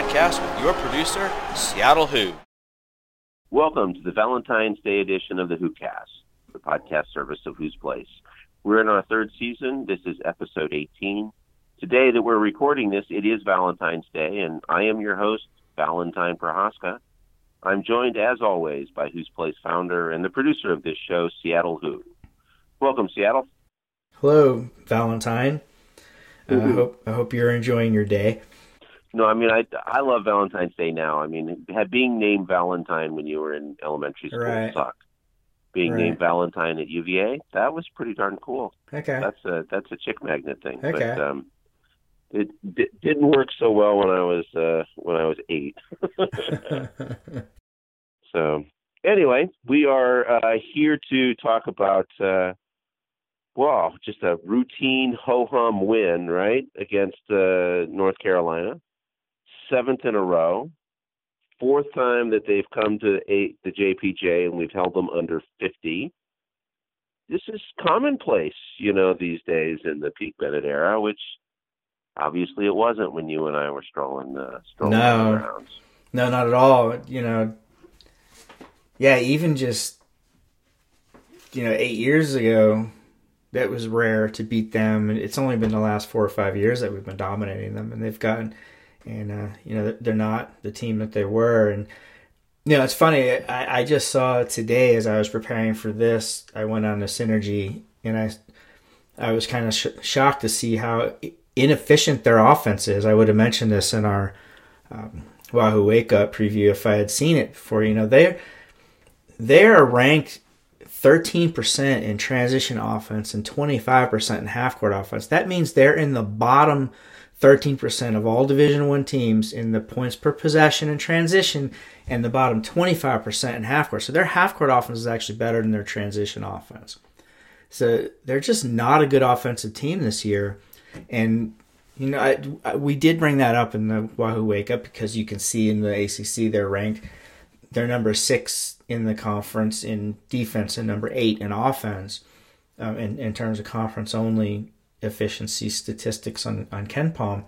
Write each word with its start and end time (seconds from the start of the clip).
podcast 0.00 0.40
with 0.40 0.64
your 0.64 0.72
producer, 0.72 1.30
Seattle 1.54 2.06
Hoo. 2.06 2.32
Welcome 3.50 3.92
to 3.92 4.00
the 4.00 4.12
Valentine's 4.12 4.78
Day 4.80 5.00
edition 5.00 5.38
of 5.38 5.50
the 5.50 5.56
HOOcast, 5.56 6.22
the 6.54 6.58
podcast 6.58 7.12
service 7.12 7.40
of 7.44 7.56
Who's 7.56 7.76
Place. 7.76 8.08
We're 8.64 8.80
in 8.80 8.88
our 8.88 9.02
third 9.02 9.30
season. 9.38 9.84
This 9.86 9.98
is 10.06 10.16
episode 10.24 10.72
18. 10.72 11.30
Today 11.80 12.12
that 12.12 12.22
we're 12.22 12.38
recording 12.38 12.88
this, 12.88 13.04
it 13.10 13.26
is 13.26 13.42
Valentine's 13.44 14.06
Day, 14.14 14.38
and 14.38 14.62
I 14.70 14.84
am 14.84 15.02
your 15.02 15.16
host, 15.16 15.46
Valentine 15.76 16.36
Prohaska. 16.36 16.98
I'm 17.62 17.82
joined, 17.82 18.16
as 18.16 18.40
always, 18.40 18.88
by 18.88 19.10
Who's 19.10 19.28
Place 19.36 19.56
founder 19.62 20.12
and 20.12 20.24
the 20.24 20.30
producer 20.30 20.72
of 20.72 20.82
this 20.82 20.96
show, 21.06 21.28
Seattle 21.42 21.76
Hoo. 21.76 22.02
Welcome, 22.80 23.10
Seattle. 23.14 23.48
Hello, 24.14 24.70
Valentine. 24.86 25.60
Uh, 26.50 26.56
I 26.56 26.72
hope 26.72 27.02
I 27.06 27.12
hope 27.12 27.34
you're 27.34 27.54
enjoying 27.54 27.92
your 27.92 28.06
day. 28.06 28.40
No, 29.12 29.24
I 29.26 29.34
mean 29.34 29.50
I 29.50 29.66
I 29.86 30.00
love 30.00 30.24
Valentine's 30.24 30.74
Day 30.76 30.92
now. 30.92 31.20
I 31.20 31.26
mean, 31.26 31.66
had 31.68 31.90
being 31.90 32.18
named 32.18 32.46
Valentine 32.46 33.14
when 33.16 33.26
you 33.26 33.40
were 33.40 33.54
in 33.54 33.76
elementary 33.82 34.28
school 34.30 34.40
Right. 34.40 34.72
sucked. 34.72 35.02
Being 35.72 35.92
Right. 35.92 36.02
named 36.02 36.18
Valentine 36.18 36.78
at 36.78 36.88
UVA, 36.88 37.38
that 37.52 37.72
was 37.72 37.88
pretty 37.94 38.14
darn 38.14 38.36
cool. 38.38 38.74
Okay. 38.92 39.20
That's 39.20 39.44
a 39.44 39.64
that's 39.70 39.90
a 39.92 39.96
chick 39.96 40.22
magnet 40.22 40.62
thing. 40.62 40.78
Okay. 40.84 41.14
But 41.14 41.20
um, 41.20 41.46
it 42.32 42.48
di- 42.74 42.88
didn't 43.02 43.26
work 43.28 43.48
so 43.58 43.70
well 43.70 43.96
when 43.96 44.10
I 44.10 44.22
was 44.22 44.46
uh, 44.54 44.84
when 44.96 45.16
I 45.16 45.24
was 45.26 45.38
eight. 45.48 45.76
so 48.32 48.64
anyway, 49.04 49.48
we 49.66 49.86
are 49.86 50.30
uh, 50.30 50.58
here 50.72 50.98
to 51.10 51.34
talk 51.36 51.66
about 51.66 52.08
uh, 52.20 52.52
well, 53.56 53.94
just 54.04 54.22
a 54.22 54.36
routine 54.44 55.16
ho 55.20 55.46
hum 55.50 55.86
win, 55.86 56.28
right, 56.28 56.64
against 56.78 57.18
uh, 57.30 57.86
North 57.90 58.18
Carolina, 58.18 58.80
seventh 59.70 60.04
in 60.04 60.14
a 60.14 60.20
row. 60.22 60.70
Fourth 61.58 61.86
time 61.94 62.30
that 62.30 62.46
they've 62.46 62.64
come 62.74 62.98
to 63.00 63.20
eight, 63.28 63.58
the 63.64 63.70
JPJ 63.70 64.46
and 64.46 64.54
we've 64.56 64.72
held 64.72 64.94
them 64.94 65.08
under 65.10 65.42
50 65.60 66.12
this 67.28 67.42
is 67.46 67.60
commonplace, 67.80 68.52
you 68.78 68.92
know, 68.92 69.14
these 69.14 69.38
days 69.46 69.78
in 69.84 70.00
the 70.00 70.10
Pete 70.10 70.34
Bennett 70.40 70.64
era, 70.64 71.00
which 71.00 71.20
obviously 72.16 72.66
it 72.66 72.74
wasn't 72.74 73.12
when 73.12 73.28
you 73.28 73.46
and 73.46 73.56
I 73.56 73.70
were 73.70 73.84
strolling 73.88 74.36
uh, 74.36 74.58
strolling 74.74 74.98
No. 74.98 75.32
around. 75.34 75.66
no, 76.12 76.28
not 76.28 76.48
at 76.48 76.54
all. 76.54 76.96
You 77.06 77.22
know, 77.22 77.54
yeah, 78.98 79.18
even 79.20 79.54
just 79.54 80.02
you 81.52 81.62
know, 81.64 81.70
eight 81.70 81.96
years 81.98 82.34
ago, 82.34 82.90
that 83.52 83.70
was 83.70 83.86
rare 83.86 84.28
to 84.30 84.42
beat 84.42 84.72
them. 84.72 85.08
And 85.08 85.16
it's 85.18 85.38
only 85.38 85.56
been 85.56 85.70
the 85.70 85.78
last 85.78 86.08
four 86.08 86.24
or 86.24 86.28
five 86.28 86.56
years 86.56 86.80
that 86.80 86.92
we've 86.92 87.04
been 87.04 87.16
dominating 87.16 87.74
them, 87.74 87.92
and 87.92 88.02
they've 88.02 88.18
gotten, 88.18 88.54
and 89.04 89.32
uh, 89.32 89.48
you 89.64 89.74
know, 89.74 89.96
they're 90.00 90.14
not 90.14 90.62
the 90.62 90.72
team 90.72 90.98
that 90.98 91.12
they 91.12 91.24
were. 91.24 91.70
And 91.70 91.86
you 92.64 92.76
know, 92.76 92.84
it's 92.84 92.94
funny. 92.94 93.30
I, 93.30 93.80
I 93.80 93.84
just 93.84 94.08
saw 94.08 94.42
today 94.44 94.96
as 94.96 95.06
I 95.06 95.18
was 95.18 95.28
preparing 95.28 95.74
for 95.74 95.92
this, 95.92 96.46
I 96.54 96.64
went 96.64 96.86
on 96.86 97.00
to 97.00 97.06
Synergy, 97.06 97.82
and 98.04 98.18
I, 98.18 98.30
I 99.18 99.32
was 99.32 99.46
kind 99.46 99.66
of 99.66 99.74
sh- 99.74 99.86
shocked 100.02 100.42
to 100.42 100.48
see 100.48 100.76
how 100.76 101.14
inefficient 101.56 102.24
their 102.24 102.38
offense 102.38 102.86
is. 102.88 103.04
I 103.04 103.14
would 103.14 103.28
have 103.28 103.36
mentioned 103.36 103.72
this 103.72 103.92
in 103.92 104.04
our 104.04 104.34
um, 104.90 105.22
Wahoo 105.52 105.84
Wake 105.84 106.12
Up 106.12 106.34
preview 106.34 106.70
if 106.70 106.86
I 106.86 106.94
had 106.94 107.10
seen 107.10 107.36
it 107.36 107.52
before. 107.52 107.82
You 107.82 107.94
know, 107.94 108.06
they're 108.06 108.38
they 109.38 109.64
are 109.64 109.84
ranked 109.84 110.40
13% 110.84 112.02
in 112.02 112.18
transition 112.18 112.78
offense 112.78 113.32
and 113.32 113.48
25% 113.48 114.38
in 114.38 114.46
half 114.48 114.78
court 114.78 114.92
offense. 114.92 115.26
That 115.26 115.48
means 115.48 115.72
they're 115.72 115.94
in 115.94 116.12
the 116.12 116.22
bottom 116.22 116.90
13% 117.40 118.16
of 118.16 118.26
all 118.26 118.46
Division 118.46 118.88
1 118.88 119.04
teams 119.04 119.52
in 119.52 119.72
the 119.72 119.80
points 119.80 120.14
per 120.16 120.30
possession 120.32 120.88
and 120.88 121.00
transition 121.00 121.72
and 122.06 122.24
the 122.24 122.28
bottom 122.28 122.60
25% 122.62 123.56
in 123.56 123.64
half 123.64 123.90
court. 123.90 124.02
So 124.02 124.12
their 124.12 124.24
half 124.24 124.54
court 124.56 124.70
offense 124.70 124.98
is 124.98 125.06
actually 125.06 125.38
better 125.38 125.62
than 125.62 125.70
their 125.70 125.82
transition 125.84 126.44
offense. 126.44 126.98
So 127.70 128.08
they're 128.24 128.40
just 128.40 128.64
not 128.64 129.02
a 129.02 129.06
good 129.06 129.22
offensive 129.22 129.72
team 129.74 130.00
this 130.00 130.24
year. 130.24 130.58
And 131.08 131.54
you 131.96 132.10
know, 132.10 132.18
I, 132.18 132.38
I- 132.64 132.76
we 132.76 132.94
did 132.94 133.18
bring 133.18 133.38
that 133.38 133.54
up 133.54 133.74
in 133.74 133.88
the 133.88 134.08
Wahoo 134.16 134.44
Wake 134.44 134.70
Up 134.70 134.82
because 134.82 135.16
you 135.16 135.24
can 135.24 135.38
see 135.38 135.70
in 135.70 135.80
the 135.80 136.04
ACC 136.04 136.50
they're 136.52 136.68
ranked 136.68 137.04
they're 137.72 137.86
number 137.86 138.12
six 138.14 138.78
in 138.88 139.04
the 139.04 139.14
conference 139.14 139.84
in 139.84 140.16
defense 140.28 140.76
and 140.76 140.88
number 140.88 141.08
eight 141.12 141.38
in 141.38 141.52
offense 141.52 142.24
um, 142.80 142.98
in, 142.98 143.16
in 143.18 143.32
terms 143.32 143.60
of 143.60 143.64
conference 143.64 144.12
only 144.12 144.72
efficiency 145.02 145.68
statistics 145.68 146.46
on, 146.46 146.66
on 146.70 146.86
KenPom. 146.86 147.44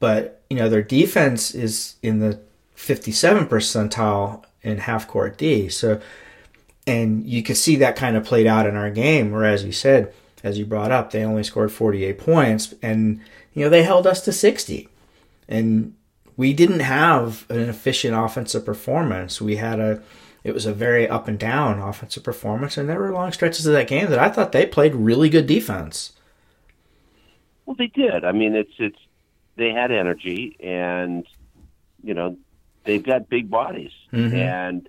But, 0.00 0.42
you 0.50 0.56
know, 0.56 0.68
their 0.68 0.82
defense 0.82 1.54
is 1.54 1.96
in 2.02 2.18
the 2.18 2.40
57 2.74 3.46
percentile 3.46 4.44
in 4.62 4.78
half 4.78 5.06
court 5.06 5.38
D. 5.38 5.68
So, 5.68 6.00
and 6.86 7.24
you 7.24 7.42
could 7.42 7.56
see 7.56 7.76
that 7.76 7.96
kind 7.96 8.16
of 8.16 8.24
played 8.24 8.46
out 8.46 8.66
in 8.66 8.76
our 8.76 8.90
game, 8.90 9.30
where, 9.30 9.44
as 9.44 9.64
you 9.64 9.72
said, 9.72 10.12
as 10.42 10.58
you 10.58 10.66
brought 10.66 10.90
up, 10.90 11.10
they 11.10 11.24
only 11.24 11.42
scored 11.42 11.72
48 11.72 12.18
points 12.18 12.74
and, 12.82 13.20
you 13.54 13.64
know, 13.64 13.70
they 13.70 13.82
held 13.82 14.06
us 14.06 14.20
to 14.22 14.32
60. 14.32 14.88
And 15.48 15.94
we 16.36 16.52
didn't 16.52 16.80
have 16.80 17.46
an 17.48 17.60
efficient 17.60 18.14
offensive 18.14 18.64
performance. 18.64 19.40
We 19.40 19.56
had 19.56 19.80
a 19.80 20.02
it 20.42 20.52
was 20.52 20.66
a 20.66 20.74
very 20.74 21.08
up 21.08 21.26
and 21.26 21.38
down 21.38 21.80
offensive 21.80 22.22
performance, 22.22 22.76
and 22.76 22.86
there 22.86 23.00
were 23.00 23.12
long 23.12 23.32
stretches 23.32 23.64
of 23.64 23.72
that 23.72 23.88
game 23.88 24.10
that 24.10 24.18
I 24.18 24.28
thought 24.28 24.52
they 24.52 24.66
played 24.66 24.94
really 24.94 25.30
good 25.30 25.46
defense. 25.46 26.12
Well, 27.66 27.76
they 27.76 27.86
did. 27.88 28.24
I 28.24 28.32
mean, 28.32 28.54
it's 28.54 28.72
it's 28.78 28.98
they 29.56 29.70
had 29.70 29.90
energy, 29.90 30.56
and 30.60 31.26
you 32.02 32.14
know, 32.14 32.36
they've 32.84 33.02
got 33.02 33.28
big 33.28 33.48
bodies, 33.50 33.92
Mhm. 34.12 34.34
and 34.34 34.88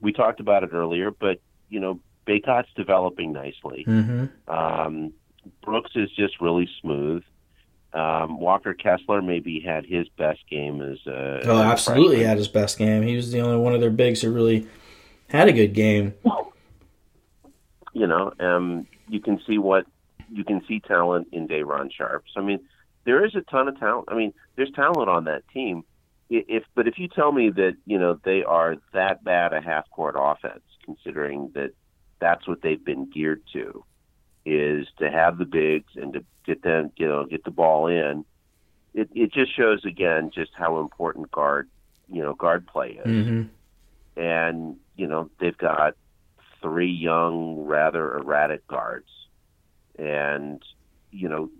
we 0.00 0.12
talked 0.12 0.40
about 0.40 0.62
it 0.64 0.70
earlier. 0.72 1.10
But 1.10 1.40
you 1.68 1.80
know, 1.80 2.00
Bacot's 2.26 2.68
developing 2.76 3.32
nicely. 3.32 3.84
Mm-hmm. 3.86 4.50
Um, 4.50 5.12
Brooks 5.64 5.90
is 5.96 6.10
just 6.12 6.40
really 6.40 6.68
smooth. 6.80 7.24
Um, 7.94 8.38
Walker 8.40 8.72
Kessler 8.72 9.20
maybe 9.20 9.60
had 9.60 9.84
his 9.84 10.08
best 10.16 10.40
game 10.48 10.80
as 10.80 10.98
a 11.06 11.40
Oh, 11.44 11.58
as 11.60 11.66
absolutely 11.72 12.16
freshman. 12.16 12.28
had 12.28 12.38
his 12.38 12.48
best 12.48 12.78
game. 12.78 13.02
He 13.02 13.16
was 13.16 13.32
the 13.32 13.40
only 13.40 13.56
one 13.58 13.74
of 13.74 13.80
their 13.80 13.90
bigs 13.90 14.22
who 14.22 14.30
really 14.32 14.66
had 15.28 15.48
a 15.48 15.52
good 15.52 15.74
game. 15.74 16.14
you 17.92 18.06
know, 18.06 18.32
um, 18.40 18.86
you 19.08 19.20
can 19.20 19.40
see 19.46 19.58
what 19.58 19.84
you 20.32 20.44
can 20.44 20.62
see 20.66 20.80
talent 20.80 21.28
in 21.32 21.48
Dayron 21.48 21.90
Sharps. 21.92 22.32
I 22.36 22.40
mean, 22.40 22.60
there 23.04 23.24
is 23.24 23.34
a 23.34 23.42
ton 23.42 23.68
of 23.68 23.78
talent. 23.78 24.08
I 24.10 24.14
mean, 24.14 24.32
there's 24.56 24.70
talent 24.72 25.08
on 25.08 25.24
that 25.24 25.42
team. 25.48 25.84
If 26.30 26.64
but 26.74 26.88
if 26.88 26.98
you 26.98 27.08
tell 27.08 27.32
me 27.32 27.50
that 27.50 27.76
you 27.84 27.98
know 27.98 28.18
they 28.24 28.42
are 28.42 28.76
that 28.94 29.22
bad 29.22 29.52
a 29.52 29.60
half 29.60 29.90
court 29.90 30.14
offense, 30.18 30.64
considering 30.84 31.50
that 31.54 31.72
that's 32.20 32.46
what 32.48 32.62
they've 32.62 32.82
been 32.82 33.10
geared 33.10 33.42
to, 33.52 33.84
is 34.46 34.86
to 34.98 35.10
have 35.10 35.36
the 35.36 35.44
bigs 35.44 35.92
and 35.96 36.14
to 36.14 36.24
get 36.46 36.62
them 36.62 36.90
you 36.96 37.06
know 37.06 37.26
get 37.26 37.44
the 37.44 37.50
ball 37.50 37.86
in. 37.86 38.24
It 38.94 39.10
it 39.14 39.32
just 39.32 39.54
shows 39.54 39.84
again 39.84 40.30
just 40.34 40.52
how 40.54 40.80
important 40.80 41.30
guard 41.30 41.68
you 42.10 42.22
know 42.22 42.34
guard 42.34 42.66
play 42.66 43.00
is 43.04 43.26
Mm-hmm. 43.26 44.20
and 44.20 44.76
you 44.96 45.06
know 45.06 45.30
they've 45.38 45.56
got 45.58 45.96
three 46.62 46.92
young, 46.92 47.64
rather 47.66 48.16
erratic 48.16 48.66
guards, 48.68 49.10
and 49.98 50.62
you 51.10 51.28
know 51.28 51.50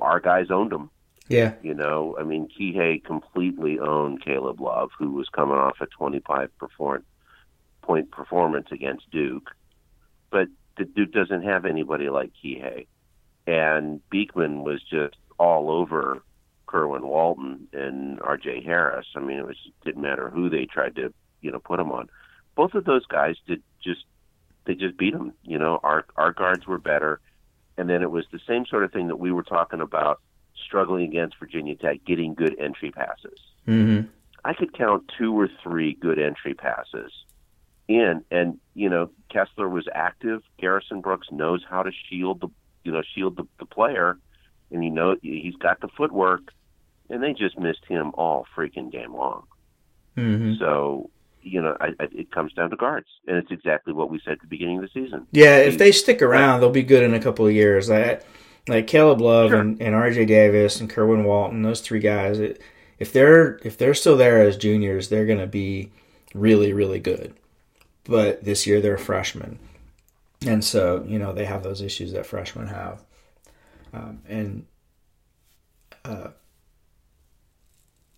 our 0.00 0.20
guys 0.20 0.50
owned 0.50 0.72
them. 0.72 0.90
Yeah. 1.28 1.54
You 1.62 1.74
know, 1.74 2.16
I 2.18 2.22
mean, 2.22 2.48
Kihei 2.48 3.02
completely 3.02 3.80
owned 3.80 4.24
Caleb 4.24 4.60
Love, 4.60 4.90
who 4.96 5.10
was 5.10 5.28
coming 5.28 5.56
off 5.56 5.80
a 5.80 5.86
25 5.86 6.56
perform- 6.58 7.04
point 7.82 8.10
performance 8.10 8.68
against 8.70 9.10
Duke, 9.10 9.50
but 10.30 10.48
the 10.76 10.84
Duke 10.84 11.12
doesn't 11.12 11.42
have 11.42 11.64
anybody 11.64 12.10
like 12.10 12.32
Kihei, 12.42 12.86
and 13.46 14.00
Beekman 14.10 14.62
was 14.62 14.82
just 14.82 15.16
all 15.38 15.70
over 15.70 16.22
Kerwin 16.66 17.06
Walton 17.06 17.68
and 17.72 18.20
R.J. 18.20 18.62
Harris. 18.64 19.06
I 19.14 19.20
mean, 19.20 19.38
it 19.38 19.46
was 19.46 19.56
didn't 19.84 20.02
matter 20.02 20.30
who 20.30 20.50
they 20.50 20.66
tried 20.66 20.96
to 20.96 21.12
you 21.40 21.50
know 21.50 21.58
put 21.58 21.80
him 21.80 21.92
on. 21.92 22.08
Both 22.54 22.74
of 22.74 22.84
those 22.84 23.06
guys 23.06 23.36
did 23.46 23.62
just 23.82 24.04
they 24.64 24.74
just 24.74 24.96
beat 24.96 25.12
them. 25.12 25.32
You 25.42 25.58
know, 25.58 25.80
our 25.82 26.06
our 26.16 26.32
guards 26.32 26.66
were 26.66 26.78
better, 26.78 27.20
and 27.76 27.88
then 27.88 28.02
it 28.02 28.10
was 28.10 28.24
the 28.32 28.40
same 28.46 28.66
sort 28.66 28.84
of 28.84 28.92
thing 28.92 29.08
that 29.08 29.16
we 29.16 29.32
were 29.32 29.42
talking 29.42 29.80
about 29.80 30.20
struggling 30.66 31.04
against 31.04 31.38
Virginia 31.38 31.74
Tech, 31.76 32.04
getting 32.04 32.34
good 32.34 32.56
entry 32.58 32.90
passes. 32.90 33.38
Mm-hmm. 33.66 34.08
I 34.44 34.54
could 34.54 34.76
count 34.76 35.10
two 35.18 35.38
or 35.38 35.48
three 35.62 35.94
good 35.94 36.18
entry 36.18 36.54
passes 36.54 37.12
in, 37.88 38.24
and 38.30 38.58
you 38.74 38.88
know 38.88 39.10
Kessler 39.30 39.68
was 39.68 39.86
active. 39.92 40.42
Garrison 40.58 41.00
Brooks 41.00 41.28
knows 41.30 41.64
how 41.68 41.82
to 41.82 41.90
shield 42.08 42.40
the 42.40 42.48
you 42.84 42.92
know 42.92 43.02
shield 43.14 43.36
the, 43.36 43.46
the 43.58 43.66
player, 43.66 44.18
and 44.70 44.84
you 44.84 44.90
know 44.90 45.16
he's 45.20 45.56
got 45.56 45.80
the 45.80 45.88
footwork, 45.88 46.52
and 47.10 47.22
they 47.22 47.32
just 47.32 47.58
missed 47.58 47.84
him 47.88 48.12
all 48.14 48.46
freaking 48.56 48.90
game 48.90 49.14
long. 49.14 49.44
Mm-hmm. 50.16 50.54
So 50.58 51.10
you 51.46 51.62
know 51.62 51.76
I, 51.80 51.86
I, 52.00 52.08
it 52.12 52.30
comes 52.32 52.52
down 52.52 52.70
to 52.70 52.76
guards, 52.76 53.06
and 53.26 53.36
it's 53.36 53.50
exactly 53.50 53.92
what 53.92 54.10
we 54.10 54.20
said 54.24 54.34
at 54.34 54.40
the 54.40 54.46
beginning 54.46 54.78
of 54.78 54.82
the 54.82 54.90
season. 54.92 55.26
Yeah, 55.32 55.58
if 55.58 55.78
they 55.78 55.92
stick 55.92 56.20
around, 56.22 56.60
they'll 56.60 56.70
be 56.70 56.82
good 56.82 57.02
in 57.02 57.14
a 57.14 57.20
couple 57.20 57.46
of 57.46 57.52
years. 57.52 57.88
Like, 57.88 58.24
like 58.68 58.86
Caleb 58.86 59.20
Love 59.20 59.50
Sure. 59.50 59.60
and, 59.60 59.80
and 59.80 59.94
R.J. 59.94 60.24
Davis 60.26 60.80
and 60.80 60.90
Kerwin 60.90 61.24
Walton, 61.24 61.62
those 61.62 61.80
three 61.80 62.00
guys. 62.00 62.38
It, 62.40 62.60
if 62.98 63.12
they're 63.12 63.56
if 63.64 63.78
they're 63.78 63.94
still 63.94 64.16
there 64.16 64.40
as 64.42 64.56
juniors, 64.56 65.08
they're 65.08 65.26
going 65.26 65.38
to 65.38 65.46
be 65.46 65.92
really 66.34 66.72
really 66.72 66.98
good. 66.98 67.34
But 68.04 68.44
this 68.44 68.66
year 68.66 68.80
they're 68.80 68.98
freshmen, 68.98 69.58
and 70.46 70.64
so 70.64 71.04
you 71.06 71.18
know 71.18 71.32
they 71.32 71.44
have 71.44 71.62
those 71.62 71.80
issues 71.80 72.12
that 72.12 72.26
freshmen 72.26 72.68
have, 72.68 73.02
um, 73.92 74.20
and 74.28 74.66
uh, 76.04 76.28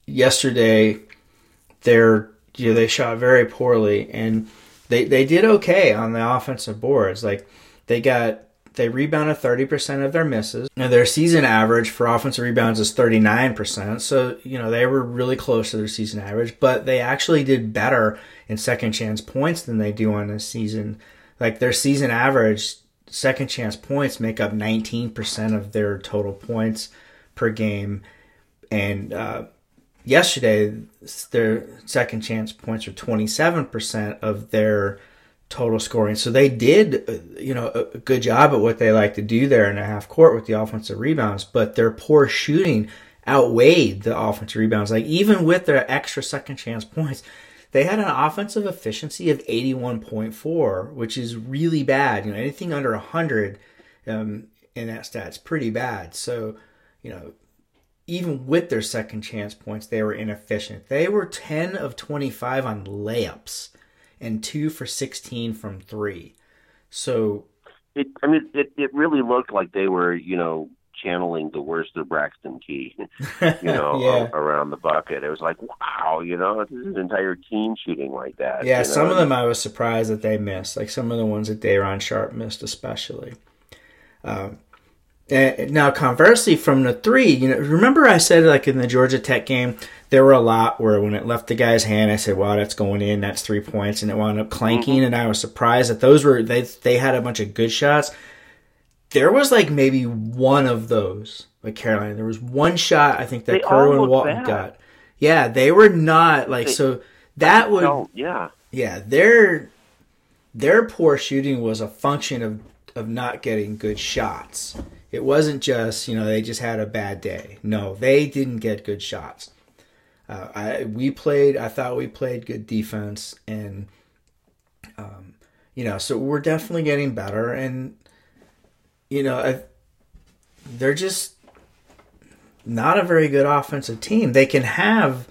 yesterday 0.06 1.00
they're 1.82 2.30
you 2.58 2.68
know, 2.68 2.74
they 2.74 2.86
shot 2.86 3.18
very 3.18 3.44
poorly 3.44 4.10
and 4.10 4.48
they 4.88 5.04
they 5.04 5.24
did 5.24 5.44
okay 5.44 5.92
on 5.92 6.12
the 6.12 6.36
offensive 6.36 6.80
boards. 6.80 7.22
Like 7.22 7.48
they 7.86 8.00
got 8.00 8.42
they 8.78 8.88
rebounded 8.88 9.36
30% 9.36 10.04
of 10.04 10.12
their 10.12 10.24
misses. 10.24 10.68
And 10.76 10.92
their 10.92 11.04
season 11.04 11.44
average 11.44 11.90
for 11.90 12.06
offensive 12.06 12.44
rebounds 12.44 12.80
is 12.80 12.94
39%. 12.94 14.00
So, 14.00 14.38
you 14.44 14.56
know, 14.56 14.70
they 14.70 14.86
were 14.86 15.02
really 15.02 15.36
close 15.36 15.72
to 15.72 15.76
their 15.76 15.88
season 15.88 16.20
average, 16.20 16.58
but 16.60 16.86
they 16.86 17.00
actually 17.00 17.44
did 17.44 17.72
better 17.72 18.18
in 18.46 18.56
second 18.56 18.92
chance 18.92 19.20
points 19.20 19.62
than 19.62 19.78
they 19.78 19.92
do 19.92 20.14
on 20.14 20.30
a 20.30 20.40
season. 20.40 20.98
Like 21.38 21.58
their 21.58 21.72
season 21.72 22.10
average 22.10 22.76
second 23.08 23.48
chance 23.48 23.76
points 23.76 24.20
make 24.20 24.40
up 24.40 24.52
19% 24.52 25.56
of 25.56 25.72
their 25.72 25.98
total 25.98 26.32
points 26.32 26.90
per 27.34 27.50
game. 27.50 28.02
And 28.70 29.12
uh, 29.12 29.44
yesterday, 30.08 30.74
their 31.32 31.66
second 31.84 32.22
chance 32.22 32.52
points 32.52 32.88
are 32.88 32.92
27% 32.92 34.18
of 34.20 34.50
their 34.50 34.98
total 35.50 35.78
scoring. 35.78 36.14
So 36.14 36.30
they 36.30 36.48
did, 36.48 37.04
uh, 37.08 37.40
you 37.40 37.54
know, 37.54 37.68
a 37.68 37.98
good 37.98 38.22
job 38.22 38.52
at 38.52 38.60
what 38.60 38.78
they 38.78 38.90
like 38.90 39.14
to 39.14 39.22
do 39.22 39.46
there 39.46 39.70
in 39.70 39.76
a 39.78 39.84
half 39.84 40.08
court 40.08 40.34
with 40.34 40.46
the 40.46 40.54
offensive 40.54 40.98
rebounds, 40.98 41.44
but 41.44 41.74
their 41.74 41.90
poor 41.90 42.26
shooting 42.26 42.88
outweighed 43.26 44.02
the 44.02 44.18
offensive 44.18 44.58
rebounds. 44.58 44.90
Like 44.90 45.04
even 45.04 45.44
with 45.44 45.66
their 45.66 45.90
extra 45.90 46.22
second 46.22 46.56
chance 46.56 46.84
points, 46.84 47.22
they 47.72 47.84
had 47.84 47.98
an 47.98 48.08
offensive 48.08 48.64
efficiency 48.64 49.30
of 49.30 49.44
81.4, 49.46 50.92
which 50.94 51.18
is 51.18 51.36
really 51.36 51.82
bad. 51.82 52.24
You 52.24 52.32
know, 52.32 52.38
anything 52.38 52.72
under 52.72 52.92
100 52.92 53.58
um, 54.06 54.44
in 54.74 54.86
that 54.86 55.04
stat 55.04 55.28
is 55.28 55.38
pretty 55.38 55.68
bad. 55.68 56.14
So, 56.14 56.56
you 57.02 57.10
know, 57.10 57.32
even 58.08 58.46
with 58.46 58.70
their 58.70 58.82
second 58.82 59.20
chance 59.20 59.54
points, 59.54 59.86
they 59.86 60.02
were 60.02 60.14
inefficient. 60.14 60.88
They 60.88 61.08
were 61.08 61.26
10 61.26 61.76
of 61.76 61.94
25 61.94 62.64
on 62.64 62.84
layups 62.84 63.68
and 64.18 64.42
2 64.42 64.70
for 64.70 64.86
16 64.86 65.52
from 65.52 65.80
3. 65.80 66.34
So 66.90 67.44
it 67.94 68.06
I 68.22 68.26
mean 68.26 68.48
it 68.54 68.72
it 68.78 68.94
really 68.94 69.20
looked 69.20 69.52
like 69.52 69.72
they 69.72 69.88
were, 69.88 70.14
you 70.14 70.38
know, 70.38 70.70
channeling 71.02 71.50
the 71.52 71.60
worst 71.60 71.96
of 71.96 72.08
Braxton 72.08 72.60
Key, 72.66 72.96
you 72.98 73.06
know, 73.62 74.00
yeah. 74.00 74.28
around 74.32 74.70
the 74.70 74.78
bucket. 74.78 75.22
It 75.22 75.28
was 75.28 75.40
like, 75.40 75.58
wow, 75.60 76.20
you 76.20 76.38
know, 76.38 76.64
this 76.64 76.72
is 76.72 76.86
an 76.86 76.98
entire 76.98 77.36
team 77.36 77.76
shooting 77.84 78.12
like 78.12 78.36
that. 78.38 78.64
Yeah, 78.64 78.84
some 78.84 79.06
know? 79.06 79.12
of 79.12 79.18
them 79.18 79.32
I 79.32 79.44
was 79.44 79.60
surprised 79.60 80.10
that 80.10 80.22
they 80.22 80.38
missed. 80.38 80.78
Like 80.78 80.88
some 80.88 81.12
of 81.12 81.18
the 81.18 81.26
ones 81.26 81.48
that 81.48 81.60
Day'Ron 81.60 82.00
Sharpe 82.00 82.32
missed, 82.32 82.62
especially. 82.62 83.34
Um, 84.24 84.58
and 85.30 85.70
now, 85.72 85.90
conversely, 85.90 86.56
from 86.56 86.84
the 86.84 86.94
three, 86.94 87.30
you 87.30 87.48
know, 87.48 87.58
remember 87.58 88.06
I 88.06 88.16
said 88.16 88.44
like 88.44 88.66
in 88.66 88.78
the 88.78 88.86
Georgia 88.86 89.18
Tech 89.18 89.44
game, 89.44 89.76
there 90.08 90.24
were 90.24 90.32
a 90.32 90.40
lot 90.40 90.80
where 90.80 91.00
when 91.02 91.14
it 91.14 91.26
left 91.26 91.48
the 91.48 91.54
guy's 91.54 91.84
hand, 91.84 92.10
I 92.10 92.16
said, 92.16 92.38
"Wow, 92.38 92.56
that's 92.56 92.74
going 92.74 93.02
in. 93.02 93.20
That's 93.20 93.42
three 93.42 93.60
points," 93.60 94.00
and 94.00 94.10
it 94.10 94.16
wound 94.16 94.40
up 94.40 94.48
clanking. 94.48 94.96
Mm-hmm. 94.96 95.04
And 95.04 95.16
I 95.16 95.26
was 95.26 95.38
surprised 95.38 95.90
that 95.90 96.00
those 96.00 96.24
were 96.24 96.42
they 96.42 96.62
they 96.62 96.96
had 96.96 97.14
a 97.14 97.20
bunch 97.20 97.40
of 97.40 97.52
good 97.52 97.70
shots. 97.70 98.10
There 99.10 99.30
was 99.30 99.52
like 99.52 99.70
maybe 99.70 100.06
one 100.06 100.66
of 100.66 100.88
those, 100.88 101.46
like 101.62 101.74
Carolina. 101.74 102.14
There 102.14 102.24
was 102.24 102.40
one 102.40 102.76
shot 102.78 103.20
I 103.20 103.26
think 103.26 103.44
that 103.46 103.62
Kerwin 103.62 104.08
Walton 104.08 104.36
bad. 104.36 104.46
got. 104.46 104.76
Yeah, 105.18 105.48
they 105.48 105.70
were 105.72 105.90
not 105.90 106.48
like 106.48 106.68
they, 106.68 106.72
so. 106.72 107.02
That 107.36 107.70
would 107.70 108.08
yeah 108.14 108.48
yeah 108.72 108.98
their 108.98 109.70
their 110.52 110.88
poor 110.88 111.16
shooting 111.16 111.62
was 111.62 111.80
a 111.80 111.86
function 111.86 112.42
of 112.42 112.60
of 112.96 113.08
not 113.08 113.42
getting 113.42 113.76
good 113.76 113.98
shots 113.98 114.76
it 115.10 115.24
wasn't 115.24 115.62
just 115.62 116.08
you 116.08 116.14
know 116.16 116.24
they 116.26 116.42
just 116.42 116.60
had 116.60 116.80
a 116.80 116.86
bad 116.86 117.20
day. 117.20 117.58
No, 117.62 117.94
they 117.94 118.26
didn't 118.26 118.58
get 118.58 118.84
good 118.84 119.02
shots. 119.02 119.50
Uh, 120.28 120.48
I 120.54 120.84
we 120.84 121.10
played. 121.10 121.56
I 121.56 121.68
thought 121.68 121.96
we 121.96 122.06
played 122.06 122.46
good 122.46 122.66
defense, 122.66 123.34
and 123.46 123.88
um, 124.98 125.34
you 125.74 125.84
know, 125.84 125.98
so 125.98 126.18
we're 126.18 126.40
definitely 126.40 126.82
getting 126.82 127.14
better. 127.14 127.52
And 127.52 127.96
you 129.08 129.22
know, 129.22 129.38
I, 129.38 129.62
they're 130.66 130.94
just 130.94 131.34
not 132.66 132.98
a 132.98 133.02
very 133.02 133.28
good 133.28 133.46
offensive 133.46 134.00
team. 134.00 134.32
They 134.32 134.44
can 134.44 134.64
have 134.64 135.26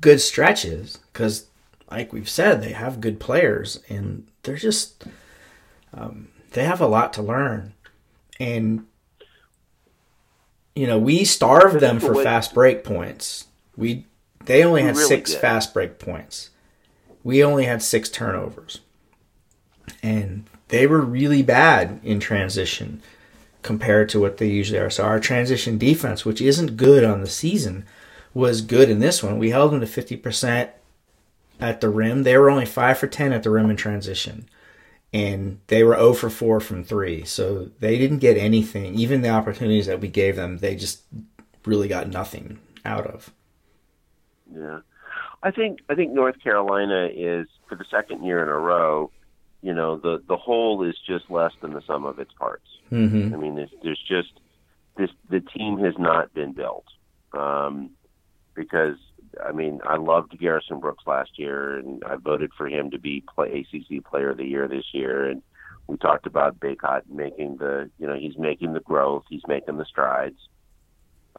good 0.00 0.20
stretches 0.20 0.98
because, 1.12 1.46
like 1.90 2.12
we've 2.12 2.28
said, 2.28 2.62
they 2.62 2.72
have 2.72 3.02
good 3.02 3.20
players, 3.20 3.80
and 3.90 4.26
they're 4.42 4.56
just 4.56 5.04
um, 5.92 6.28
they 6.52 6.64
have 6.64 6.80
a 6.80 6.86
lot 6.86 7.12
to 7.14 7.22
learn. 7.22 7.74
And 8.40 8.86
you 10.78 10.86
know, 10.86 10.96
we 10.96 11.24
starved 11.24 11.80
them 11.80 11.98
for 11.98 12.14
fast 12.22 12.54
break 12.54 12.84
points. 12.84 13.48
We 13.76 14.06
they 14.44 14.62
only 14.62 14.82
had 14.82 14.94
really 14.94 15.08
six 15.08 15.32
did. 15.32 15.40
fast 15.40 15.74
break 15.74 15.98
points. 15.98 16.50
We 17.24 17.42
only 17.42 17.64
had 17.64 17.82
six 17.82 18.08
turnovers. 18.08 18.78
And 20.04 20.44
they 20.68 20.86
were 20.86 21.00
really 21.00 21.42
bad 21.42 21.98
in 22.04 22.20
transition 22.20 23.02
compared 23.62 24.08
to 24.10 24.20
what 24.20 24.36
they 24.36 24.46
usually 24.46 24.78
are. 24.78 24.88
So 24.88 25.02
our 25.02 25.18
transition 25.18 25.78
defense, 25.78 26.24
which 26.24 26.40
isn't 26.40 26.76
good 26.76 27.02
on 27.02 27.22
the 27.22 27.26
season, 27.26 27.84
was 28.32 28.62
good 28.62 28.88
in 28.88 29.00
this 29.00 29.20
one. 29.20 29.36
We 29.36 29.50
held 29.50 29.72
them 29.72 29.80
to 29.80 29.86
50% 29.86 30.70
at 31.58 31.80
the 31.80 31.88
rim. 31.88 32.22
They 32.22 32.38
were 32.38 32.50
only 32.50 32.66
5 32.66 32.98
for 32.98 33.08
10 33.08 33.32
at 33.32 33.42
the 33.42 33.50
rim 33.50 33.68
in 33.68 33.76
transition 33.76 34.48
and 35.12 35.60
they 35.68 35.82
were 35.84 35.94
0 35.94 36.12
for 36.14 36.30
4 36.30 36.60
from 36.60 36.84
3. 36.84 37.24
So 37.24 37.70
they 37.80 37.98
didn't 37.98 38.18
get 38.18 38.36
anything. 38.36 38.94
Even 38.94 39.22
the 39.22 39.30
opportunities 39.30 39.86
that 39.86 40.00
we 40.00 40.08
gave 40.08 40.36
them, 40.36 40.58
they 40.58 40.76
just 40.76 41.02
really 41.64 41.88
got 41.88 42.08
nothing 42.08 42.58
out 42.84 43.06
of. 43.06 43.32
Yeah. 44.54 44.80
I 45.42 45.50
think 45.50 45.80
I 45.88 45.94
think 45.94 46.12
North 46.12 46.42
Carolina 46.42 47.08
is 47.12 47.46
for 47.68 47.76
the 47.76 47.84
second 47.90 48.24
year 48.24 48.42
in 48.42 48.48
a 48.48 48.58
row, 48.58 49.10
you 49.62 49.72
know, 49.72 49.96
the 49.96 50.22
the 50.26 50.36
whole 50.36 50.82
is 50.82 50.96
just 51.06 51.30
less 51.30 51.52
than 51.60 51.74
the 51.74 51.82
sum 51.82 52.04
of 52.04 52.18
its 52.18 52.32
parts. 52.32 52.66
Mm-hmm. 52.90 53.34
I 53.34 53.36
mean, 53.36 53.54
there's, 53.54 53.70
there's 53.82 54.02
just 54.06 54.32
this 54.96 55.10
the 55.30 55.40
team 55.40 55.78
has 55.78 55.94
not 55.98 56.34
been 56.34 56.52
built. 56.52 56.86
Um, 57.32 57.90
because 58.54 58.96
I 59.44 59.52
mean, 59.52 59.80
I 59.84 59.96
loved 59.96 60.38
Garrison 60.38 60.80
Brooks 60.80 61.04
last 61.06 61.38
year, 61.38 61.78
and 61.78 62.02
I 62.04 62.16
voted 62.16 62.52
for 62.56 62.68
him 62.68 62.90
to 62.90 62.98
be 62.98 63.22
play 63.34 63.66
ACC 63.72 64.04
Player 64.04 64.30
of 64.30 64.36
the 64.36 64.46
Year 64.46 64.68
this 64.68 64.86
year. 64.92 65.28
And 65.28 65.42
we 65.86 65.96
talked 65.96 66.26
about 66.26 66.60
Bacot 66.60 67.02
making 67.08 67.56
the, 67.56 67.90
you 67.98 68.06
know, 68.06 68.14
he's 68.14 68.36
making 68.36 68.72
the 68.72 68.80
growth, 68.80 69.24
he's 69.28 69.46
making 69.48 69.76
the 69.76 69.84
strides. 69.84 70.38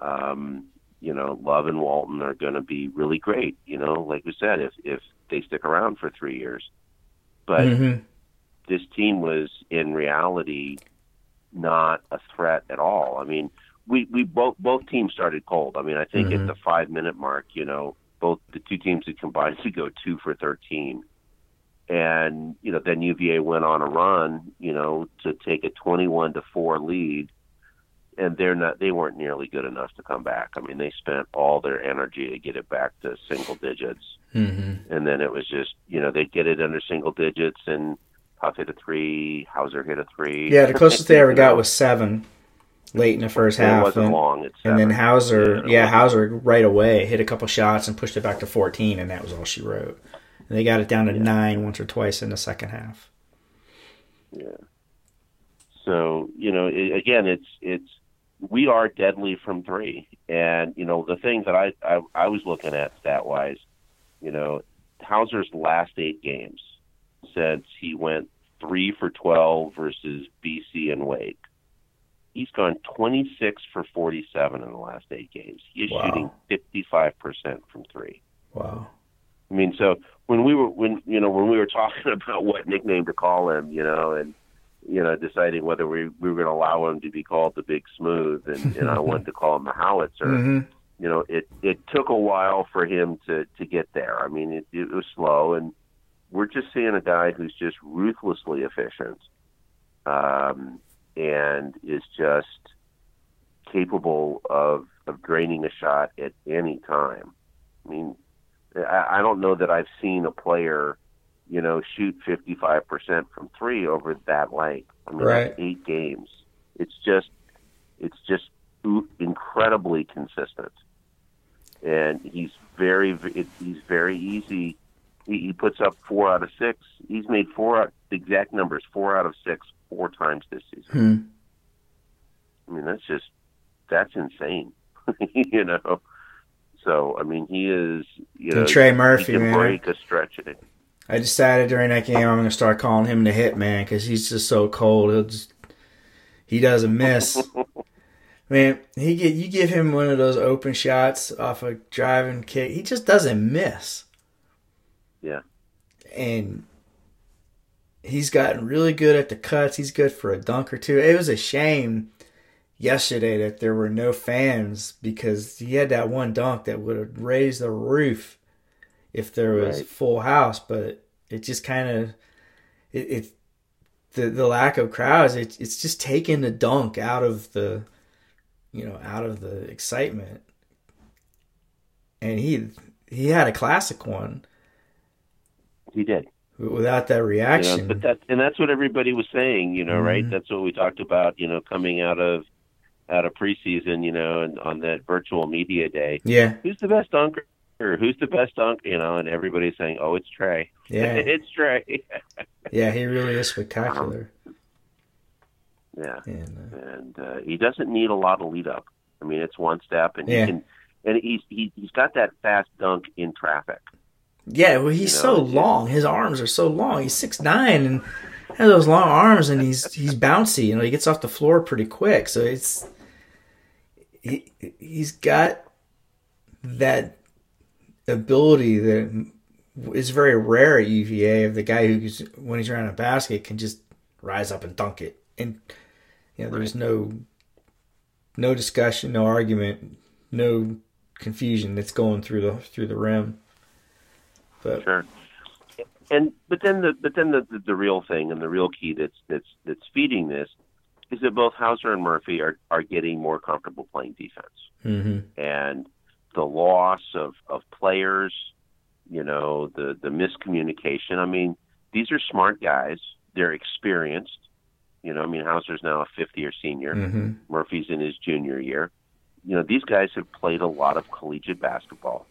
Um, 0.01 0.65
you 1.01 1.13
know, 1.13 1.39
Love 1.41 1.67
and 1.67 1.79
Walton 1.79 2.21
are 2.21 2.33
going 2.33 2.55
to 2.55 2.61
be 2.61 2.89
really 2.89 3.19
great. 3.19 3.57
You 3.65 3.77
know, 3.77 3.93
like 3.93 4.25
we 4.25 4.35
said, 4.39 4.59
if 4.59 4.73
if 4.83 4.99
they 5.29 5.41
stick 5.41 5.65
around 5.65 5.97
for 5.97 6.09
three 6.09 6.37
years, 6.37 6.69
but 7.45 7.61
mm-hmm. 7.61 8.01
this 8.67 8.81
team 8.95 9.21
was 9.21 9.49
in 9.69 9.93
reality 9.93 10.77
not 11.53 12.01
a 12.11 12.19
threat 12.35 12.63
at 12.69 12.79
all. 12.79 13.17
I 13.19 13.23
mean, 13.23 13.49
we 13.89 14.07
we 14.11 14.23
both 14.23 14.55
both 14.59 14.87
teams 14.87 15.11
started 15.11 15.45
cold. 15.45 15.75
I 15.75 15.81
mean, 15.81 15.97
I 15.97 16.05
think 16.05 16.29
mm-hmm. 16.29 16.43
at 16.43 16.47
the 16.47 16.55
five 16.63 16.89
minute 16.89 17.17
mark, 17.17 17.47
you 17.53 17.65
know, 17.65 17.97
both 18.21 18.39
the 18.53 18.59
two 18.59 18.77
teams 18.77 19.05
had 19.05 19.19
combined 19.19 19.57
to 19.63 19.71
go 19.71 19.89
two 20.05 20.19
for 20.19 20.35
thirteen, 20.35 21.03
and 21.89 22.55
you 22.61 22.71
know 22.71 22.79
then 22.79 23.01
UVA 23.01 23.39
went 23.39 23.65
on 23.65 23.81
a 23.81 23.87
run, 23.87 24.51
you 24.59 24.71
know, 24.71 25.09
to 25.23 25.33
take 25.33 25.63
a 25.63 25.71
twenty 25.71 26.07
one 26.07 26.33
to 26.33 26.43
four 26.53 26.79
lead, 26.79 27.31
and 28.17 28.37
they're 28.37 28.53
not 28.53 28.79
they 28.79 28.91
weren't 28.91 29.17
nearly 29.17 29.47
good 29.47 29.65
enough 29.65 29.91
to 29.95 30.03
come 30.03 30.21
back. 30.23 30.51
I 30.55 30.61
mean, 30.61 30.77
they 30.77 30.93
spent 30.95 31.27
all 31.33 31.59
their 31.59 31.83
energy 31.83 32.29
to 32.29 32.37
get 32.37 32.55
it 32.55 32.69
back 32.69 32.91
to 33.01 33.17
single 33.27 33.55
digits, 33.55 34.05
mm-hmm. 34.35 34.93
and 34.93 35.07
then 35.07 35.19
it 35.19 35.31
was 35.31 35.49
just 35.49 35.73
you 35.87 35.99
know 35.99 36.11
they 36.11 36.25
get 36.25 36.47
it 36.47 36.61
under 36.61 36.79
single 36.79 37.11
digits 37.11 37.61
and. 37.65 37.97
Huff 38.41 38.55
hit 38.55 38.69
a 38.69 38.73
three. 38.85 39.45
Hauser 39.53 39.83
hit 39.83 39.99
a 39.99 40.05
three. 40.15 40.49
Yeah, 40.49 40.65
the 40.67 40.73
closest 40.73 41.09
they 41.09 41.19
ever 41.19 41.33
got 41.33 41.57
was 41.57 41.69
seven 41.69 42.25
late 42.93 43.15
in 43.15 43.21
the 43.21 43.29
first 43.29 43.57
half. 43.57 43.81
It 43.81 43.83
wasn't 43.83 44.05
and, 44.05 44.13
long. 44.13 44.49
and 44.63 44.79
then 44.79 44.89
Hauser, 44.89 45.63
yeah, 45.67 45.85
yeah 45.85 45.87
Hauser 45.87 46.27
right 46.27 46.65
away 46.65 47.05
hit 47.05 47.19
a 47.19 47.25
couple 47.25 47.47
shots 47.47 47.87
and 47.87 47.97
pushed 47.97 48.17
it 48.17 48.23
back 48.23 48.39
to 48.39 48.47
14, 48.47 48.99
and 48.99 49.09
that 49.09 49.21
was 49.21 49.33
all 49.33 49.45
she 49.45 49.61
wrote. 49.61 50.01
And 50.47 50.57
they 50.57 50.63
got 50.63 50.79
it 50.79 50.87
down 50.87 51.05
to 51.05 51.13
yeah. 51.13 51.23
nine 51.23 51.63
once 51.63 51.79
or 51.79 51.85
twice 51.85 52.21
in 52.21 52.29
the 52.29 52.37
second 52.37 52.69
half. 52.69 53.09
Yeah. 54.31 54.57
So 55.85 56.29
you 56.37 56.51
know, 56.51 56.67
it, 56.67 56.95
again, 56.95 57.25
it's 57.25 57.47
it's 57.61 57.89
we 58.39 58.67
are 58.67 58.87
deadly 58.87 59.37
from 59.43 59.63
three, 59.63 60.07
and 60.27 60.73
you 60.77 60.85
know 60.85 61.03
the 61.07 61.15
thing 61.15 61.43
that 61.45 61.55
I 61.55 61.73
I, 61.81 62.01
I 62.13 62.27
was 62.27 62.41
looking 62.45 62.73
at 62.73 62.93
stat 62.99 63.25
wise, 63.25 63.57
you 64.21 64.31
know, 64.31 64.61
Hauser's 65.01 65.49
last 65.53 65.93
eight 65.97 66.21
games 66.21 66.61
since 67.33 67.65
he 67.79 67.95
went 67.95 68.29
three 68.59 68.91
for 68.91 69.09
twelve 69.09 69.73
versus 69.75 70.27
BC 70.43 70.91
and 70.91 71.07
Wake 71.07 71.39
he's 72.39 72.49
gone 72.55 72.75
26 72.95 73.61
for 73.73 73.83
47 73.93 74.63
in 74.63 74.71
the 74.71 74.77
last 74.77 75.05
eight 75.11 75.29
games. 75.31 75.61
He 75.73 75.83
is 75.83 75.91
Wow. 75.91 76.01
shooting 76.05 76.29
55 76.47 77.19
percent 77.19 77.63
from 77.71 77.83
three. 77.91 78.21
Wow. 78.53 78.87
I 79.51 79.53
mean, 79.55 79.73
so 79.77 79.95
when 80.27 80.43
we 80.45 80.55
were 80.55 80.69
when 80.69 81.01
you 81.05 81.19
know 81.19 81.29
when 81.29 81.49
we 81.49 81.57
were 81.57 81.65
talking 81.81 82.11
about 82.13 82.45
what 82.45 82.67
nickname 82.67 83.05
to 83.05 83.13
call 83.13 83.49
him, 83.49 83.71
you 83.71 83.83
know, 83.83 84.13
and 84.13 84.33
you 84.87 85.03
know 85.03 85.15
deciding 85.17 85.65
whether 85.65 85.85
we 85.87 86.07
we 86.21 86.29
were 86.29 86.35
going 86.35 86.45
to 86.45 86.51
allow 86.51 86.87
him 86.87 87.01
to 87.01 87.11
be 87.11 87.23
called 87.23 87.55
the 87.55 87.63
Big 87.63 87.83
Smooth, 87.97 88.43
and, 88.47 88.75
and 88.77 88.89
I 88.89 88.99
wanted 88.99 89.25
to 89.25 89.33
call 89.33 89.57
him 89.57 89.65
the 89.65 89.73
Howitzer. 89.73 90.29
hmm 90.41 90.59
You 90.97 91.09
know, 91.09 91.23
it 91.27 91.45
it 91.61 91.77
took 91.93 92.07
a 92.09 92.15
while 92.31 92.67
for 92.71 92.85
him 92.85 93.17
to 93.27 93.45
to 93.57 93.65
get 93.65 93.89
there. 93.93 94.17
I 94.23 94.27
mean, 94.29 94.53
it, 94.53 94.65
it 94.71 94.89
was 94.91 95.05
slow, 95.15 95.55
and 95.55 95.73
we're 96.31 96.45
just 96.47 96.67
seeing 96.73 96.95
a 96.95 97.01
guy 97.01 97.31
who's 97.31 97.53
just 97.59 97.77
ruthlessly 97.83 98.61
efficient, 98.61 99.19
um, 100.05 100.79
and 101.19 101.75
is 101.83 102.01
just 102.17 102.47
capable 103.71 104.41
of 104.49 104.87
of 105.05 105.21
draining 105.21 105.65
a 105.65 105.69
shot 105.69 106.11
at 106.17 106.31
any 106.47 106.79
time. 106.87 107.33
I 107.85 107.89
mean, 107.89 108.15
I, 108.75 109.05
I 109.11 109.21
don't 109.21 109.39
know 109.41 109.55
that 109.55 109.69
I've 109.69 109.87
seen 110.01 110.25
a 110.25 110.31
player, 110.31 110.97
you 111.49 111.61
know, 111.61 111.81
shoot 111.95 112.15
55% 112.27 113.25
from 113.33 113.49
three 113.57 113.87
over 113.87 114.15
that 114.27 114.53
length. 114.53 114.91
I 115.07 115.11
mean, 115.11 115.21
Right. 115.21 115.55
eight 115.57 115.83
games. 115.83 116.29
It's 116.79 116.93
just, 117.03 117.29
it's 117.99 118.17
just 118.27 118.49
incredibly 119.19 120.03
consistent, 120.03 120.71
and 121.83 122.21
he's 122.21 122.51
very, 122.77 123.17
he's 123.59 123.81
very 123.87 124.17
easy. 124.17 124.77
He, 125.25 125.39
he 125.39 125.53
puts 125.53 125.81
up 125.81 125.97
four 126.07 126.31
out 126.31 126.43
of 126.43 126.51
six. 126.59 126.79
He's 127.07 127.27
made 127.27 127.47
four 127.49 127.81
out, 127.81 127.93
the 128.09 128.15
exact 128.15 128.53
numbers, 128.53 128.83
four 128.93 129.17
out 129.17 129.25
of 129.25 129.33
six, 129.43 129.65
four 129.89 130.09
times 130.09 130.45
this 130.49 130.63
season. 130.73 130.91
Hmm. 132.67 132.71
I 132.71 132.75
mean, 132.75 132.85
that's 132.85 133.05
just 133.07 133.25
that's 133.89 134.15
insane, 134.15 134.71
you 135.33 135.63
know. 135.63 136.01
So 136.83 137.17
I 137.19 137.23
mean, 137.23 137.47
he 137.47 137.69
is 137.69 138.05
you 138.37 138.51
know 138.53 138.59
And 138.61 138.67
Trey 138.67 138.91
he 138.91 138.95
Murphy, 138.95 139.33
can 139.33 139.41
man. 139.41 139.53
break 139.57 139.87
a 139.87 139.95
stretch 139.95 140.37
of 140.37 140.47
it. 140.47 140.61
I 141.07 141.17
decided 141.17 141.69
during 141.69 141.89
that 141.89 142.05
game 142.05 142.17
I'm 142.17 142.37
going 142.37 142.43
to 142.43 142.51
start 142.51 142.77
calling 142.77 143.07
him 143.07 143.23
the 143.23 143.31
hitman 143.31 143.83
because 143.83 144.05
he's 144.05 144.29
just 144.29 144.47
so 144.47 144.69
cold. 144.69 145.11
He'll 145.11 145.23
just 145.23 145.53
he 146.45 146.59
doesn't 146.59 146.95
miss. 146.95 147.47
Man, 148.49 148.79
he 148.95 149.15
get 149.15 149.33
you 149.35 149.47
give 149.47 149.69
him 149.69 149.91
one 149.91 150.09
of 150.09 150.17
those 150.17 150.35
open 150.37 150.73
shots 150.73 151.31
off 151.31 151.61
a 151.61 151.75
driving 151.91 152.43
kick, 152.43 152.71
he 152.71 152.81
just 152.81 153.05
doesn't 153.05 153.51
miss. 153.51 154.05
Yeah. 155.21 155.41
And 156.15 156.63
he's 158.09 158.29
gotten 158.29 158.65
really 158.67 158.93
good 158.93 159.15
at 159.15 159.29
the 159.29 159.35
cuts. 159.35 159.77
He's 159.77 159.91
good 159.91 160.11
for 160.11 160.31
a 160.33 160.41
dunk 160.41 160.73
or 160.73 160.77
two. 160.77 160.99
It 160.99 161.17
was 161.17 161.29
a 161.29 161.37
shame 161.37 162.11
yesterday 162.77 163.37
that 163.39 163.59
there 163.61 163.75
were 163.75 163.89
no 163.89 164.13
fans 164.13 164.93
because 165.01 165.59
he 165.59 165.75
had 165.75 165.89
that 165.89 166.09
one 166.09 166.33
dunk 166.33 166.65
that 166.65 166.81
would 166.81 166.97
have 166.97 167.19
raised 167.19 167.61
the 167.61 167.71
roof 167.71 168.39
if 169.13 169.33
there 169.33 169.53
was 169.55 169.81
Right. 169.81 169.87
full 169.87 170.21
house, 170.21 170.59
but 170.59 171.05
it 171.29 171.39
just 171.39 171.63
kind 171.63 171.89
of 171.89 172.09
it, 172.93 172.99
it 173.11 173.27
the 174.13 174.29
the 174.29 174.47
lack 174.47 174.77
of 174.77 174.91
crowds. 174.91 175.35
It, 175.35 175.59
it's 175.61 175.81
just 175.81 176.01
taking 176.01 176.41
the 176.41 176.51
dunk 176.51 176.97
out 176.97 177.23
of 177.23 177.53
the 177.53 177.83
you 178.73 178.85
know 178.85 178.99
out 179.03 179.25
of 179.25 179.41
the 179.41 179.61
excitement. 179.69 180.41
And 182.21 182.39
he 182.39 182.69
he 183.07 183.27
had 183.29 183.47
a 183.47 183.51
classic 183.51 184.05
one 184.05 184.45
He 185.93 186.03
did. 186.03 186.29
Without 186.59 187.07
that 187.07 187.15
You 187.15 187.21
know, 187.21 187.25
reaction. 187.27 187.87
but 187.87 188.01
that 188.01 188.19
and 188.29 188.39
that's 188.39 188.59
what 188.59 188.69
everybody 188.69 189.13
was 189.13 189.27
saying, 189.33 189.73
you 189.75 189.83
know, 189.85 189.99
right? 189.99 190.23
Mhm. 190.25 190.29
That's 190.29 190.49
what 190.51 190.61
we 190.61 190.71
talked 190.71 190.99
about, 190.99 191.39
you 191.39 191.47
know, 191.47 191.61
coming 191.61 192.01
out 192.01 192.19
of 192.19 192.45
out 193.09 193.25
of 193.25 193.33
preseason, 193.33 194.03
you 194.03 194.11
know, 194.11 194.41
and 194.41 194.59
on 194.59 194.79
that 194.81 195.01
virtual 195.07 195.47
media 195.47 195.89
day. 195.89 196.19
yeah, 196.23 196.53
Who's 196.61 196.77
the 196.77 196.87
best 196.87 197.09
dunker? 197.11 197.45
Who's 197.79 198.17
the 198.19 198.27
best 198.27 198.55
dunk? 198.55 198.81
You 198.83 198.97
know, 198.97 199.15
and 199.17 199.29
everybody's 199.29 199.77
saying, 199.77 199.99
"Oh, 200.01 200.15
it's 200.15 200.29
Trey. 200.29 200.69
yeah, 200.89 201.13
it's 201.13 201.49
Trey." 201.49 202.03
yeah. 202.73 202.91
He 202.91 203.05
really 203.05 203.33
is 203.35 203.49
spectacular. 203.49 204.29
yeah. 205.97 206.19
And 206.25 206.57
uh, 206.73 206.77
and 206.91 207.19
uh, 207.19 207.37
he 207.45 207.55
doesn't 207.57 207.87
need 207.91 208.09
a 208.09 208.15
lot 208.15 208.41
of 208.41 208.51
lead 208.51 208.67
up. 208.67 208.85
I 209.21 209.25
mean, 209.25 209.39
it's 209.41 209.57
one 209.57 209.79
step, 209.85 210.17
and 210.17 210.27
Yeah. 210.29 210.41
he 210.45 210.51
can, 210.51 210.63
and 211.05 211.17
he's 211.23 211.41
he, 211.49 211.71
he's 211.75 211.91
got 211.91 212.13
that 212.15 212.31
fast 212.41 212.69
dunk 212.79 213.05
in 213.17 213.33
traffic. 213.33 213.79
Yeah, 214.51 214.77
well, 214.77 214.87
he's 214.89 215.01
You 215.01 215.07
so 215.07 215.27
know, 215.37 215.41
it's- 215.43 215.53
long. 215.53 215.87
His 215.87 216.05
arms 216.05 216.41
are 216.41 216.47
so 216.47 216.67
long. 216.67 217.01
He's 217.03 217.13
six 217.13 217.41
nine 217.41 217.85
and 217.85 218.01
has 218.57 218.67
those 218.69 218.87
long 218.87 219.07
arms, 219.07 219.49
and 219.49 219.61
he's 219.61 219.93
he's 219.93 220.15
bouncy. 220.15 220.65
You 220.65 220.75
know, 220.75 220.81
he 220.83 220.89
gets 220.91 221.07
off 221.07 221.21
the 221.21 221.27
floor 221.27 221.61
pretty 221.61 221.85
quick. 221.85 222.27
So 222.27 222.41
it's 222.41 222.87
he 224.21 224.51
he's 224.79 225.11
got 225.11 225.61
that 226.63 227.17
ability 228.07 228.79
that 228.79 229.25
is 229.93 230.09
very 230.09 230.35
rare 230.35 230.79
at 230.79 230.87
UVA 230.87 231.43
of 231.45 231.55
the 231.55 231.63
guy 231.63 231.87
who 231.87 232.09
when 232.37 232.59
he's 232.59 232.69
around 232.69 232.89
a 232.89 232.93
basket 232.93 233.43
can 233.43 233.57
just 233.57 233.79
rise 234.21 234.51
up 234.51 234.63
and 234.65 234.75
dunk 234.75 235.01
it 235.01 235.21
and 235.37 235.59
you 236.35 236.43
know 236.43 236.51
there's 236.51 236.75
no 236.75 237.13
no 238.35 238.53
discussion 238.53 239.13
no 239.13 239.25
argument 239.25 239.95
no 240.31 240.75
confusion 241.19 241.75
that's 241.75 241.91
going 241.93 242.21
through 242.21 242.41
the 242.41 242.55
through 242.57 242.87
the 242.87 242.97
rim 242.97 243.39
but 244.63 244.83
Sure. 244.83 245.05
And 246.11 246.33
but 246.47 246.61
then 246.63 246.81
the 246.81 246.93
but 246.99 247.13
then 247.15 247.31
the, 247.31 247.45
the 247.49 247.59
the 247.59 247.75
real 247.75 248.01
thing 248.01 248.31
and 248.31 248.41
the 248.41 248.49
real 248.49 248.69
key 248.69 248.93
that's 248.93 249.15
that's 249.27 249.45
that's 249.65 249.81
feeding 249.93 250.27
this 250.27 250.49
is 251.11 251.19
that 251.21 251.35
both 251.35 251.53
Hauser 251.53 251.93
and 251.93 252.01
Murphy 252.01 252.41
are 252.41 252.57
are 252.71 252.81
getting 252.81 253.19
more 253.21 253.39
comfortable 253.39 253.87
playing 253.91 254.13
defense. 254.13 254.47
mhm. 254.83 255.23
and 255.37 255.87
the 256.35 256.43
loss 256.45 257.01
of, 257.15 257.33
of 257.47 257.63
players, 257.71 258.33
you 259.09 259.23
know, 259.23 259.67
the, 259.75 259.97
the 259.99 260.09
miscommunication. 260.09 261.17
I 261.17 261.25
mean, 261.25 261.57
these 261.91 262.11
are 262.11 262.19
smart 262.19 262.61
guys. 262.61 262.99
They're 263.33 263.51
experienced. 263.51 264.37
You 265.01 265.13
know, 265.13 265.21
I 265.23 265.25
mean, 265.25 265.43
Hauser's 265.43 265.81
now 265.83 266.01
a 266.01 266.05
fifth 266.15 266.35
year 266.37 266.51
senior. 266.61 266.93
Mhm. 266.93 267.37
Murphy's 267.49 267.87
in 267.89 267.99
his 267.99 268.15
junior 268.17 268.59
year. 268.59 268.91
You 269.43 269.55
know, 269.55 269.63
these 269.63 269.83
guys 269.83 270.09
have 270.15 270.31
played 270.33 270.61
a 270.61 270.67
lot 270.67 270.97
of 270.97 271.09
collegiate 271.11 271.59
basketball 271.59 272.27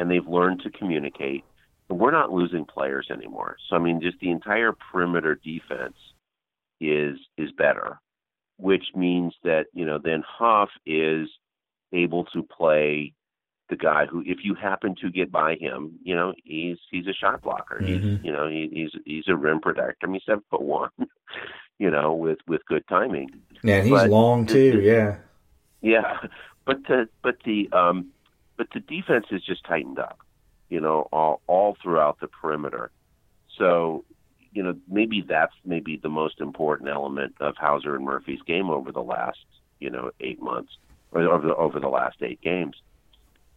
and 0.00 0.10
they've 0.10 0.26
learned 0.26 0.62
to 0.62 0.70
communicate. 0.70 1.44
And 1.88 1.98
we're 2.00 2.10
not 2.10 2.32
losing 2.32 2.64
players 2.64 3.08
anymore. 3.12 3.56
So, 3.68 3.76
I 3.76 3.78
mean, 3.78 4.00
just 4.00 4.18
the 4.20 4.30
entire 4.30 4.72
perimeter 4.72 5.34
defense 5.44 5.96
is 6.80 7.18
is 7.36 7.52
better, 7.52 8.00
which 8.56 8.84
means 8.96 9.34
that, 9.44 9.66
you 9.74 9.84
know, 9.84 9.98
then 10.02 10.22
Huff 10.26 10.70
is 10.86 11.28
able 11.92 12.24
to 12.26 12.42
play 12.42 13.12
the 13.68 13.76
guy 13.76 14.06
who, 14.06 14.22
if 14.26 14.38
you 14.42 14.54
happen 14.54 14.96
to 15.00 15.10
get 15.10 15.30
by 15.30 15.54
him, 15.56 15.98
you 16.02 16.14
know, 16.14 16.32
he's 16.44 16.78
he's 16.90 17.06
a 17.06 17.12
shot 17.12 17.42
blocker. 17.42 17.80
He's 17.84 18.00
Mhm. 18.02 18.24
you 18.24 18.32
know 18.32 18.48
he, 18.48 18.68
he's 18.72 18.90
he's 19.04 19.28
a 19.28 19.36
rim 19.36 19.60
protector. 19.60 19.96
I 20.02 20.06
mean, 20.06 20.14
he's 20.14 20.24
seven 20.26 20.42
foot 20.50 20.62
one, 20.62 20.90
you 21.78 21.90
know, 21.90 22.14
with 22.14 22.38
with 22.48 22.64
good 22.66 22.84
timing. 22.88 23.30
yeah 23.62 23.82
he's 23.82 23.90
But 23.92 24.10
long 24.10 24.46
too 24.46 24.80
yeah 24.80 25.18
Yeah, 25.82 26.18
but 26.64 26.78
the 26.88 27.08
but 27.22 27.36
the 27.44 27.68
um 27.72 28.12
but 28.60 28.68
the 28.74 28.80
defense 28.80 29.26
is 29.32 29.42
just 29.44 29.64
tightened 29.66 29.98
up, 29.98 30.18
you 30.68 30.82
know, 30.82 31.08
all 31.12 31.42
all 31.48 31.76
throughout 31.82 32.18
the 32.20 32.28
perimeter. 32.28 32.92
So, 33.58 34.04
you 34.52 34.62
know, 34.62 34.74
maybe 34.88 35.24
that's 35.26 35.54
maybe 35.64 35.98
the 36.02 36.10
most 36.10 36.40
important 36.40 36.90
element 36.90 37.34
of 37.40 37.56
Hauser 37.58 37.96
and 37.96 38.04
Murphy's 38.04 38.42
game 38.46 38.70
over 38.70 38.92
the 38.92 39.00
last, 39.02 39.38
you 39.80 39.90
know, 39.90 40.10
eight 40.20 40.42
months 40.42 40.72
or 41.12 41.22
over 41.22 41.48
the 41.48 41.56
over 41.56 41.80
the 41.80 41.88
last 41.88 42.16
eight 42.22 42.42
games. 42.42 42.76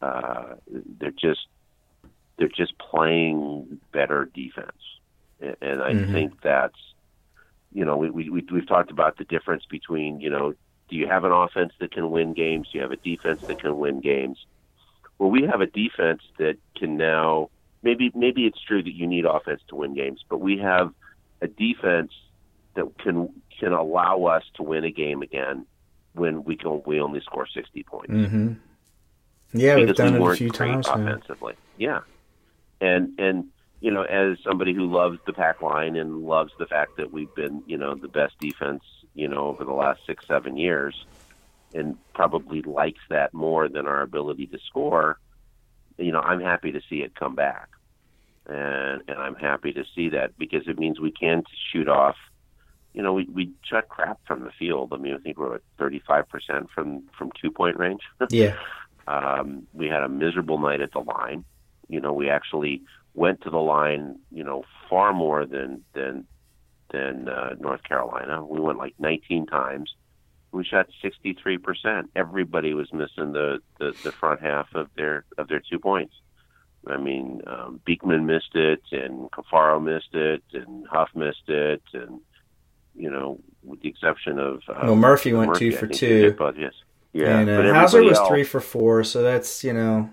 Uh, 0.01 0.55
they're 0.99 1.11
just 1.11 1.41
they're 2.37 2.49
just 2.49 2.73
playing 2.79 3.79
better 3.93 4.29
defense, 4.33 4.71
and, 5.41 5.57
and 5.61 5.81
I 5.83 5.95
Mhm. 5.95 6.11
think 6.11 6.33
that's 6.43 6.79
you 7.71 7.85
know 7.85 7.97
we 7.97 8.09
we 8.11 8.29
we've 8.51 8.67
talked 8.67 8.91
about 8.91 9.17
the 9.17 9.25
difference 9.25 9.63
between 9.69 10.19
you 10.21 10.29
know 10.29 10.53
do 10.89 10.95
you 10.97 11.07
have 11.07 11.25
an 11.25 11.31
offense 11.31 11.73
that 11.79 11.91
can 11.91 12.11
win 12.11 12.33
games? 12.33 12.69
Do 12.71 12.77
you 12.77 12.83
have 12.83 12.91
a 12.91 12.97
defense 12.97 13.41
that 13.47 13.59
can 13.59 13.77
win 13.77 14.01
games? 14.01 14.39
Well, 15.19 15.29
we 15.29 15.43
have 15.43 15.61
a 15.61 15.67
defense 15.67 16.21
that 16.37 16.57
can 16.75 16.97
now 16.97 17.49
maybe 17.81 18.11
maybe 18.15 18.45
it's 18.45 18.61
true 18.61 18.81
that 18.81 18.93
you 18.93 19.07
need 19.07 19.25
offense 19.25 19.61
to 19.69 19.75
win 19.75 19.93
games, 19.93 20.23
but 20.29 20.39
we 20.39 20.57
have 20.59 20.93
a 21.41 21.47
defense 21.47 22.11
that 22.75 22.97
can 22.99 23.29
can 23.59 23.73
allow 23.73 24.25
us 24.25 24.43
to 24.55 24.63
win 24.63 24.83
a 24.83 24.91
game 24.91 25.21
again 25.21 25.65
when 26.13 26.43
we 26.43 26.55
can 26.55 26.81
we 26.85 26.99
only 26.99 27.21
score 27.21 27.47
sixty 27.47 27.83
points. 27.83 28.11
Hmm 28.11 28.53
yeah 29.53 29.75
we've 29.75 29.95
done 29.95 30.19
we 30.19 30.29
it 30.29 30.33
a 30.33 30.35
few 30.35 30.49
times 30.49 30.87
now 30.87 30.93
offensively. 30.93 31.53
Yeah, 31.77 32.01
and 32.81 33.17
and 33.19 33.45
you 33.79 33.91
know, 33.91 34.03
as 34.03 34.37
somebody 34.43 34.73
who 34.73 34.91
loves 34.91 35.19
the 35.25 35.33
pack 35.33 35.61
line 35.61 35.95
and 35.95 36.23
loves 36.23 36.51
the 36.57 36.65
fact 36.65 36.97
that 36.97 37.11
we've 37.11 37.33
been 37.35 37.63
you 37.65 37.77
know 37.77 37.95
the 37.95 38.07
best 38.07 38.37
defense 38.39 38.83
you 39.13 39.27
know 39.27 39.47
over 39.47 39.63
the 39.63 39.73
last 39.73 40.01
six 40.05 40.25
seven 40.27 40.57
years, 40.57 41.05
and 41.73 41.97
probably 42.13 42.61
likes 42.61 43.01
that 43.09 43.33
more 43.33 43.67
than 43.67 43.87
our 43.87 44.01
ability 44.01 44.47
to 44.47 44.59
score. 44.67 45.19
You 45.97 46.11
know, 46.11 46.19
I'm 46.21 46.41
happy 46.41 46.71
to 46.71 46.81
see 46.89 46.97
it 46.97 47.15
come 47.15 47.35
back, 47.35 47.69
and 48.47 49.01
and 49.07 49.17
I'm 49.19 49.35
happy 49.35 49.73
to 49.73 49.83
see 49.95 50.09
that 50.09 50.37
because 50.37 50.67
it 50.67 50.77
means 50.79 50.99
we 50.99 51.11
can 51.11 51.43
shoot 51.71 51.87
off 51.87 52.15
you 52.93 53.01
know, 53.01 53.13
we 53.13 53.25
we 53.25 53.51
shot 53.63 53.89
crap 53.89 54.19
from 54.25 54.43
the 54.43 54.51
field. 54.57 54.93
I 54.93 54.97
mean, 54.97 55.15
I 55.15 55.17
think 55.17 55.37
we 55.37 55.45
we're 55.45 55.55
at 55.55 55.61
35 55.79 56.29
percent 56.29 56.69
from 56.73 57.03
from 57.17 57.31
two 57.41 57.51
point 57.51 57.77
range. 57.77 58.01
Yeah. 58.29 58.55
um, 59.07 59.67
we 59.73 59.87
had 59.87 60.03
a 60.03 60.09
miserable 60.09 60.59
night 60.59 60.81
at 60.81 60.93
the 60.93 60.99
line. 60.99 61.43
You 61.89 61.99
know, 61.99 62.13
we 62.13 62.29
actually 62.29 62.83
went 63.15 63.41
to 63.41 63.49
the 63.49 63.57
line. 63.57 64.19
You 64.31 64.43
know, 64.43 64.63
far 64.89 65.11
more 65.11 65.45
than 65.45 65.83
than 65.93 66.25
than 66.91 67.27
uh, 67.27 67.55
North 67.59 67.83
Carolina. 67.83 68.45
We 68.45 68.59
went 68.59 68.77
like 68.77 68.93
19 68.99 69.47
times. 69.47 69.95
We 70.53 70.63
shot 70.63 70.87
63 71.01 71.57
percent. 71.57 72.11
Everybody 72.15 72.73
was 72.75 72.93
missing 72.93 73.33
the, 73.33 73.59
the 73.79 73.93
the 74.03 74.11
front 74.11 74.39
half 74.41 74.67
of 74.75 74.87
their 74.95 75.25
of 75.37 75.47
their 75.47 75.59
two 75.67 75.79
points. 75.79 76.13
I 76.87 76.97
mean, 76.97 77.41
um, 77.47 77.79
Beekman 77.85 78.25
missed 78.25 78.53
it, 78.55 78.81
and 78.91 79.31
Caffaro 79.31 79.81
missed 79.83 80.13
it, 80.13 80.43
and 80.53 80.85
Huff 80.87 81.09
missed 81.15 81.47
it, 81.49 81.81
and 81.93 82.19
you 82.95 83.09
know, 83.09 83.39
with 83.63 83.81
the 83.81 83.89
exception 83.89 84.37
of 84.37 84.61
uh, 84.69 84.81
well, 84.83 84.95
Murphy 84.95 85.33
went 85.33 85.49
Murphy, 85.49 85.71
two 85.71 85.75
for 85.75 85.87
two, 85.87 86.35
but 86.37 86.57
yes, 86.59 86.73
yeah. 87.13 87.39
and 87.39 87.49
uh, 87.49 87.73
Hauser 87.73 88.03
was 88.03 88.19
else- 88.19 88.27
three 88.27 88.43
for 88.43 88.59
four. 88.59 89.03
So 89.03 89.23
that's 89.23 89.63
you 89.63 89.73
know, 89.73 90.09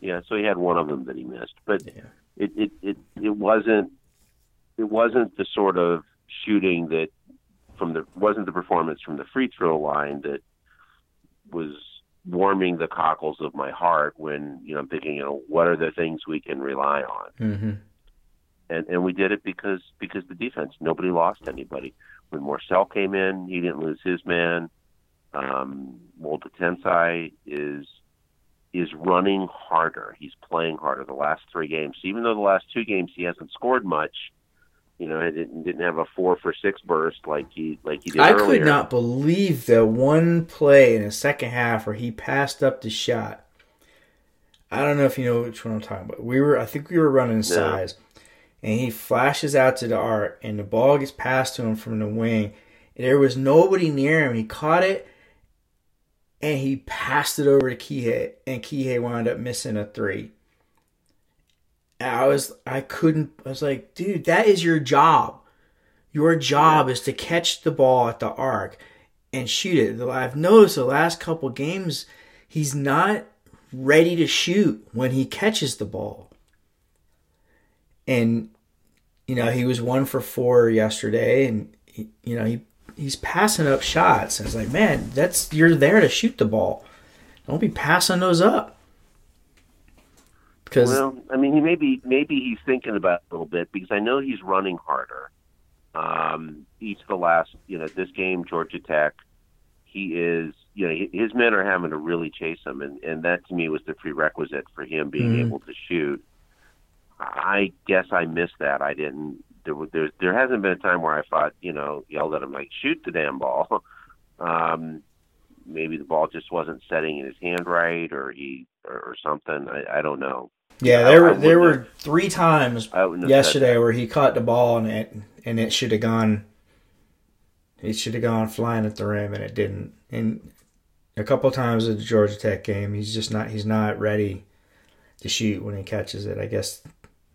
Yeah, 0.00 0.20
so 0.28 0.36
he 0.36 0.44
had 0.44 0.58
one 0.58 0.78
of 0.78 0.86
them 0.86 1.06
that 1.06 1.16
he 1.16 1.24
missed, 1.24 1.54
but 1.64 1.82
Yeah. 1.84 2.02
it, 2.36 2.52
it 2.56 2.70
it 2.82 2.96
it 3.20 3.30
wasn't 3.36 3.90
it 4.78 4.84
wasn't 4.84 5.36
the 5.36 5.46
sort 5.52 5.76
of 5.78 6.04
shooting 6.44 6.88
that 6.88 7.08
from 7.84 7.92
the 7.92 8.06
wasn't 8.18 8.46
the 8.46 8.52
performance 8.52 9.00
from 9.04 9.16
the 9.16 9.24
free 9.32 9.50
throw 9.56 9.78
line 9.78 10.22
that 10.22 10.40
was 11.50 11.72
warming 12.26 12.78
the 12.78 12.86
cockles 12.86 13.36
of 13.40 13.54
my 13.54 13.70
heart 13.70 14.14
when 14.16 14.58
you 14.64 14.74
know 14.74 14.80
I'm 14.80 14.88
thinking 14.88 15.16
you 15.16 15.22
know 15.22 15.42
what 15.48 15.66
are 15.66 15.76
the 15.76 15.90
things 15.90 16.22
we 16.26 16.40
can 16.40 16.60
rely 16.60 17.02
on? 17.02 17.30
Hmm 17.36 17.72
and 18.70 18.86
and 18.88 19.04
we 19.04 19.12
did 19.12 19.30
it 19.30 19.42
because 19.44 19.82
because 19.98 20.22
the 20.28 20.34
defense 20.34 20.72
nobody 20.80 21.10
lost 21.10 21.42
anybody. 21.46 21.92
When 22.30 22.40
Morsell 22.40 22.90
came 22.90 23.14
in 23.14 23.46
he 23.48 23.60
didn't 23.60 23.80
lose 23.80 24.00
his 24.02 24.24
man. 24.24 24.70
Um 25.34 26.00
Walter 26.18 26.48
Tensai 26.58 27.32
is 27.44 27.86
is 28.72 28.88
running 28.94 29.46
harder. 29.52 30.16
He's 30.18 30.32
playing 30.50 30.78
harder 30.78 31.04
the 31.04 31.12
last 31.12 31.42
three 31.52 31.68
games. 31.68 31.96
Even 32.02 32.22
though 32.22 32.34
the 32.34 32.40
last 32.40 32.64
two 32.72 32.86
games 32.86 33.12
he 33.14 33.24
hasn't 33.24 33.52
scored 33.52 33.84
much 33.84 34.16
you 34.98 35.08
know 35.08 35.20
he 35.20 35.30
didn't, 35.32 35.64
didn't 35.64 35.82
have 35.82 35.98
a 35.98 36.04
four 36.16 36.36
for 36.36 36.54
six 36.54 36.80
burst 36.80 37.26
like 37.26 37.46
he 37.50 37.78
like 37.84 38.02
he 38.04 38.10
did 38.10 38.20
I 38.20 38.32
earlier 38.32 38.58
could 38.58 38.66
not 38.66 38.90
believe 38.90 39.66
the 39.66 39.84
one 39.84 40.46
play 40.46 40.96
in 40.96 41.02
the 41.02 41.10
second 41.10 41.50
half 41.50 41.86
where 41.86 41.96
he 41.96 42.10
passed 42.10 42.62
up 42.62 42.80
the 42.80 42.90
shot. 42.90 43.44
I 44.70 44.78
don't 44.78 44.96
know 44.96 45.04
if 45.04 45.18
you 45.18 45.24
know 45.24 45.42
which 45.42 45.64
one 45.64 45.74
I'm 45.74 45.80
talking 45.80 46.06
about. 46.06 46.24
We 46.24 46.40
were, 46.40 46.58
I 46.58 46.66
think 46.66 46.90
we 46.90 46.98
were 46.98 47.10
running 47.10 47.44
size, 47.44 47.94
and 48.60 48.80
he 48.80 48.90
flashes 48.90 49.54
out 49.54 49.76
to 49.78 49.88
the 49.88 49.96
art, 49.96 50.40
and 50.42 50.58
the 50.58 50.64
ball 50.64 50.98
gets 50.98 51.12
passed 51.12 51.54
to 51.56 51.62
him 51.62 51.76
from 51.76 52.00
the 52.00 52.08
wing. 52.08 52.54
There 52.96 53.18
was 53.18 53.36
nobody 53.36 53.88
near 53.88 54.24
him. 54.24 54.34
He 54.34 54.42
caught 54.42 54.82
it, 54.82 55.06
and 56.40 56.58
he 56.58 56.76
passed 56.76 57.38
it 57.38 57.46
over 57.46 57.70
to 57.70 57.76
Kihei, 57.76 58.32
and 58.48 58.62
Kihei 58.62 59.00
wound 59.00 59.28
up 59.28 59.38
missing 59.38 59.76
a 59.76 59.84
three. 59.84 60.32
I 62.08 62.26
was, 62.26 62.52
I 62.66 62.80
couldn't. 62.80 63.32
I 63.44 63.50
was 63.50 63.62
like, 63.62 63.94
dude, 63.94 64.24
that 64.24 64.46
is 64.46 64.64
your 64.64 64.80
job. 64.80 65.40
Your 66.12 66.36
job 66.36 66.88
is 66.88 67.00
to 67.02 67.12
catch 67.12 67.62
the 67.62 67.70
ball 67.70 68.08
at 68.08 68.20
the 68.20 68.30
arc 68.30 68.78
and 69.32 69.50
shoot 69.50 69.76
it. 69.76 70.08
I've 70.08 70.36
noticed 70.36 70.76
the 70.76 70.84
last 70.84 71.20
couple 71.20 71.50
games, 71.50 72.06
he's 72.46 72.74
not 72.74 73.24
ready 73.72 74.14
to 74.16 74.26
shoot 74.26 74.86
when 74.92 75.10
he 75.10 75.24
catches 75.24 75.76
the 75.76 75.84
ball. 75.84 76.30
And 78.06 78.50
you 79.26 79.34
know, 79.34 79.50
he 79.50 79.64
was 79.64 79.80
one 79.80 80.04
for 80.04 80.20
four 80.20 80.68
yesterday, 80.68 81.46
and 81.46 81.74
he, 81.86 82.08
you 82.22 82.36
know 82.36 82.44
he 82.44 82.60
he's 82.96 83.16
passing 83.16 83.66
up 83.66 83.82
shots. 83.82 84.38
And 84.38 84.46
it's 84.46 84.54
like, 84.56 84.70
man, 84.70 85.10
that's 85.14 85.52
you're 85.52 85.74
there 85.74 86.00
to 86.00 86.08
shoot 86.08 86.38
the 86.38 86.44
ball. 86.44 86.84
Don't 87.46 87.60
be 87.60 87.68
passing 87.68 88.20
those 88.20 88.40
up. 88.40 88.73
Because 90.74 90.90
Well, 90.90 91.16
I 91.30 91.36
mean, 91.36 91.54
he 91.54 91.60
maybe 91.60 92.00
maybe 92.04 92.36
he's 92.40 92.58
thinking 92.66 92.96
about 92.96 93.20
it 93.20 93.30
a 93.30 93.34
little 93.34 93.46
bit 93.46 93.70
because 93.72 93.90
I 93.92 93.98
know 94.00 94.18
he's 94.18 94.42
running 94.42 94.76
harder. 94.76 95.30
Um, 95.94 96.66
each 96.80 97.00
of 97.02 97.06
the 97.06 97.16
last, 97.16 97.54
you 97.68 97.78
know, 97.78 97.86
this 97.86 98.10
game, 98.10 98.44
Georgia 98.44 98.80
Tech, 98.80 99.14
he 99.84 100.14
is, 100.18 100.52
you 100.74 100.88
know, 100.88 101.06
his 101.12 101.32
men 101.34 101.54
are 101.54 101.64
having 101.64 101.90
to 101.90 101.96
really 101.96 102.30
chase 102.30 102.58
him, 102.66 102.82
and 102.82 103.02
and 103.04 103.22
that 103.22 103.46
to 103.48 103.54
me 103.54 103.68
was 103.68 103.82
the 103.86 103.94
prerequisite 103.94 104.64
for 104.74 104.84
him 104.84 105.10
being 105.10 105.32
Mhm. 105.34 105.46
able 105.46 105.60
to 105.60 105.72
shoot. 105.88 106.22
I 107.20 107.72
guess 107.86 108.06
I 108.10 108.24
missed 108.26 108.58
that. 108.58 108.82
I 108.82 108.92
didn't. 108.94 109.44
There, 109.64 109.74
was- 109.74 109.90
there, 109.92 110.10
there 110.20 110.34
hasn't 110.36 110.62
been 110.62 110.72
a 110.72 110.76
time 110.76 111.00
where 111.00 111.14
I 111.16 111.22
thought, 111.22 111.54
you 111.62 111.72
know, 111.72 112.04
yelled 112.08 112.34
at 112.34 112.42
him 112.42 112.52
like, 112.52 112.70
"Shoot 112.82 113.02
the 113.04 113.12
damn 113.12 113.38
ball." 113.38 113.84
Um, 114.40 115.04
maybe 115.64 115.96
the 115.96 116.02
ball 116.02 116.26
just 116.26 116.50
wasn't 116.50 116.82
setting 116.88 117.18
in 117.20 117.26
his 117.26 117.36
hand 117.40 117.66
right, 117.68 118.12
or 118.12 118.32
he, 118.32 118.66
or, 118.84 118.94
or 118.98 119.16
something. 119.22 119.68
I, 119.68 119.98
I 119.98 120.02
don't 120.02 120.18
know. 120.18 120.50
Yeah, 120.80 121.02
there 121.02 121.22
were 121.22 121.34
there 121.34 121.58
were 121.58 121.88
three 121.98 122.28
times 122.28 122.88
I 122.92 123.04
wouldn't 123.04 123.28
have 123.28 123.30
said 123.30 123.36
yesterday 123.36 123.78
where 123.78 123.92
he 123.92 124.06
caught 124.06 124.34
the 124.34 124.40
ball 124.40 124.78
and 124.78 124.88
it 124.88 125.16
and 125.44 125.60
it 125.60 125.72
should 125.72 125.92
have 125.92 126.00
gone 126.00 126.44
it 127.84 127.94
should 127.94 128.14
have 128.14 128.22
gone 128.22 128.48
flying 128.48 128.86
at 128.86 128.96
the 128.96 129.06
rim 129.06 129.34
and 129.34 129.42
it 129.42 129.54
didn't. 129.54 129.92
And 130.10 130.52
a 131.16 131.24
couple 131.24 131.50
times 131.50 131.88
at 131.88 131.98
the 131.98 132.02
Georgia 132.02 132.36
Tech 132.36 132.64
game, 132.64 132.94
he's 132.94 133.14
just 133.14 133.30
not 133.30 133.50
he's 133.50 133.66
not 133.66 133.98
ready 133.98 134.44
to 135.20 135.28
shoot 135.28 135.62
when 135.62 135.76
he 135.76 135.82
catches 135.82 136.26
it. 136.26 136.38
I 136.38 136.46
guess 136.46 136.82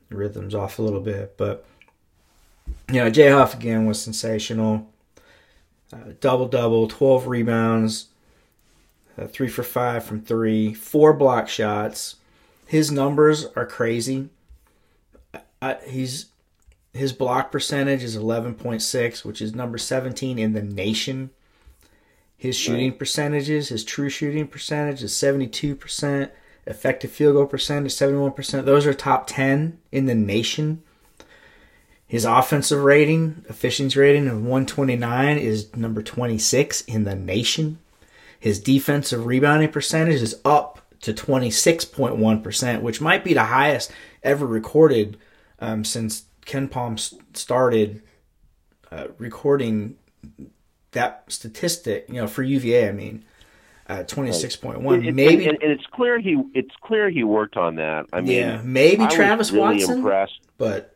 the 0.10 0.16
rhythm's 0.16 0.56
off 0.56 0.80
a 0.80 0.82
little 0.82 1.02
bit, 1.02 1.38
but 1.38 1.66
you 2.92 2.96
know, 2.96 3.10
Jay 3.10 3.30
Huff 3.30 3.54
again 3.54 3.86
was 3.86 4.02
sensational. 4.02 4.90
Uh, 5.94 6.14
double 6.20 6.48
double, 6.48 6.88
twelve 6.88 7.28
rebounds, 7.28 8.08
uh, 9.18 9.28
three 9.28 9.48
for 9.48 9.64
five 9.64 10.04
from 10.04 10.22
three, 10.22 10.74
four 10.74 11.14
block 11.14 11.48
shots. 11.48 12.16
His 12.70 12.92
numbers 12.92 13.48
are 13.56 13.66
crazy. 13.66 14.30
I, 15.60 15.78
he's 15.88 16.28
his 16.94 17.14
block 17.14 17.52
percentage 17.52 18.04
is 18.04 18.16
11.6, 18.16 19.26
which 19.26 19.42
is 19.42 19.56
number 19.56 19.80
17 19.80 20.38
in 20.38 20.54
the 20.54 20.62
nation. 20.62 21.32
His 22.38 22.56
shooting 22.56 22.94
percentages, 22.94 23.70
his 23.70 23.84
true 23.84 24.08
shooting 24.08 24.46
percentage 24.46 25.02
is 25.02 25.14
72%, 25.14 26.30
effective 26.68 27.10
field 27.10 27.34
goal 27.34 27.48
percentage 27.48 27.92
71%. 27.92 28.66
Those 28.66 28.86
are 28.86 28.94
top 28.94 29.26
10 29.26 29.80
in 29.92 30.06
the 30.06 30.14
nation. 30.14 30.84
His 32.06 32.24
offensive 32.24 32.84
rating, 32.84 33.46
efficiency 33.50 34.00
rating 34.00 34.28
of 34.28 34.44
129 34.44 35.40
is 35.40 35.76
number 35.76 36.04
26 36.04 36.82
in 36.82 37.06
the 37.06 37.16
nation. 37.16 37.80
His 38.40 38.60
defensive 38.60 39.26
rebounding 39.26 39.72
percentage 39.72 40.22
is 40.22 40.40
up 40.46 40.80
to 41.02 41.14
26.1%, 41.14 42.82
which 42.82 43.02
might 43.02 43.24
be 43.24 43.34
the 43.34 43.46
highest 43.46 43.92
ever 44.24 44.46
recorded 44.46 45.18
um, 45.60 45.84
since 45.84 46.26
KenPom 46.46 46.94
s- 46.94 47.16
started 47.34 48.02
uh, 48.92 49.08
recording 49.18 49.98
that 50.92 51.24
statistic, 51.28 52.06
you 52.10 52.16
know, 52.16 52.28
for 52.28 52.44
UVA, 52.44 52.90
I 52.90 52.92
mean, 52.92 53.24
uh, 53.88 54.04
26.1. 54.04 55.08
It- 55.08 55.14
maybe, 55.14 55.48
and, 55.48 55.62
and 55.62 55.72
it's 55.72 55.86
clear 55.88 56.20
he 56.20 56.42
it's 56.54 56.76
clear 56.82 57.10
he 57.10 57.24
worked 57.24 57.58
on 57.58 57.76
that. 57.76 58.06
I 58.12 58.22
mean, 58.22 58.32
yeah, 58.32 58.62
maybe 58.64 59.04
I 59.04 59.06
was 59.06 59.14
Travis 59.16 59.52
really 59.52 59.76
Watson, 59.78 59.98
impressed. 60.00 60.40
but 60.58 60.96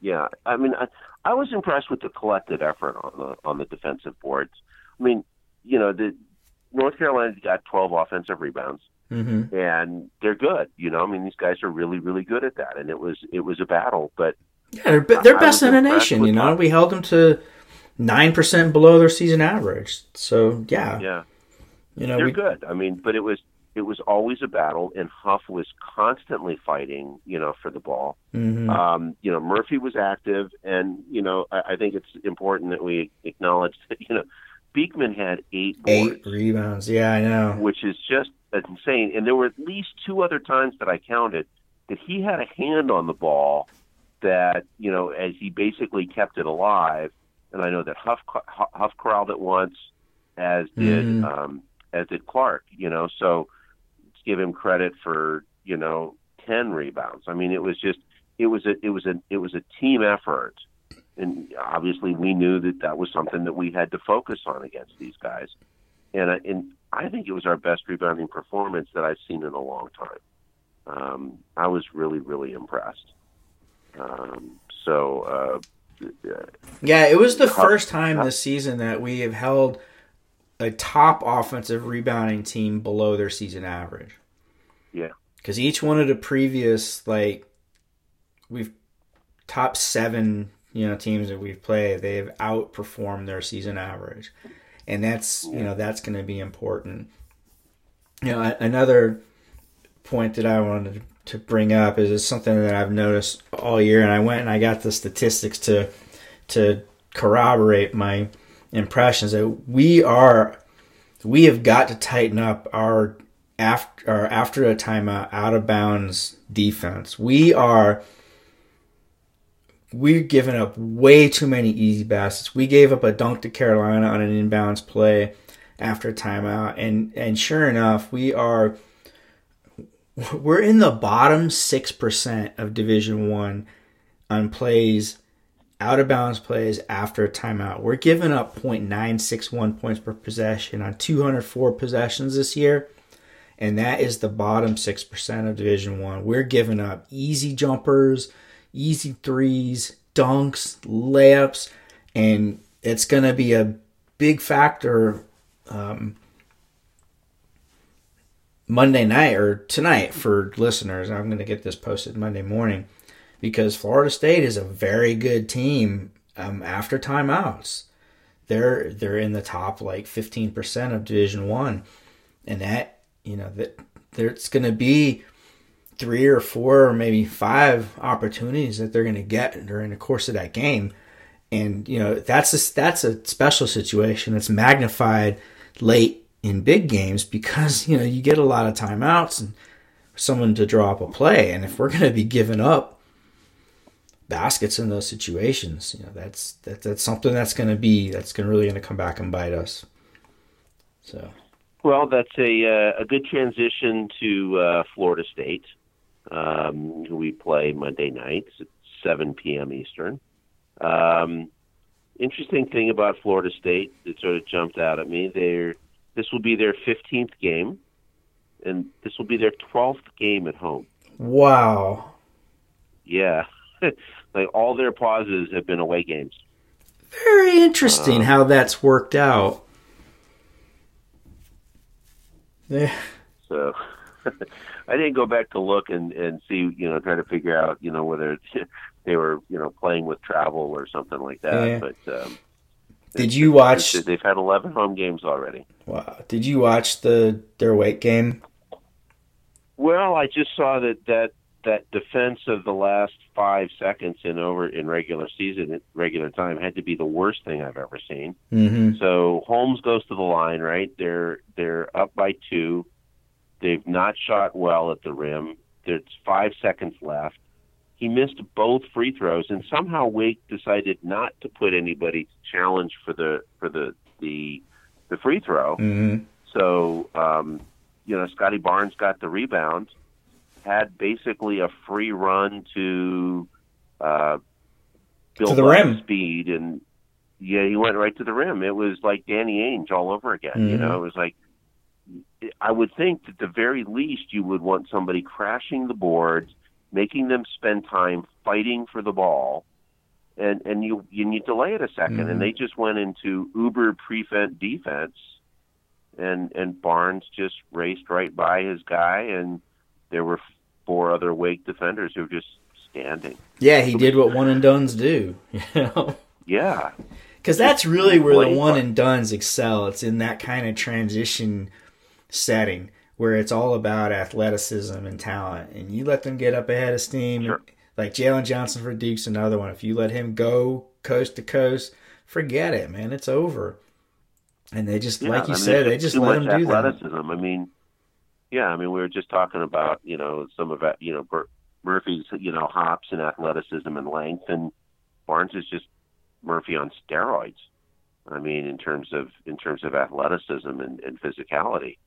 Yeah, 0.00 0.28
I 0.46 0.56
mean, 0.56 0.74
I, 0.74 0.86
I 1.24 1.34
was 1.34 1.52
impressed 1.52 1.90
with 1.90 2.00
the 2.00 2.08
collective 2.08 2.62
effort 2.62 2.96
on 3.02 3.12
the 3.18 3.36
on 3.44 3.58
the 3.58 3.64
defensive 3.64 4.18
boards. 4.20 4.52
I 4.98 5.02
mean, 5.02 5.24
you 5.64 5.78
know, 5.78 5.92
the 5.92 6.14
North 6.72 6.96
Carolina's 6.98 7.38
got 7.42 7.64
12 7.64 7.92
offensive 7.92 8.40
rebounds, 8.40 8.82
mhm. 9.10 9.52
and 9.52 10.10
they're 10.22 10.34
good. 10.34 10.68
You 10.76 10.90
know, 10.90 11.02
I 11.02 11.06
mean, 11.06 11.24
these 11.24 11.36
guys 11.36 11.62
are 11.62 11.70
really 11.70 11.98
really 11.98 12.24
good 12.24 12.44
at 12.44 12.56
that, 12.56 12.76
and 12.78 12.90
it 12.90 12.98
was 12.98 13.18
it 13.32 13.40
was 13.40 13.60
a 13.60 13.66
battle, 13.66 14.12
but 14.16 14.36
yeah, 14.70 14.82
they're, 14.84 15.22
they're 15.22 15.38
best 15.38 15.62
in 15.62 15.72
the 15.72 15.80
nation. 15.80 16.24
You 16.24 16.32
know, 16.32 16.42
Huff. 16.42 16.58
we 16.58 16.68
held 16.68 16.90
them 16.90 17.02
to 17.02 17.40
nine 17.98 18.32
percent 18.32 18.72
below 18.72 18.98
their 18.98 19.08
season 19.08 19.40
average. 19.40 20.02
So 20.14 20.64
yeah, 20.68 20.98
yeah, 21.00 21.22
you 21.96 22.06
know, 22.06 22.16
they're 22.16 22.26
we, 22.26 22.32
good. 22.32 22.64
I 22.64 22.74
mean, 22.74 23.00
but 23.02 23.14
it 23.14 23.20
was 23.20 23.38
it 23.74 23.82
was 23.82 24.00
always 24.00 24.38
a 24.42 24.46
battle, 24.46 24.92
and 24.96 25.08
Huff 25.08 25.42
was 25.48 25.66
constantly 25.94 26.56
fighting, 26.64 27.18
you 27.26 27.38
know, 27.38 27.54
for 27.60 27.70
the 27.70 27.80
ball. 27.80 28.16
mhm. 28.32 28.68
Um, 28.70 29.16
you 29.22 29.32
know, 29.32 29.40
Murphy 29.40 29.78
was 29.78 29.96
active, 29.96 30.50
and 30.62 31.02
you 31.10 31.22
know, 31.22 31.46
I, 31.50 31.62
I 31.70 31.76
think 31.76 31.94
it's 31.94 32.24
important 32.24 32.70
that 32.70 32.84
we 32.84 33.10
acknowledge 33.24 33.74
that 33.88 34.00
you 34.00 34.14
know, 34.14 34.24
Beekman 34.74 35.14
had 35.14 35.42
eight 35.52 35.80
boards, 35.82 36.16
eight 36.16 36.26
rebounds. 36.26 36.90
Yeah, 36.90 37.12
I 37.12 37.22
know. 37.22 37.52
which 37.52 37.82
is 37.82 37.96
just 38.08 38.30
insane. 38.52 39.12
And 39.16 39.26
there 39.26 39.34
were 39.34 39.46
at 39.46 39.58
least 39.58 39.88
two 40.04 40.22
other 40.22 40.38
times 40.38 40.74
that 40.80 40.88
I 40.88 40.98
counted 40.98 41.46
that 41.88 41.98
he 41.98 42.20
had 42.20 42.40
a 42.40 42.46
hand 42.56 42.90
on 42.90 43.06
the 43.06 43.12
ball 43.14 43.68
that 44.20 44.64
you 44.78 44.90
know, 44.90 45.10
as 45.10 45.32
he 45.38 45.48
basically 45.50 46.06
kept 46.06 46.36
it 46.38 46.46
alive. 46.46 47.10
And 47.52 47.62
I 47.62 47.70
know 47.70 47.82
that 47.84 47.96
Huff 47.96 48.18
Huff 48.26 48.92
corralled 48.98 49.30
it 49.30 49.38
once, 49.40 49.76
as 50.36 50.66
did 50.76 51.06
Mhm. 51.06 51.24
um, 51.24 51.62
as 51.92 52.06
did 52.08 52.26
Clark. 52.26 52.64
You 52.76 52.90
know, 52.90 53.08
so 53.18 53.48
let's 54.04 54.22
give 54.24 54.40
him 54.40 54.52
credit 54.52 54.92
for 55.02 55.44
you 55.64 55.76
know 55.76 56.16
ten 56.46 56.72
rebounds. 56.72 57.24
I 57.28 57.34
mean, 57.34 57.52
it 57.52 57.62
was 57.62 57.78
just 57.80 58.00
it 58.38 58.46
was 58.46 58.66
a 58.66 58.74
it 58.84 58.90
was 58.90 59.06
a 59.06 59.14
it 59.30 59.36
was 59.38 59.54
a 59.54 59.62
team 59.80 60.02
effort 60.02 60.54
and 61.16 61.54
obviously 61.58 62.14
we 62.14 62.34
knew 62.34 62.60
that 62.60 62.80
that 62.80 62.98
was 62.98 63.12
something 63.12 63.44
that 63.44 63.54
we 63.54 63.70
had 63.70 63.90
to 63.92 63.98
focus 63.98 64.40
on 64.46 64.64
against 64.64 64.92
these 64.98 65.16
guys. 65.22 65.48
And 66.12 66.30
uh, 66.30 66.38
and 66.44 66.72
I 66.92 67.08
think 67.08 67.26
it 67.26 67.32
was 67.32 67.46
our 67.46 67.56
best 67.56 67.82
rebounding 67.88 68.28
performance 68.28 68.88
that 68.94 69.04
I've 69.04 69.18
seen 69.26 69.42
in 69.42 69.52
a 69.52 69.60
long 69.60 69.88
time. 69.98 70.18
Um, 70.86 71.38
I 71.56 71.66
was 71.68 71.84
really 71.94 72.20
really 72.20 72.52
impressed. 72.52 73.12
Um, 73.98 74.60
so. 74.84 75.22
Uh, 75.22 75.60
yeah, 76.82 77.06
it 77.06 77.18
was 77.18 77.36
the 77.36 77.46
first 77.46 77.88
time 77.88 78.22
this 78.22 78.38
season 78.38 78.78
that 78.78 79.00
we 79.00 79.20
have 79.20 79.32
held 79.32 79.78
a 80.58 80.70
top 80.70 81.22
offensive 81.24 81.86
rebounding 81.86 82.42
team 82.42 82.80
below 82.80 83.16
their 83.16 83.30
season 83.30 83.64
average. 83.64 84.16
Yeah. 84.92 85.10
Because 85.36 85.58
each 85.58 85.82
one 85.82 86.00
of 86.00 86.08
the 86.08 86.14
previous, 86.14 87.06
like, 87.06 87.46
we've 88.48 88.72
top 89.46 89.76
seven, 89.76 90.50
you 90.74 90.86
know, 90.86 90.96
teams 90.96 91.28
that 91.28 91.40
we've 91.40 91.62
played, 91.62 92.02
they've 92.02 92.30
outperformed 92.38 93.26
their 93.26 93.40
season 93.40 93.78
average. 93.78 94.32
And 94.86 95.02
that's, 95.02 95.44
you 95.44 95.62
know, 95.62 95.74
that's 95.74 96.02
going 96.02 96.18
to 96.18 96.22
be 96.22 96.40
important. 96.40 97.08
You 98.22 98.32
know, 98.32 98.56
another 98.60 99.20
point 100.02 100.34
that 100.34 100.44
I 100.44 100.60
wanted 100.60 101.02
to 101.26 101.38
bring 101.38 101.72
up 101.72 101.98
is 101.98 102.10
it's 102.10 102.24
something 102.24 102.60
that 102.62 102.74
I've 102.74 102.92
noticed 102.92 103.42
all 103.52 103.80
year, 103.80 104.02
and 104.02 104.10
I 104.10 104.18
went 104.18 104.42
and 104.42 104.50
I 104.50 104.58
got 104.58 104.82
the 104.82 104.92
statistics 104.92 105.58
to 105.60 105.88
to 106.48 106.82
corroborate 107.14 107.94
my 107.94 108.28
impressions 108.72 109.32
that 109.32 109.48
we 109.48 110.02
are 110.02 110.58
we 111.22 111.44
have 111.44 111.62
got 111.62 111.88
to 111.88 111.94
tighten 111.94 112.38
up 112.38 112.68
our 112.72 113.16
after 113.58 114.10
our 114.10 114.26
after 114.26 114.64
a 114.68 114.74
timeout 114.74 115.28
out 115.32 115.54
of 115.54 115.66
bounds 115.66 116.36
defense. 116.52 117.18
We 117.18 117.54
are 117.54 118.02
we're 119.94 120.22
giving 120.22 120.56
up 120.56 120.76
way 120.76 121.28
too 121.28 121.46
many 121.46 121.70
easy 121.70 122.04
baskets. 122.04 122.54
We 122.54 122.66
gave 122.66 122.92
up 122.92 123.04
a 123.04 123.12
dunk 123.12 123.42
to 123.42 123.50
Carolina 123.50 124.06
on 124.06 124.20
an 124.20 124.50
inbounds 124.50 124.84
play 124.86 125.34
after 125.78 126.10
a 126.10 126.14
timeout, 126.14 126.74
and 126.76 127.12
and 127.16 127.38
sure 127.38 127.68
enough, 127.68 128.12
we 128.12 128.32
are 128.32 128.76
we're 130.34 130.60
in 130.60 130.78
the 130.78 130.90
bottom 130.90 131.50
six 131.50 131.92
percent 131.92 132.52
of 132.58 132.74
Division 132.74 133.28
One 133.30 133.66
on 134.30 134.50
plays 134.50 135.18
out 135.80 136.00
of 136.00 136.08
bounds 136.08 136.38
plays 136.38 136.80
after 136.88 137.24
a 137.24 137.30
timeout. 137.30 137.80
We're 137.80 137.96
giving 137.96 138.32
up 138.32 138.58
0.961 138.58 139.78
points 139.78 140.00
per 140.00 140.14
possession 140.14 140.80
on 140.80 140.96
204 140.96 141.72
possessions 141.72 142.36
this 142.36 142.56
year, 142.56 142.88
and 143.58 143.76
that 143.78 144.00
is 144.00 144.18
the 144.18 144.28
bottom 144.28 144.76
6% 144.76 145.48
of 145.48 145.56
Division 145.56 145.98
1. 145.98 146.24
We're 146.24 146.42
giving 146.42 146.80
up 146.80 147.06
easy 147.10 147.54
jumpers, 147.54 148.32
easy 148.74 149.16
threes, 149.22 149.96
dunks, 150.14 150.78
layups, 150.80 151.70
and 152.14 152.60
it's 152.82 153.04
going 153.04 153.22
to 153.22 153.32
be 153.32 153.54
a 153.54 153.76
big 154.18 154.40
factor 154.40 155.24
um, 155.70 156.16
Monday 158.68 159.04
night 159.04 159.34
or 159.34 159.56
tonight 159.56 160.12
for 160.12 160.52
listeners. 160.56 161.10
I'm 161.10 161.26
going 161.26 161.38
to 161.38 161.44
get 161.44 161.62
this 161.62 161.76
posted 161.76 162.16
Monday 162.16 162.42
morning 162.42 162.86
because 163.40 163.76
Florida 163.76 164.10
State 164.10 164.42
is 164.42 164.56
a 164.56 164.64
very 164.64 165.14
good 165.14 165.48
team 165.48 166.12
um, 166.36 166.62
after 166.62 166.98
timeouts. 166.98 167.84
They're 168.46 168.92
they're 168.92 169.16
in 169.16 169.32
the 169.32 169.40
top 169.40 169.80
like 169.80 170.04
15% 170.04 170.94
of 170.94 171.04
Division 171.04 171.48
1 171.48 171.82
and 172.46 172.60
that, 172.60 172.98
you 173.22 173.36
know, 173.36 173.50
that 173.56 173.78
there's 174.12 174.48
going 174.48 174.64
to 174.64 174.72
be 174.72 175.24
three 175.98 176.26
or 176.26 176.40
four 176.40 176.86
or 176.86 176.92
maybe 176.92 177.24
five 177.24 177.98
opportunities 178.00 178.78
that 178.78 178.92
they're 178.92 179.02
going 179.02 179.14
to 179.14 179.22
get 179.22 179.66
during 179.66 179.90
the 179.90 179.96
course 179.96 180.28
of 180.28 180.34
that 180.34 180.52
game. 180.52 180.92
And 181.52 181.88
you 181.88 181.98
know, 181.98 182.14
that's 182.14 182.52
a, 182.52 182.74
that's 182.74 183.04
a 183.04 183.24
special 183.26 183.66
situation 183.66 184.32
that's 184.32 184.50
magnified 184.50 185.40
late 185.80 186.26
in 186.42 186.62
big 186.62 186.88
games 186.88 187.24
because, 187.24 187.88
you 187.88 187.96
know, 187.96 188.04
you 188.04 188.22
get 188.22 188.38
a 188.38 188.44
lot 188.44 188.66
of 188.66 188.74
timeouts 188.74 189.40
and 189.40 189.54
someone 190.16 190.54
to 190.54 190.66
draw 190.66 190.92
up 190.92 191.00
a 191.00 191.06
play 191.08 191.52
and 191.52 191.64
if 191.64 191.78
we're 191.78 191.88
going 191.88 192.00
to 192.00 192.10
be 192.10 192.24
giving 192.24 192.60
up 192.60 192.94
baskets 194.28 194.78
in 194.78 194.88
those 194.88 195.06
situations. 195.06 195.94
You 195.98 196.04
know, 196.04 196.12
that's 196.14 196.52
that, 196.62 196.82
that's 196.82 197.02
something 197.02 197.32
that's 197.32 197.54
going 197.54 197.70
to 197.70 197.76
be 197.76 198.10
that's 198.10 198.32
going 198.32 198.48
really 198.48 198.64
going 198.64 198.74
to 198.74 198.80
come 198.80 198.96
back 198.96 199.20
and 199.20 199.30
bite 199.30 199.52
us. 199.52 199.86
So, 201.02 201.30
well, 201.82 202.06
that's 202.06 202.36
a 202.38 202.66
uh, 202.66 203.02
a 203.02 203.04
good 203.04 203.24
transition 203.26 204.08
to 204.20 204.58
uh, 204.58 204.82
Florida 204.94 205.24
State. 205.32 205.64
Um, 206.30 207.04
we 207.04 207.32
play 207.32 207.72
Monday 207.72 208.10
nights 208.10 208.50
at 208.60 208.66
7 209.02 209.34
p.m. 209.34 209.72
Eastern. 209.72 210.20
Um, 210.80 211.50
interesting 212.18 212.66
thing 212.66 212.90
about 212.90 213.16
Florida 213.22 213.50
State 213.58 213.92
that 214.04 214.18
sort 214.20 214.36
of 214.36 214.46
jumped 214.46 214.78
out 214.78 214.98
at 214.98 215.08
me. 215.08 215.30
They're 215.32 215.74
this 216.14 216.26
will 216.32 216.40
be 216.40 216.54
their 216.54 216.74
15th 216.86 217.32
game, 217.40 217.78
and 218.64 218.86
this 219.02 219.18
will 219.18 219.26
be 219.26 219.36
their 219.36 219.52
12th 219.72 220.02
game 220.16 220.46
at 220.46 220.54
home. 220.54 220.86
Wow. 221.18 222.12
Yeah. 223.04 223.46
like 224.34 224.48
all 224.54 224.76
their 224.76 224.92
pauses 224.92 225.48
have 225.52 225.66
been 225.66 225.80
away 225.80 226.04
games. 226.04 226.34
Very 227.24 227.60
interesting 227.60 228.18
um, 228.18 228.22
how 228.22 228.44
that's 228.44 228.82
worked 228.82 229.14
out. 229.14 229.64
Yeah. 232.68 232.94
So 233.48 233.72
I 234.88 234.96
didn't 234.96 235.14
go 235.14 235.26
back 235.26 235.50
to 235.50 235.60
look 235.60 235.88
and 235.88 236.12
and 236.12 236.40
see, 236.48 236.70
you 236.76 236.88
know, 236.88 236.98
try 237.00 237.14
to 237.14 237.24
figure 237.24 237.56
out, 237.56 237.78
you 237.80 237.90
know, 237.90 238.04
whether 238.04 238.38
they 239.04 239.16
were, 239.16 239.40
you 239.48 239.58
know, 239.58 239.70
playing 239.70 240.06
with 240.06 240.20
travel 240.22 240.60
or 240.60 240.86
something 240.86 241.20
like 241.20 241.42
that. 241.42 241.68
Yeah. 241.68 241.78
But 241.78 242.22
um, 242.22 242.38
did 243.14 243.34
you 243.34 243.52
watch? 243.52 243.92
They've 243.92 244.20
had 244.20 244.36
eleven 244.36 244.72
home 244.72 244.94
games 244.94 245.24
already. 245.24 245.66
Wow! 245.86 246.22
Did 246.28 246.44
you 246.44 246.60
watch 246.60 247.00
the 247.00 247.40
their 247.58 247.74
weight 247.74 248.00
game? 248.00 248.42
Well, 249.76 250.14
I 250.14 250.26
just 250.26 250.54
saw 250.56 250.80
that 250.80 251.06
that 251.06 251.32
that 251.64 251.90
defense 251.90 252.40
of 252.46 252.64
the 252.64 252.72
last 252.72 253.14
five 253.34 253.68
seconds 253.78 254.16
in 254.22 254.38
over 254.38 254.68
in 254.68 254.86
regular 254.86 255.28
season 255.36 255.80
regular 255.94 256.30
time 256.30 256.58
had 256.58 256.76
to 256.76 256.82
be 256.82 256.94
the 256.94 257.04
worst 257.04 257.44
thing 257.44 257.62
I've 257.62 257.76
ever 257.76 257.98
seen. 258.08 258.36
Mm-hmm. 258.52 258.96
So 258.98 259.42
Holmes 259.46 259.80
goes 259.80 260.04
to 260.06 260.14
the 260.14 260.22
line, 260.22 260.60
right? 260.60 260.90
They're 260.98 261.40
they're 261.56 261.94
up 261.96 262.14
by 262.14 262.34
two. 262.50 262.86
They've 263.64 263.86
not 263.86 264.14
shot 264.18 264.54
well 264.54 264.92
at 264.92 265.00
the 265.00 265.14
rim. 265.14 265.56
There's 265.86 266.02
five 266.22 266.52
seconds 266.60 266.96
left. 267.00 267.38
He 267.96 268.08
missed 268.08 268.38
both 268.54 268.82
free 268.92 269.10
throws, 269.10 269.46
and 269.48 269.64
somehow 269.70 270.06
Wake 270.06 270.46
decided 270.48 270.98
not 271.02 271.32
to 271.40 271.48
put 271.48 271.72
anybody 271.72 272.24
to 272.24 272.30
challenge 272.52 272.92
for 273.06 273.14
the 273.14 273.42
for 273.58 273.70
the 273.70 273.94
the 274.20 274.62
the 275.08 275.16
free 275.16 275.40
throw. 275.40 275.78
Mm-hmm. 275.78 276.24
So 276.52 277.08
um, 277.14 277.62
you 278.04 278.14
know, 278.14 278.26
Scottie 278.26 278.58
Barnes 278.58 278.96
got 278.96 279.20
the 279.20 279.30
rebound 279.30 279.88
had 280.62 280.98
basically 280.98 281.60
a 281.60 281.68
free 281.86 282.12
run 282.12 282.66
to 282.74 283.48
uh, 283.98 284.36
build 285.38 285.56
to 285.56 285.56
the 285.56 285.64
rim 285.64 286.00
speed, 286.00 286.50
and 286.50 286.82
yeah, 287.40 287.66
he 287.66 287.76
went 287.76 287.96
right 287.96 288.14
to 288.18 288.24
the 288.24 288.34
rim. 288.34 288.62
It 288.62 288.76
was 288.76 288.98
like 289.02 289.24
Danny 289.26 289.60
Ainge 289.60 289.90
all 289.90 290.10
over 290.10 290.34
again. 290.34 290.52
Mm-hmm. 290.54 290.68
You 290.68 290.76
know, 290.76 290.98
it 290.98 291.00
was 291.00 291.16
like 291.16 291.34
I 292.60 292.72
would 292.72 292.94
think 292.96 293.26
that 293.26 293.38
the 293.38 293.46
very 293.46 293.84
least 293.84 294.32
you 294.32 294.42
would 294.42 294.60
want 294.60 294.88
somebody 294.90 295.22
crashing 295.22 295.88
the 295.88 295.94
boards, 295.94 296.50
making 296.92 297.28
them 297.28 297.44
spend 297.54 297.86
time 297.88 298.26
fighting 298.44 298.86
for 298.90 299.02
the 299.02 299.12
ball, 299.12 299.64
and 300.36 300.62
and 300.64 300.84
you 300.84 301.04
you 301.10 301.24
need 301.24 301.40
to 301.40 301.46
delay 301.46 301.74
it 301.74 301.82
a 301.82 301.88
2nd 301.88 302.10
mm-hmm. 302.10 302.28
and 302.28 302.40
they 302.40 302.52
just 302.52 302.76
went 302.76 302.98
into 302.98 303.50
uber 303.54 303.94
prevent 303.94 304.58
defense, 304.58 305.16
and 306.18 306.52
and 306.54 306.80
Barnes 306.80 307.24
just 307.34 307.56
raced 307.72 308.10
right 308.10 308.34
by 308.34 308.62
his 308.62 308.82
guy, 308.82 309.20
and 309.20 309.60
there 310.10 310.24
were 310.24 310.40
four 310.86 311.12
other 311.12 311.32
Wake 311.34 311.64
defenders 311.64 312.12
who 312.14 312.22
were 312.22 312.28
just 312.28 312.46
standing. 312.90 313.36
Yeah, 313.58 313.82
he 313.82 313.94
did 313.94 314.16
what 314.16 314.32
one 314.34 314.48
and 314.48 314.62
dones 314.62 314.94
do. 314.94 315.36
You 315.74 315.82
know. 315.82 316.16
Yeah. 316.46 316.90
Because 317.36 317.58
that's 317.58 317.84
really 317.84 318.18
where 318.18 318.48
the 318.48 318.56
one 318.56 318.78
and 318.78 318.94
dones 318.94 319.32
excel. 319.32 319.86
It's 319.86 320.02
in 320.02 320.18
that 320.18 320.40
kind 320.40 320.66
of 320.66 320.74
transition 320.76 321.70
setting 322.34 322.90
where 323.16 323.34
it's 323.34 323.52
all 323.52 323.74
about 323.74 324.12
athleticism 324.12 325.06
and 325.06 325.20
talent, 325.20 325.70
and 325.70 325.90
you 325.90 326.04
let 326.04 326.24
them 326.24 326.36
get 326.36 326.54
up 326.54 326.68
ahead 326.68 326.92
of 326.92 327.00
steam. 327.00 327.44
Sure. 327.44 327.62
Like 327.96 328.12
Jalen 328.12 328.44
Johnson 328.44 328.82
for 328.82 328.92
Duke's 328.92 329.26
another 329.26 329.56
one. 329.56 329.70
If 329.70 329.84
you 329.84 329.94
let 329.94 330.10
him 330.10 330.34
go 330.34 330.86
coast 331.04 331.36
to 331.36 331.42
coast, 331.42 331.94
forget 332.26 332.74
it, 332.74 332.90
man. 332.90 333.12
It's 333.12 333.28
over. 333.28 333.78
And 334.72 334.88
they 334.88 334.98
just, 334.98 335.22
yeah, 335.22 335.28
like 335.28 335.46
you 335.46 335.54
I 335.54 335.56
mean, 335.56 335.64
said, 335.64 335.86
they 335.86 335.98
just 335.98 336.16
let 336.16 336.42
him 336.42 336.44
do 336.44 336.64
athleticism. 336.64 337.08
that. 337.08 337.24
I 337.24 337.36
mean, 337.36 337.68
yeah, 338.50 338.66
I 338.66 338.76
mean, 338.76 338.90
we 338.90 339.00
were 339.00 339.08
just 339.08 339.28
talking 339.28 339.62
about 339.62 340.00
you 340.02 340.16
know 340.16 340.48
some 340.56 340.72
of 340.72 340.80
that, 340.80 341.00
you 341.00 341.12
know 341.12 341.22
Bur- 341.22 341.48
Murphy's 341.84 342.24
you 342.38 342.50
know 342.50 342.66
hops 342.66 343.08
and 343.12 343.20
athleticism 343.20 343.96
and 343.96 344.08
length, 344.08 344.44
and 344.48 344.72
Barnes 345.28 345.52
is 345.54 345.64
just 345.70 345.84
Murphy 346.42 346.74
on 346.74 346.90
steroids. 347.08 347.54
I 348.26 348.40
mean, 348.40 348.66
in 348.66 348.78
terms 348.78 349.12
of 349.12 349.28
in 349.46 349.56
terms 349.56 349.84
of 349.84 349.94
athleticism 349.94 350.80
and, 350.80 350.98
and 351.00 351.20
physicality. 351.20 351.98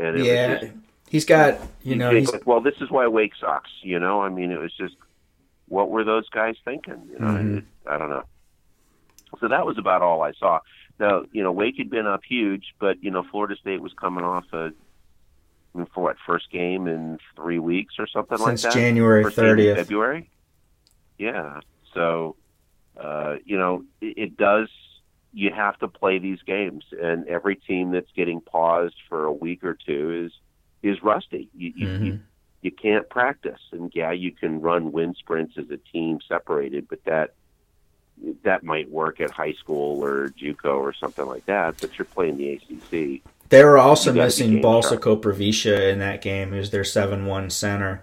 And 0.00 0.24
yeah, 0.24 0.58
just, 0.58 0.72
he's 1.08 1.24
got 1.24 1.58
you 1.82 1.96
know. 1.96 2.10
Like, 2.10 2.46
well, 2.46 2.60
this 2.60 2.76
is 2.80 2.90
why 2.90 3.06
Wake 3.06 3.32
sucks. 3.40 3.70
You 3.82 3.98
know, 3.98 4.22
I 4.22 4.28
mean, 4.28 4.50
it 4.50 4.58
was 4.58 4.72
just 4.72 4.94
what 5.68 5.90
were 5.90 6.04
those 6.04 6.28
guys 6.28 6.56
thinking? 6.64 7.08
You 7.12 7.18
know, 7.18 7.26
mm-hmm. 7.26 7.58
it, 7.58 7.64
I 7.86 7.98
don't 7.98 8.10
know. 8.10 8.24
So 9.40 9.48
that 9.48 9.64
was 9.64 9.78
about 9.78 10.02
all 10.02 10.22
I 10.22 10.32
saw. 10.32 10.60
Now, 10.98 11.24
you 11.32 11.42
know, 11.42 11.52
Wake 11.52 11.76
had 11.78 11.90
been 11.90 12.06
up 12.06 12.22
huge, 12.28 12.74
but 12.78 13.02
you 13.02 13.10
know, 13.10 13.24
Florida 13.30 13.56
State 13.56 13.80
was 13.80 13.92
coming 13.92 14.24
off 14.24 14.44
a 14.52 14.72
for 15.94 16.02
what 16.02 16.16
first 16.26 16.50
game 16.50 16.86
in 16.86 17.18
three 17.36 17.58
weeks 17.58 17.94
or 17.98 18.06
something 18.06 18.38
Since 18.38 18.46
like 18.46 18.54
that. 18.54 18.60
Since 18.60 18.74
January 18.74 19.24
30th. 19.24 19.76
February. 19.76 20.30
Yeah. 21.18 21.60
So, 21.94 22.36
uh, 22.98 23.36
you 23.44 23.56
know, 23.56 23.84
it, 24.00 24.18
it 24.18 24.36
does. 24.36 24.68
You 25.32 25.52
have 25.52 25.78
to 25.78 25.88
play 25.88 26.18
these 26.18 26.42
games, 26.42 26.84
and 27.00 27.26
every 27.28 27.54
team 27.56 27.92
that's 27.92 28.10
getting 28.16 28.40
paused 28.40 28.96
for 29.08 29.24
a 29.24 29.32
week 29.32 29.62
or 29.64 29.74
two 29.74 30.26
is 30.26 30.32
is 30.82 31.02
rusty. 31.02 31.48
You 31.56 31.72
you, 31.76 31.88
you, 31.88 32.12
Mhm. 32.12 32.20
you 32.62 32.70
can't 32.70 33.08
practice, 33.08 33.60
and 33.70 33.92
yeah, 33.94 34.10
you 34.12 34.32
can 34.32 34.60
run 34.60 34.92
wind 34.92 35.16
sprints 35.18 35.56
as 35.56 35.70
a 35.70 35.76
team 35.76 36.18
separated, 36.26 36.88
but 36.88 37.04
that 37.04 37.34
that 38.42 38.62
might 38.62 38.90
work 38.90 39.20
at 39.20 39.30
high 39.30 39.52
school 39.52 40.04
or 40.04 40.28
JUCO 40.30 40.78
or 40.78 40.92
something 40.92 41.24
like 41.26 41.46
that. 41.46 41.76
But 41.80 41.98
you're 41.98 42.04
playing 42.06 42.36
the 42.36 42.50
ACC. 42.52 43.22
They 43.48 43.64
were 43.64 43.78
also 43.78 44.12
You 44.12 44.20
missing 44.22 44.60
Balsa 44.60 45.00
sharp. 45.00 45.26
In 45.66 45.98
that 46.00 46.22
game, 46.22 46.50
who's 46.50 46.70
their 46.70 46.84
seven-one 46.84 47.50
center. 47.50 48.02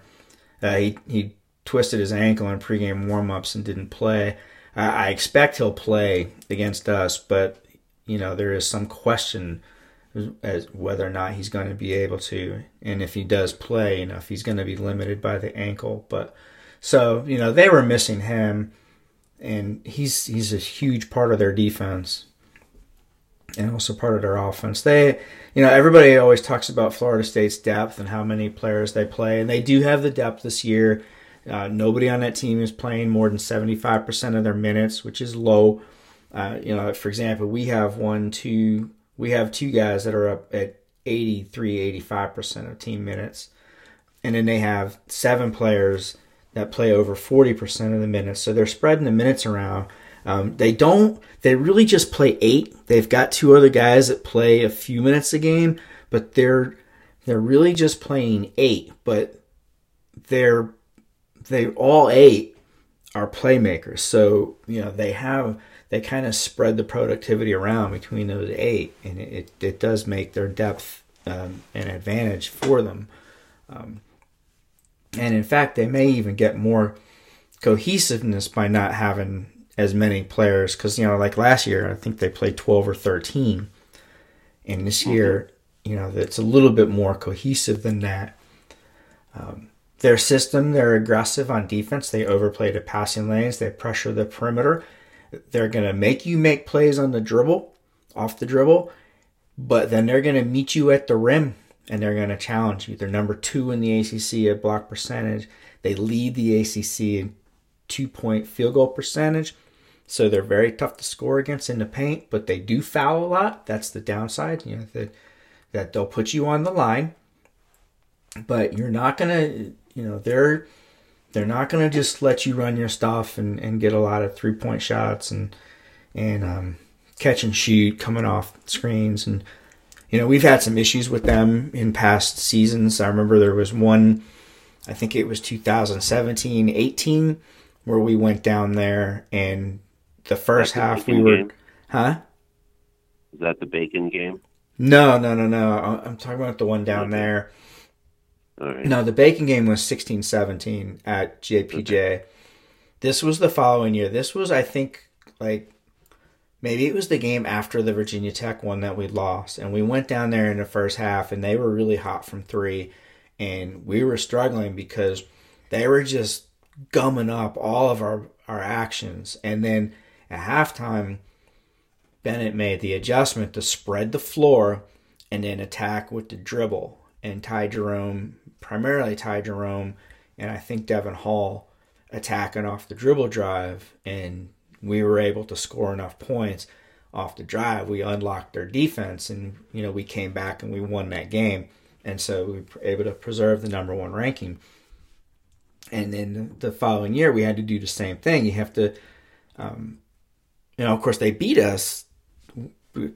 Uh, 0.62 0.76
he 0.76 0.98
he 1.08 1.34
twisted 1.64 2.00
his 2.00 2.12
ankle 2.12 2.48
in 2.50 2.58
pregame 2.58 3.06
warm-ups 3.06 3.54
and 3.54 3.64
didn't 3.64 3.90
play. 3.90 4.36
I, 4.78 5.08
expect 5.08 5.56
he'll 5.56 5.72
play 5.72 6.32
against 6.48 6.88
us, 6.88 7.18
but 7.18 7.64
you 8.06 8.18
know 8.18 8.34
there 8.34 8.52
is 8.52 8.66
some 8.66 8.86
question 8.86 9.62
as 10.42 10.72
whether 10.72 11.06
or 11.06 11.10
not 11.10 11.34
he's 11.34 11.48
going 11.48 11.68
to 11.68 11.74
be 11.74 11.92
able 11.92 12.18
to, 12.18 12.62
and 12.80 13.02
if 13.02 13.14
he 13.14 13.24
does 13.24 13.52
play, 13.52 14.00
you 14.00 14.06
know 14.06 14.16
if 14.16 14.28
he's 14.28 14.42
going 14.42 14.58
to 14.58 14.64
be 14.64 14.76
limited 14.76 15.20
by 15.20 15.38
the 15.38 15.56
ankle. 15.56 16.06
But 16.08 16.34
so 16.80 17.24
you 17.26 17.38
know 17.38 17.52
they 17.52 17.68
were 17.68 17.82
missing 17.82 18.20
him, 18.20 18.72
and 19.40 19.84
he's 19.84 20.26
he's 20.26 20.52
a 20.52 20.58
huge 20.58 21.10
part 21.10 21.32
of 21.32 21.38
their 21.38 21.52
defense 21.52 22.26
and 23.56 23.70
also 23.70 23.94
part 23.94 24.14
of 24.14 24.22
their 24.22 24.36
offense. 24.36 24.82
They, 24.82 25.20
you 25.54 25.62
know, 25.62 25.70
everybody 25.70 26.16
always 26.16 26.42
talks 26.42 26.68
about 26.68 26.94
Florida 26.94 27.24
State's 27.24 27.56
depth 27.56 27.98
and 27.98 28.10
how 28.10 28.22
many 28.22 28.50
players 28.50 28.92
they 28.92 29.04
play, 29.04 29.40
and 29.40 29.48
they 29.48 29.62
do 29.62 29.82
have 29.82 30.02
the 30.02 30.10
depth 30.10 30.42
this 30.42 30.64
year. 30.64 31.04
Uh, 31.48 31.68
nobody 31.68 32.08
on 32.08 32.20
that 32.20 32.34
team 32.34 32.60
is 32.60 32.72
playing 32.72 33.10
more 33.10 33.28
than 33.28 33.38
75% 33.38 34.36
of 34.36 34.44
their 34.44 34.54
minutes, 34.54 35.04
which 35.04 35.20
is 35.20 35.34
low. 35.34 35.82
Uh, 36.32 36.58
you 36.62 36.74
know, 36.74 36.92
for 36.92 37.08
example, 37.08 37.46
we 37.46 37.66
have 37.66 37.96
one, 37.96 38.30
two, 38.30 38.90
we 39.16 39.30
have 39.30 39.50
two 39.50 39.70
guys 39.70 40.04
that 40.04 40.14
are 40.14 40.28
up 40.28 40.54
at 40.54 40.80
83, 41.06 42.00
85% 42.00 42.70
of 42.70 42.78
team 42.78 43.04
minutes. 43.04 43.50
And 44.22 44.34
then 44.34 44.46
they 44.46 44.58
have 44.58 44.98
seven 45.06 45.52
players 45.52 46.16
that 46.52 46.72
play 46.72 46.92
over 46.92 47.14
40% 47.14 47.94
of 47.94 48.00
the 48.00 48.06
minutes. 48.06 48.40
So 48.40 48.52
they're 48.52 48.66
spreading 48.66 49.04
the 49.04 49.10
minutes 49.10 49.46
around. 49.46 49.86
Um, 50.26 50.56
they 50.56 50.72
don't, 50.72 51.22
they 51.42 51.54
really 51.54 51.84
just 51.84 52.12
play 52.12 52.36
eight. 52.40 52.86
They've 52.88 53.08
got 53.08 53.32
two 53.32 53.56
other 53.56 53.68
guys 53.68 54.08
that 54.08 54.24
play 54.24 54.62
a 54.62 54.70
few 54.70 55.00
minutes 55.00 55.32
a 55.32 55.38
game, 55.38 55.80
but 56.10 56.34
they're, 56.34 56.76
they're 57.24 57.40
really 57.40 57.72
just 57.72 58.00
playing 58.00 58.52
eight, 58.56 58.92
but 59.04 59.42
they're, 60.28 60.74
they 61.48 61.68
all 61.68 62.10
eight 62.10 62.56
are 63.14 63.28
playmakers. 63.28 64.00
So, 64.00 64.56
you 64.66 64.82
know, 64.82 64.90
they 64.90 65.12
have, 65.12 65.60
they 65.88 66.00
kind 66.00 66.26
of 66.26 66.34
spread 66.34 66.76
the 66.76 66.84
productivity 66.84 67.52
around 67.52 67.92
between 67.92 68.26
those 68.26 68.50
eight, 68.50 68.94
and 69.02 69.18
it, 69.18 69.50
it, 69.60 69.80
does 69.80 70.06
make 70.06 70.32
their 70.32 70.48
depth 70.48 71.02
um, 71.26 71.62
an 71.74 71.88
advantage 71.88 72.48
for 72.48 72.82
them. 72.82 73.08
Um, 73.68 74.00
and 75.18 75.34
in 75.34 75.42
fact, 75.42 75.74
they 75.74 75.86
may 75.86 76.08
even 76.08 76.36
get 76.36 76.56
more 76.56 76.94
cohesiveness 77.60 78.48
by 78.48 78.68
not 78.68 78.94
having 78.94 79.46
as 79.76 79.94
many 79.94 80.22
players. 80.22 80.76
Because, 80.76 80.98
you 80.98 81.06
know, 81.06 81.16
like 81.16 81.36
last 81.36 81.66
year, 81.66 81.90
I 81.90 81.94
think 81.94 82.18
they 82.18 82.28
played 82.28 82.56
12 82.56 82.88
or 82.88 82.94
13. 82.94 83.70
And 84.66 84.86
this 84.86 85.06
year, 85.06 85.50
you 85.84 85.96
know, 85.96 86.12
it's 86.14 86.38
a 86.38 86.42
little 86.42 86.70
bit 86.70 86.90
more 86.90 87.14
cohesive 87.14 87.82
than 87.82 88.00
that. 88.00 88.36
Um, 89.34 89.67
their 90.00 90.16
system, 90.16 90.72
they're 90.72 90.94
aggressive 90.94 91.50
on 91.50 91.66
defense. 91.66 92.10
They 92.10 92.24
overplay 92.24 92.70
the 92.70 92.80
passing 92.80 93.28
lanes. 93.28 93.58
They 93.58 93.70
pressure 93.70 94.12
the 94.12 94.24
perimeter. 94.24 94.84
They're 95.50 95.68
going 95.68 95.84
to 95.84 95.92
make 95.92 96.24
you 96.24 96.38
make 96.38 96.66
plays 96.66 96.98
on 96.98 97.10
the 97.10 97.20
dribble, 97.20 97.74
off 98.14 98.38
the 98.38 98.46
dribble, 98.46 98.90
but 99.56 99.90
then 99.90 100.06
they're 100.06 100.22
going 100.22 100.36
to 100.36 100.44
meet 100.44 100.74
you 100.74 100.90
at 100.90 101.06
the 101.06 101.16
rim 101.16 101.54
and 101.90 102.02
they're 102.02 102.14
going 102.14 102.28
to 102.28 102.36
challenge 102.36 102.88
you. 102.88 102.96
They're 102.96 103.08
number 103.08 103.34
two 103.34 103.70
in 103.70 103.80
the 103.80 103.98
ACC 103.98 104.50
at 104.50 104.62
block 104.62 104.88
percentage. 104.88 105.48
They 105.82 105.94
lead 105.94 106.34
the 106.34 106.60
ACC 106.60 107.00
in 107.00 107.34
two 107.88 108.08
point 108.08 108.46
field 108.46 108.74
goal 108.74 108.88
percentage. 108.88 109.54
So 110.06 110.28
they're 110.28 110.42
very 110.42 110.72
tough 110.72 110.96
to 110.98 111.04
score 111.04 111.38
against 111.38 111.68
in 111.68 111.78
the 111.78 111.86
paint, 111.86 112.30
but 112.30 112.46
they 112.46 112.58
do 112.58 112.80
foul 112.80 113.24
a 113.24 113.26
lot. 113.26 113.66
That's 113.66 113.90
the 113.90 114.00
downside. 114.00 114.64
You 114.64 114.76
know 114.76 114.86
that 114.94 115.14
that 115.72 115.92
they'll 115.92 116.06
put 116.06 116.32
you 116.32 116.46
on 116.46 116.64
the 116.64 116.70
line, 116.70 117.14
but 118.46 118.78
you're 118.78 118.90
not 118.90 119.18
gonna. 119.18 119.72
You 119.98 120.04
know 120.08 120.18
they're 120.20 120.66
they're 121.32 121.44
not 121.44 121.68
gonna 121.68 121.90
just 121.90 122.22
let 122.22 122.46
you 122.46 122.54
run 122.54 122.76
your 122.76 122.88
stuff 122.88 123.36
and, 123.36 123.58
and 123.58 123.80
get 123.80 123.92
a 123.92 123.98
lot 123.98 124.22
of 124.22 124.36
three 124.36 124.52
point 124.54 124.80
shots 124.80 125.32
and 125.32 125.54
and 126.14 126.44
um, 126.44 126.76
catch 127.18 127.42
and 127.42 127.54
shoot 127.54 127.98
coming 127.98 128.24
off 128.24 128.56
screens 128.64 129.26
and 129.26 129.42
you 130.08 130.20
know 130.20 130.26
we've 130.28 130.42
had 130.44 130.62
some 130.62 130.78
issues 130.78 131.10
with 131.10 131.24
them 131.24 131.72
in 131.74 131.92
past 131.92 132.38
seasons. 132.38 133.00
I 133.00 133.08
remember 133.08 133.40
there 133.40 133.56
was 133.56 133.72
one, 133.74 134.22
I 134.86 134.94
think 134.94 135.16
it 135.16 135.24
was 135.26 135.40
2017 135.40 136.68
18 136.68 137.40
where 137.84 137.98
we 137.98 138.14
went 138.14 138.44
down 138.44 138.72
there 138.74 139.26
and 139.32 139.80
the 140.24 140.36
first 140.36 140.74
half 140.74 141.06
the 141.06 141.14
we 141.14 141.22
were 141.22 141.36
game? 141.38 141.52
huh 141.88 142.20
Is 143.32 143.40
that 143.40 143.58
the 143.58 143.66
Bacon 143.66 144.10
game? 144.10 144.40
no 144.78 145.18
no 145.18 145.34
no 145.34 145.48
no 145.48 146.02
i'm 146.04 146.16
talking 146.16 146.40
about 146.40 146.58
the 146.58 146.66
one 146.66 146.84
down 146.84 147.06
Okay. 147.08 147.10
there 147.10 147.50
right. 148.60 148.84
no 148.84 149.02
the 149.02 149.12
bacon 149.12 149.46
game 149.46 149.66
was 149.66 149.82
16 149.82 150.22
17 150.22 151.00
at 151.04 151.40
jpj 151.42 152.22
this 153.00 153.22
was 153.22 153.38
the 153.38 153.48
following 153.48 153.94
year 153.94 154.08
this 154.08 154.34
was 154.34 154.50
i 154.50 154.62
think 154.62 155.08
like 155.40 155.72
maybe 156.60 156.86
it 156.86 156.94
was 156.94 157.08
the 157.08 157.18
game 157.18 157.46
after 157.46 157.82
the 157.82 157.94
virginia 157.94 158.32
tech 158.32 158.62
one 158.62 158.80
that 158.80 158.96
we 158.96 159.06
lost 159.06 159.58
and 159.58 159.72
we 159.72 159.82
went 159.82 160.08
down 160.08 160.30
there 160.30 160.50
in 160.50 160.58
the 160.58 160.64
first 160.64 160.96
half 160.96 161.32
and 161.32 161.42
they 161.42 161.56
were 161.56 161.70
really 161.70 161.96
hot 161.96 162.24
from 162.24 162.42
three 162.42 162.92
and 163.38 163.86
we 163.86 164.02
were 164.02 164.16
struggling 164.16 164.74
because 164.74 165.24
they 165.70 165.86
were 165.86 166.02
just 166.02 166.46
gumming 166.92 167.30
up 167.30 167.56
all 167.56 167.90
of 167.90 168.02
our 168.02 168.28
our 168.46 168.60
actions 168.60 169.36
and 169.44 169.64
then 169.64 169.92
at 170.30 170.40
halftime 170.40 171.18
Bennett 172.22 172.54
made 172.54 172.80
the 172.80 172.94
adjustment 172.94 173.52
to 173.54 173.62
spread 173.62 174.12
the 174.12 174.18
floor 174.18 174.82
and 175.30 175.44
then 175.44 175.60
attack 175.60 176.10
with 176.10 176.28
the 176.28 176.36
dribble. 176.36 176.98
And 177.22 177.42
Ty 177.42 177.68
Jerome, 177.68 178.36
primarily 178.60 179.16
Ty 179.16 179.42
Jerome, 179.42 179.94
and 180.36 180.50
I 180.50 180.56
think 180.56 180.86
Devin 180.86 181.14
Hall 181.14 181.68
attacking 182.10 182.64
off 182.64 182.88
the 182.88 182.94
dribble 182.94 183.28
drive. 183.28 183.94
And 184.04 184.50
we 184.82 185.02
were 185.02 185.18
able 185.18 185.44
to 185.44 185.56
score 185.56 185.92
enough 185.92 186.18
points 186.18 186.66
off 187.12 187.36
the 187.36 187.42
drive. 187.42 187.88
We 187.88 188.02
unlocked 188.02 188.52
their 188.52 188.66
defense 188.66 189.30
and, 189.30 189.56
you 189.72 189.82
know, 189.82 189.90
we 189.90 190.04
came 190.04 190.32
back 190.32 190.62
and 190.62 190.72
we 190.72 190.80
won 190.80 191.10
that 191.10 191.30
game. 191.30 191.68
And 192.04 192.20
so 192.20 192.44
we 192.44 192.60
were 192.60 192.82
able 192.82 193.04
to 193.04 193.10
preserve 193.12 193.62
the 193.62 193.68
number 193.68 193.94
one 193.94 194.12
ranking. 194.12 194.58
And 195.90 196.12
then 196.12 196.56
the 196.60 196.70
following 196.70 197.14
year, 197.14 197.32
we 197.32 197.42
had 197.42 197.56
to 197.56 197.62
do 197.62 197.78
the 197.78 197.86
same 197.86 198.18
thing. 198.18 198.44
You 198.44 198.52
have 198.52 198.72
to, 198.74 198.94
um, 199.56 199.98
you 200.76 200.84
know, 200.84 200.94
of 200.94 201.02
course, 201.02 201.18
they 201.18 201.30
beat 201.30 201.58
us 201.58 202.04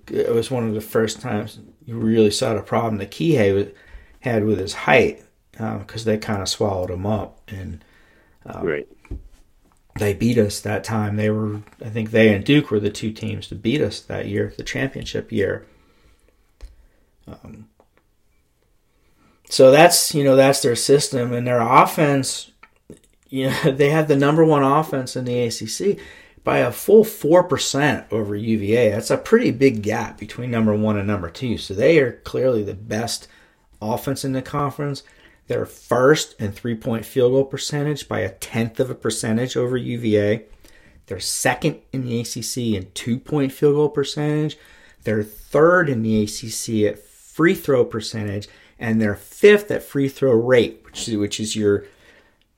it 0.08 0.32
was 0.32 0.50
one 0.50 0.66
of 0.68 0.74
the 0.74 0.80
first 0.80 1.20
times 1.20 1.58
you 1.84 1.96
really 1.96 2.30
saw 2.30 2.54
the 2.54 2.62
problem 2.62 2.98
that 2.98 3.10
Kihei 3.10 3.72
had 4.20 4.44
with 4.44 4.58
his 4.58 4.74
height 4.74 5.22
because 5.78 6.04
they 6.04 6.18
kind 6.18 6.42
of 6.42 6.48
swallowed 6.48 6.90
them 6.90 7.06
up 7.06 7.40
and 7.48 7.84
Right. 8.62 8.88
they 9.98 10.14
beat 10.14 10.38
us 10.38 10.60
that 10.60 10.84
time. 10.84 11.16
They 11.16 11.30
were, 11.30 11.60
I 11.84 11.88
think, 11.90 12.10
they 12.10 12.34
and 12.34 12.44
Duke 12.44 12.70
were 12.70 12.80
the 12.80 12.90
two 12.90 13.12
teams 13.12 13.46
to 13.48 13.54
beat 13.54 13.80
us 13.80 14.00
that 14.00 14.26
year, 14.26 14.52
the 14.56 14.64
championship 14.64 15.30
year. 15.30 15.64
Um, 17.26 17.68
so 19.48 19.70
that's 19.70 20.14
you 20.14 20.24
know 20.24 20.34
that's 20.36 20.62
their 20.62 20.76
system 20.76 21.32
and 21.32 21.46
their 21.46 21.60
offense. 21.60 22.50
You 23.28 23.50
know 23.50 23.70
they 23.72 23.90
have 23.90 24.08
the 24.08 24.16
number 24.16 24.44
one 24.44 24.62
offense 24.62 25.14
in 25.16 25.24
the 25.24 25.40
ACC 25.40 25.98
by 26.44 26.58
a 26.58 26.72
full 26.72 27.04
four 27.04 27.44
percent 27.44 28.06
over 28.10 28.34
UVA. 28.34 28.90
That's 28.90 29.10
a 29.10 29.16
pretty 29.16 29.50
big 29.52 29.82
gap 29.82 30.18
between 30.18 30.50
number 30.50 30.74
one 30.74 30.96
and 30.96 31.06
number 31.06 31.30
two. 31.30 31.58
So 31.58 31.74
they 31.74 31.98
are 32.00 32.12
clearly 32.24 32.62
the 32.64 32.74
best 32.74 33.28
offense 33.80 34.24
in 34.24 34.32
the 34.32 34.42
conference. 34.42 35.02
They're 35.48 35.66
first 35.66 36.40
in 36.40 36.52
three 36.52 36.74
point 36.74 37.04
field 37.04 37.32
goal 37.32 37.44
percentage 37.44 38.08
by 38.08 38.20
a 38.20 38.30
tenth 38.30 38.80
of 38.80 38.90
a 38.90 38.94
percentage 38.94 39.56
over 39.56 39.76
UVA. 39.76 40.44
They're 41.06 41.20
second 41.20 41.80
in 41.92 42.06
the 42.06 42.20
ACC 42.20 42.74
in 42.74 42.90
two 42.94 43.18
point 43.18 43.52
field 43.52 43.74
goal 43.74 43.88
percentage. 43.88 44.56
They're 45.04 45.22
third 45.22 45.88
in 45.88 46.02
the 46.02 46.22
ACC 46.22 46.90
at 46.90 46.98
free 46.98 47.54
throw 47.54 47.84
percentage, 47.84 48.48
and 48.78 49.00
they're 49.00 49.16
fifth 49.16 49.70
at 49.70 49.82
free 49.82 50.08
throw 50.08 50.32
rate, 50.32 50.82
which 50.84 51.08
is, 51.08 51.16
which 51.16 51.40
is 51.40 51.56
your 51.56 51.84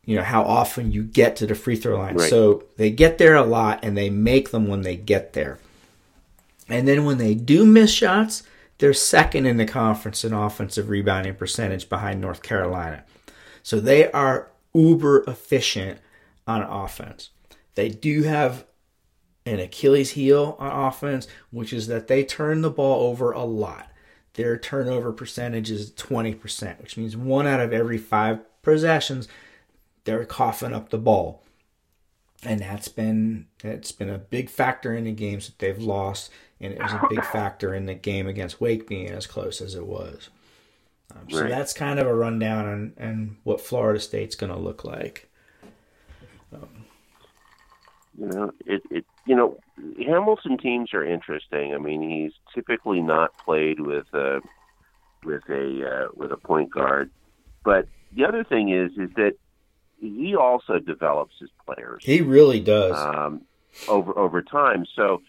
you 0.05 0.16
know 0.16 0.23
how 0.23 0.42
often 0.42 0.92
you 0.92 1.03
get 1.03 1.37
to 1.37 1.47
the 1.47 1.55
free 1.55 1.77
throw 1.77 1.99
line. 1.99 2.16
Right. 2.16 2.29
So 2.29 2.64
they 2.77 2.90
get 2.90 3.18
there 3.18 3.35
a 3.35 3.44
lot 3.44 3.81
and 3.83 3.97
they 3.97 4.11
make 4.11 4.51
them 4.51 4.68
when 4.68 4.83
they 4.83 4.97
get 4.97 5.33
there. 5.33 5.59
And 6.68 6.87
then 6.87 7.05
when 7.05 7.18
they 7.18 7.35
do 7.35 7.64
miss 7.64 7.90
shots, 7.90 8.42
they're 8.79 8.93
second 8.93 9.47
in 9.47 9.57
the 9.57 9.67
conference 9.67 10.25
in 10.25 10.33
offensive 10.33 10.89
rebounding 10.89 11.35
percentage 11.35 11.89
behind 11.89 12.21
North 12.21 12.43
Carolina. 12.43 13.05
So 13.63 13.81
they 13.81 14.11
are 14.13 14.51
uber 14.75 15.25
efficient 15.27 16.01
on 16.47 16.63
offense. 16.63 17.31
They 17.75 17.89
do 17.89 18.23
have 18.23 18.67
an 19.47 19.61
Achilles 19.61 20.13
heel 20.13 20.57
on 20.59 20.87
offense, 20.89 21.27
which 21.51 21.73
is 21.73 21.87
that 21.87 22.09
they 22.09 22.25
turn 22.25 22.63
the 22.63 22.71
ball 22.71 23.09
over 23.09 23.33
a 23.33 23.45
lot. 23.45 23.91
Their 24.35 24.59
turnover 24.59 25.13
percentage 25.13 25.71
is 25.71 25.93
20%, 25.93 26.81
which 26.81 26.97
means 26.97 27.17
one 27.17 27.47
out 27.47 27.61
of 27.61 27.73
every 27.73 27.99
five 27.99 28.41
possessions, 28.63 29.29
they're 30.05 30.25
coughing 30.25 30.73
up 30.73 30.91
the 30.91 30.99
ball. 30.99 31.43
And 32.43 32.61
that's 32.61 32.89
been 32.89 33.47
that's 33.63 33.93
been 33.93 34.11
a 34.11 34.19
big 34.19 34.51
factor 34.51 34.95
in 34.95 35.05
the 35.05 35.13
games 35.13 35.47
that 35.47 35.59
they've 35.59 35.83
lost, 35.83 36.31
and 36.61 36.73
it 36.73 36.81
was 36.83 36.93
a 36.93 36.99
big 36.99 37.25
factor 37.33 37.75
in 37.75 37.87
the 37.87 37.95
game 37.95 38.27
against 38.27 38.61
Wake 38.61 38.87
being 38.88 39.11
as 39.11 39.27
close 39.27 39.61
as 39.61 39.75
it 39.75 39.87
was. 39.87 40.31
Um, 41.14 41.31
so 41.31 41.40
Right. 41.43 41.49
that's 41.49 41.73
kind 41.73 41.99
of 41.99 42.07
a 42.07 42.14
rundown 42.14 42.67
on, 42.67 42.93
on 43.01 43.37
what 43.45 43.61
Florida 43.61 44.01
State's 44.01 44.35
going 44.37 44.53
to 44.53 44.59
look 44.59 44.85
like. 44.85 45.29
You 48.17 48.27
know, 48.27 48.53
it, 48.64 48.83
it 48.90 49.05
you 49.27 49.35
know, 49.35 49.59
Hamilton 50.07 50.57
teams 50.59 50.95
are 50.95 51.05
interesting. 51.05 51.75
I 51.75 51.79
mean, 51.79 52.09
he's 52.09 52.33
typically 52.55 53.01
not 53.01 53.37
played 53.45 53.81
with 53.81 54.07
a 54.12 54.40
with 55.25 55.43
a 55.49 55.85
uh, 55.85 56.09
with 56.14 56.31
a 56.31 56.37
point 56.37 56.71
guard, 56.71 57.11
but 57.64 57.88
the 58.14 58.25
other 58.25 58.45
thing 58.45 58.69
is 58.71 58.93
is 58.93 59.11
that 59.17 59.33
he 60.01 60.37
also 60.37 60.79
develops 60.79 61.35
his 61.40 61.51
players 61.67 62.03
He 62.05 62.21
really 62.21 62.61
does. 62.61 62.95
um, 62.97 63.43
over 63.88 64.17
over 64.17 64.43
time. 64.43 64.87
So, 64.95 65.23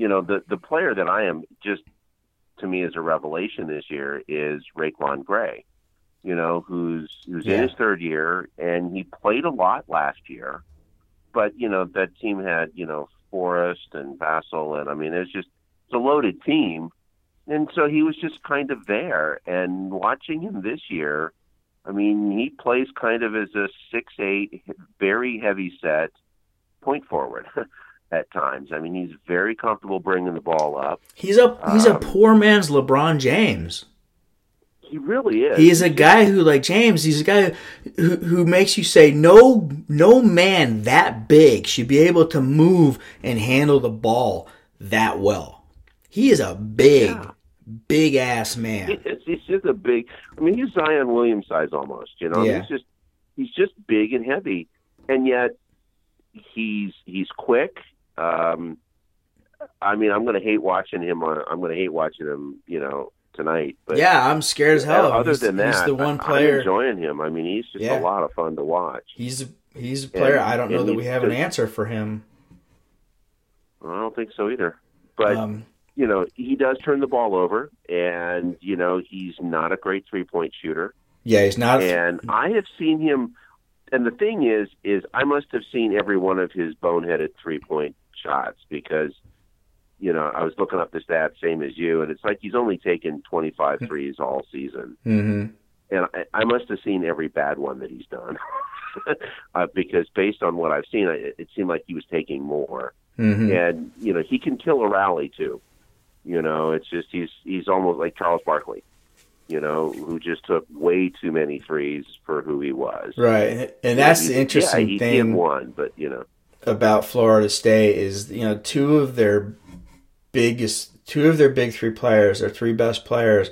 you 0.00 0.08
know, 0.08 0.22
the 0.22 0.42
the 0.48 0.56
player 0.56 0.94
that 0.94 1.08
I 1.10 1.24
am 1.24 1.44
just 1.62 1.82
to 2.60 2.66
me 2.66 2.82
is 2.82 2.96
a 2.96 3.02
revelation 3.02 3.66
this 3.66 3.90
year 3.90 4.22
is 4.26 4.62
RaiQuan 4.74 5.24
Gray. 5.26 5.66
You 6.22 6.34
know, 6.34 6.64
who's 6.66 7.10
who's 7.26 7.44
Yeah. 7.44 7.56
in 7.56 7.62
his 7.68 7.72
third 7.76 8.00
year 8.00 8.48
and 8.56 8.96
he 8.96 9.02
played 9.04 9.44
a 9.44 9.50
lot 9.50 9.84
last 9.90 10.20
year, 10.30 10.62
but 11.34 11.52
you 11.58 11.68
know 11.68 11.84
that 11.84 12.16
team 12.18 12.42
had 12.42 12.70
you 12.74 12.86
know 12.86 13.10
Forrest 13.30 13.88
and 13.92 14.18
Vassell 14.18 14.80
and 14.80 14.88
I 14.88 14.94
mean 14.94 15.12
it's 15.12 15.30
just 15.30 15.48
it's 15.84 15.94
a 15.94 15.98
loaded 15.98 16.40
team, 16.44 16.88
and 17.46 17.68
so 17.74 17.86
he 17.86 18.02
was 18.02 18.16
just 18.16 18.42
kind 18.42 18.70
of 18.70 18.86
there. 18.86 19.40
And 19.46 19.90
watching 19.90 20.40
him 20.40 20.62
this 20.62 20.80
year, 20.88 21.34
I 21.84 21.92
mean 21.92 22.30
he 22.38 22.48
plays 22.48 22.88
kind 22.98 23.22
of 23.22 23.36
as 23.36 23.54
a 23.54 23.68
six 23.92 24.14
eight, 24.18 24.62
very 24.98 25.38
heavy 25.38 25.72
set 25.82 26.10
point 26.80 27.04
forward 27.04 27.46
at 28.12 28.30
times. 28.32 28.70
I 28.72 28.78
mean, 28.80 28.94
he's 28.94 29.16
very 29.26 29.54
comfortable 29.54 30.00
bringing 30.00 30.34
the 30.34 30.40
ball 30.40 30.78
up. 30.78 31.00
he's 31.14 31.38
a 31.38 31.56
he's 31.72 31.86
a 31.86 31.94
um, 31.94 32.00
poor 32.00 32.34
man's 32.34 32.68
LeBron 32.70 33.18
James. 33.18 33.84
He 34.80 34.98
really 34.98 35.42
is. 35.44 35.56
He 35.56 35.70
is 35.70 35.82
a 35.82 35.88
guy 35.88 36.24
who, 36.24 36.42
like 36.42 36.64
James, 36.64 37.04
he's 37.04 37.20
a 37.20 37.24
guy 37.24 37.54
who, 37.96 38.16
who 38.16 38.44
makes 38.44 38.76
you 38.76 38.82
say, 38.82 39.12
no, 39.12 39.70
no 39.88 40.20
man 40.20 40.82
that 40.82 41.28
big 41.28 41.68
should 41.68 41.86
be 41.86 41.98
able 41.98 42.26
to 42.26 42.40
move 42.40 42.98
and 43.22 43.38
handle 43.38 43.78
the 43.78 43.88
ball 43.88 44.48
that 44.80 45.20
well. 45.20 45.62
He 46.08 46.30
is 46.30 46.40
a 46.40 46.56
big, 46.56 47.10
Yeah. 47.10 47.30
big 47.86 48.16
ass 48.16 48.56
man. 48.56 48.98
He's 49.24 49.42
just 49.46 49.64
a 49.64 49.72
big. 49.74 50.08
I 50.36 50.40
mean, 50.40 50.58
he's 50.58 50.72
Zion 50.72 51.12
Williams 51.12 51.46
size 51.46 51.68
almost. 51.72 52.10
You 52.18 52.30
know, 52.30 52.42
Yeah. 52.42 52.58
he's 52.62 52.68
just 52.68 52.84
he's 53.36 53.50
just 53.54 53.72
big 53.86 54.12
and 54.12 54.26
heavy, 54.26 54.66
and 55.08 55.24
yet 55.24 55.52
he's 56.32 56.92
he's 57.04 57.28
quick. 57.36 57.76
Um, 58.20 58.78
I 59.82 59.96
mean, 59.96 60.10
I'm 60.10 60.24
going 60.24 60.38
to 60.38 60.44
hate 60.44 60.62
watching 60.62 61.02
him. 61.02 61.22
On, 61.22 61.42
I'm 61.50 61.60
going 61.60 61.72
to 61.72 61.78
hate 61.78 61.92
watching 61.92 62.26
him. 62.26 62.62
You 62.66 62.80
know, 62.80 63.12
tonight. 63.34 63.76
But 63.86 63.96
yeah, 63.98 64.30
I'm 64.30 64.42
scared 64.42 64.76
as 64.76 64.84
hell. 64.84 65.12
Other 65.12 65.30
he's, 65.30 65.40
than 65.40 65.56
that, 65.56 65.74
he's 65.74 65.84
the 65.84 65.94
one 65.94 66.18
player. 66.18 66.54
I'm 66.54 66.58
enjoying 66.60 66.98
him. 66.98 67.20
I 67.20 67.28
mean, 67.30 67.46
he's 67.46 67.66
just 67.72 67.84
Yeah. 67.84 67.98
a 67.98 68.00
lot 68.00 68.22
of 68.22 68.32
fun 68.32 68.56
to 68.56 68.64
watch. 68.64 69.04
He's 69.14 69.46
he's 69.74 70.04
a 70.04 70.08
player. 70.08 70.34
And- 70.36 70.44
I 70.44 70.56
don't 70.56 70.70
know 70.70 70.82
that 70.82 70.94
we 70.94 71.04
have 71.04 71.24
an 71.24 71.32
answer 71.32 71.66
for 71.66 71.86
him. 71.86 72.24
I 73.84 73.98
don't 74.00 74.14
think 74.14 74.30
so 74.36 74.50
either. 74.50 74.76
But 75.16 75.36
Um, 75.36 75.64
you 75.96 76.06
know, 76.06 76.26
he 76.34 76.56
does 76.56 76.78
turn 76.78 77.00
the 77.00 77.06
ball 77.06 77.34
over, 77.34 77.70
and 77.88 78.56
you 78.60 78.76
know, 78.76 79.00
he's 79.06 79.34
not 79.40 79.72
a 79.72 79.76
great 79.76 80.04
three 80.08 80.24
point 80.24 80.52
shooter. 80.60 80.94
yeah, 81.24 81.44
he's 81.44 81.58
not. 81.58 81.82
And 81.82 82.20
I 82.28 82.50
have 82.50 82.64
seen 82.78 83.00
him. 83.00 83.34
And 83.92 84.06
the 84.06 84.12
thing 84.12 84.44
is, 84.44 84.68
is 84.84 85.02
I 85.12 85.24
must 85.24 85.46
have 85.50 85.62
seen 85.72 85.96
every 85.96 86.16
one 86.16 86.38
of 86.38 86.52
his 86.52 86.74
boneheaded 86.76 87.30
three 87.42 87.58
point 87.58 87.96
shots 88.22 88.58
because, 88.68 89.12
you 89.98 90.12
know, 90.12 90.30
I 90.34 90.42
was 90.44 90.54
looking 90.58 90.78
up 90.78 90.90
the 90.92 91.00
stats, 91.00 91.40
same 91.42 91.62
as 91.62 91.76
you, 91.76 92.02
and 92.02 92.10
it's 92.10 92.24
like 92.24 92.38
he's 92.40 92.54
only 92.54 92.78
taken 92.78 93.22
25 93.30 93.80
threes 93.86 94.16
all 94.18 94.42
season. 94.52 94.96
hmm 95.04 95.46
And 95.90 96.06
I, 96.14 96.24
I 96.34 96.44
must 96.44 96.68
have 96.68 96.78
seen 96.84 97.04
every 97.04 97.28
bad 97.28 97.58
one 97.58 97.80
that 97.80 97.90
he's 97.90 98.06
done. 98.06 98.38
uh, 99.54 99.66
because 99.74 100.06
based 100.14 100.42
on 100.42 100.56
what 100.56 100.72
I've 100.72 100.84
seen, 100.90 101.06
it, 101.08 101.34
it 101.38 101.48
seemed 101.54 101.68
like 101.68 101.84
he 101.86 101.94
was 101.94 102.04
taking 102.10 102.42
more. 102.42 102.92
hmm 103.16 103.50
And, 103.50 103.90
you 104.00 104.12
know, 104.12 104.22
he 104.28 104.38
can 104.38 104.56
kill 104.56 104.80
a 104.82 104.88
rally 104.88 105.30
too. 105.36 105.60
You 106.24 106.42
know, 106.42 106.72
it's 106.72 106.88
just 106.88 107.08
he's 107.10 107.30
he's 107.44 107.66
almost 107.66 107.98
like 107.98 108.14
Charles 108.14 108.42
Barkley, 108.44 108.84
you 109.48 109.58
know, 109.58 109.90
who 109.90 110.20
just 110.20 110.44
took 110.44 110.66
way 110.70 111.10
too 111.20 111.32
many 111.32 111.60
threes 111.60 112.04
for 112.26 112.42
who 112.42 112.60
he 112.60 112.72
was. 112.72 113.14
Right, 113.16 113.74
and 113.82 113.98
that's 113.98 114.20
He- 114.26 114.34
the 114.34 114.40
interesting 114.40 114.80
yeah, 114.88 114.92
he 114.92 114.98
thing. 114.98 115.26
did 115.28 115.34
one, 115.34 115.72
but 115.74 115.92
you 115.96 116.10
know, 116.10 116.24
about 116.64 117.04
Florida 117.04 117.48
State 117.48 117.96
is 117.96 118.30
you 118.30 118.42
know 118.42 118.56
two 118.58 118.98
of 118.98 119.16
their 119.16 119.54
biggest 120.32 121.06
two 121.06 121.28
of 121.28 121.38
their 121.38 121.48
big 121.48 121.72
three 121.72 121.90
players, 121.90 122.40
their 122.40 122.50
three 122.50 122.72
best 122.72 123.04
players, 123.04 123.50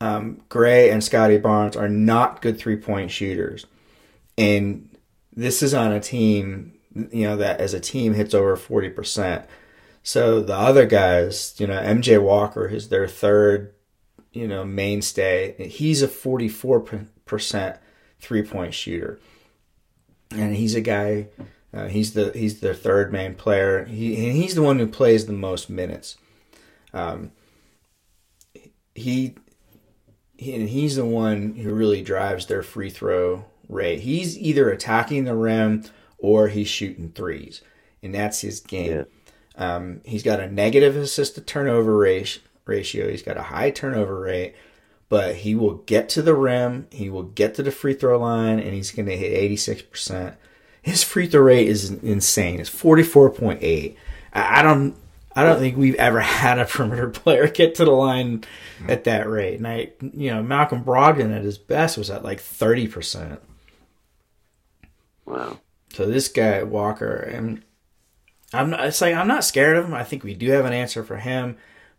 um, 0.00 0.42
Gray 0.48 0.90
and 0.90 1.02
Scottie 1.02 1.38
Barnes 1.38 1.76
are 1.76 1.88
not 1.88 2.42
good 2.42 2.58
three 2.58 2.76
point 2.76 3.10
shooters, 3.10 3.66
and 4.36 4.88
this 5.34 5.62
is 5.62 5.74
on 5.74 5.92
a 5.92 6.00
team 6.00 6.72
you 6.94 7.26
know 7.26 7.36
that 7.36 7.60
as 7.60 7.74
a 7.74 7.80
team 7.80 8.14
hits 8.14 8.34
over 8.34 8.56
forty 8.56 8.90
percent. 8.90 9.46
So 10.02 10.42
the 10.42 10.56
other 10.56 10.86
guys, 10.86 11.54
you 11.58 11.66
know, 11.66 11.80
MJ 11.80 12.20
Walker 12.20 12.66
is 12.66 12.88
their 12.88 13.06
third, 13.06 13.72
you 14.32 14.48
know, 14.48 14.64
mainstay. 14.64 15.68
He's 15.68 16.02
a 16.02 16.08
forty 16.08 16.48
four 16.48 16.84
percent 17.24 17.76
three 18.20 18.42
point 18.42 18.74
shooter, 18.74 19.20
and 20.30 20.56
he's 20.56 20.74
a 20.74 20.80
guy. 20.80 21.28
Uh, 21.74 21.88
he's 21.88 22.12
the 22.12 22.32
he's 22.34 22.60
their 22.60 22.74
third 22.74 23.12
main 23.12 23.34
player. 23.34 23.84
He 23.86 24.26
and 24.26 24.36
he's 24.36 24.54
the 24.54 24.62
one 24.62 24.78
who 24.78 24.86
plays 24.86 25.26
the 25.26 25.32
most 25.32 25.70
minutes. 25.70 26.16
Um, 26.92 27.32
he, 28.94 29.34
he 30.36 30.54
and 30.54 30.68
he's 30.68 30.96
the 30.96 31.06
one 31.06 31.54
who 31.54 31.72
really 31.72 32.02
drives 32.02 32.46
their 32.46 32.62
free 32.62 32.90
throw 32.90 33.46
rate. 33.68 34.00
He's 34.00 34.38
either 34.38 34.70
attacking 34.70 35.24
the 35.24 35.34
rim 35.34 35.84
or 36.18 36.48
he's 36.48 36.68
shooting 36.68 37.10
threes, 37.10 37.62
and 38.02 38.14
that's 38.14 38.42
his 38.42 38.60
game. 38.60 39.06
Yeah. 39.56 39.76
Um, 39.76 40.00
he's 40.04 40.22
got 40.22 40.40
a 40.40 40.50
negative 40.50 40.96
assist 40.96 41.36
to 41.36 41.40
turnover 41.40 41.96
ratio. 41.96 42.42
Ratio. 42.64 43.10
He's 43.10 43.22
got 43.22 43.36
a 43.36 43.42
high 43.42 43.70
turnover 43.70 44.20
rate, 44.20 44.54
but 45.08 45.34
he 45.36 45.54
will 45.54 45.74
get 45.78 46.08
to 46.10 46.22
the 46.22 46.34
rim. 46.34 46.86
He 46.92 47.10
will 47.10 47.24
get 47.24 47.56
to 47.56 47.62
the 47.62 47.72
free 47.72 47.94
throw 47.94 48.18
line, 48.18 48.60
and 48.60 48.72
he's 48.72 48.92
going 48.92 49.06
to 49.06 49.16
hit 49.16 49.32
eighty 49.32 49.56
six 49.56 49.82
percent. 49.82 50.36
His 50.82 51.02
free 51.04 51.26
throw 51.26 51.42
rate 51.42 51.68
is 51.68 51.90
insane. 51.90 52.60
It's 52.60 52.68
forty 52.68 53.02
four 53.04 53.30
point 53.30 53.60
eight. 53.62 53.96
I 54.32 54.60
I 54.60 54.62
don't. 54.62 54.96
I 55.34 55.44
don't 55.44 55.60
think 55.60 55.78
we've 55.78 55.94
ever 55.94 56.20
had 56.42 56.58
a 56.58 56.66
perimeter 56.66 57.08
player 57.08 57.48
get 57.48 57.76
to 57.76 57.86
the 57.86 57.90
line 57.92 58.44
at 58.86 59.04
that 59.04 59.26
rate. 59.30 59.56
And 59.56 59.66
I, 59.66 59.92
you 60.00 60.30
know, 60.30 60.42
Malcolm 60.42 60.84
Brogdon 60.84 61.34
at 61.34 61.42
his 61.42 61.56
best 61.56 61.96
was 61.96 62.10
at 62.10 62.24
like 62.24 62.40
thirty 62.40 62.86
percent. 62.88 63.40
wow. 65.24 65.58
So 65.94 66.06
this 66.06 66.28
guy 66.28 66.62
Walker, 66.62 67.14
and 67.14 67.62
I'm 68.52 68.70
not. 68.70 68.84
It's 68.84 69.00
like 69.00 69.14
I'm 69.14 69.28
not 69.28 69.44
scared 69.44 69.76
of 69.76 69.84
him. 69.86 69.94
I 69.94 70.04
think 70.04 70.24
we 70.24 70.34
do 70.34 70.50
have 70.50 70.64
an 70.64 70.72
answer 70.72 71.04
for 71.04 71.16
him, 71.16 71.56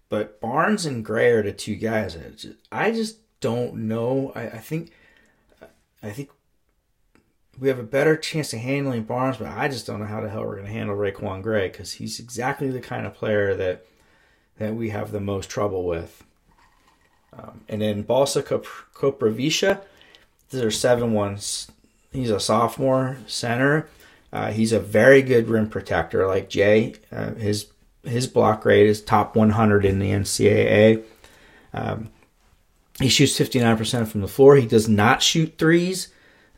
but 0.09 0.41
Barnes 0.41 0.85
and 0.85 1.05
Gray 1.05 1.31
are 1.31 1.43
the 1.43 1.51
two 1.53 1.75
guys. 1.75 2.15
that 2.15 2.37
just, 2.37 2.57
I 2.71 2.91
just 2.91 3.17
don't 3.39 3.75
know. 3.87 4.31
I, 4.35 4.43
I 4.43 4.57
think, 4.57 4.91
I 6.01 6.09
think 6.09 6.29
we 7.59 7.67
have 7.67 7.79
a 7.79 7.83
better 7.83 8.17
chance 8.17 8.53
of 8.53 8.59
handling 8.59 9.03
Barnes, 9.03 9.37
but 9.37 9.47
I 9.47 9.67
just 9.67 9.85
don't 9.85 9.99
know 9.99 10.05
how 10.05 10.21
the 10.21 10.29
hell 10.29 10.43
we're 10.43 10.55
going 10.55 10.67
to 10.67 10.71
handle 10.71 10.95
RaiQuan 10.95 11.43
Gray 11.43 11.67
because 11.67 11.93
he's 11.93 12.19
exactly 12.19 12.69
the 12.69 12.81
kind 12.81 13.05
of 13.05 13.13
player 13.13 13.55
that 13.55 13.85
that 14.57 14.75
we 14.75 14.89
have 14.89 15.11
the 15.11 15.19
most 15.19 15.49
trouble 15.49 15.83
with. 15.85 16.23
Um, 17.37 17.61
and 17.67 17.81
then 17.81 18.03
Balsa 18.03 18.43
Koprivica, 18.43 19.81
these 20.49 20.61
are 20.61 20.69
seven 20.69 21.13
ones. 21.13 21.71
He's 22.11 22.29
a 22.29 22.39
sophomore 22.39 23.17
center. 23.25 23.89
Uh, 24.31 24.51
he's 24.51 24.71
a 24.71 24.79
very 24.79 25.21
good 25.21 25.47
rim 25.47 25.69
protector, 25.69 26.27
like 26.27 26.49
Jay. 26.49 26.95
Uh, 27.11 27.33
his 27.33 27.67
his 28.03 28.27
block 28.27 28.65
rate 28.65 28.87
is 28.87 29.01
top 29.01 29.35
100 29.35 29.85
in 29.85 29.99
the 29.99 30.09
NCAA. 30.09 31.03
Um, 31.73 32.09
he 32.99 33.09
shoots 33.09 33.39
59% 33.39 34.07
from 34.07 34.21
the 34.21 34.27
floor. 34.27 34.55
He 34.55 34.67
does 34.67 34.89
not 34.89 35.23
shoot 35.23 35.57
threes. 35.57 36.09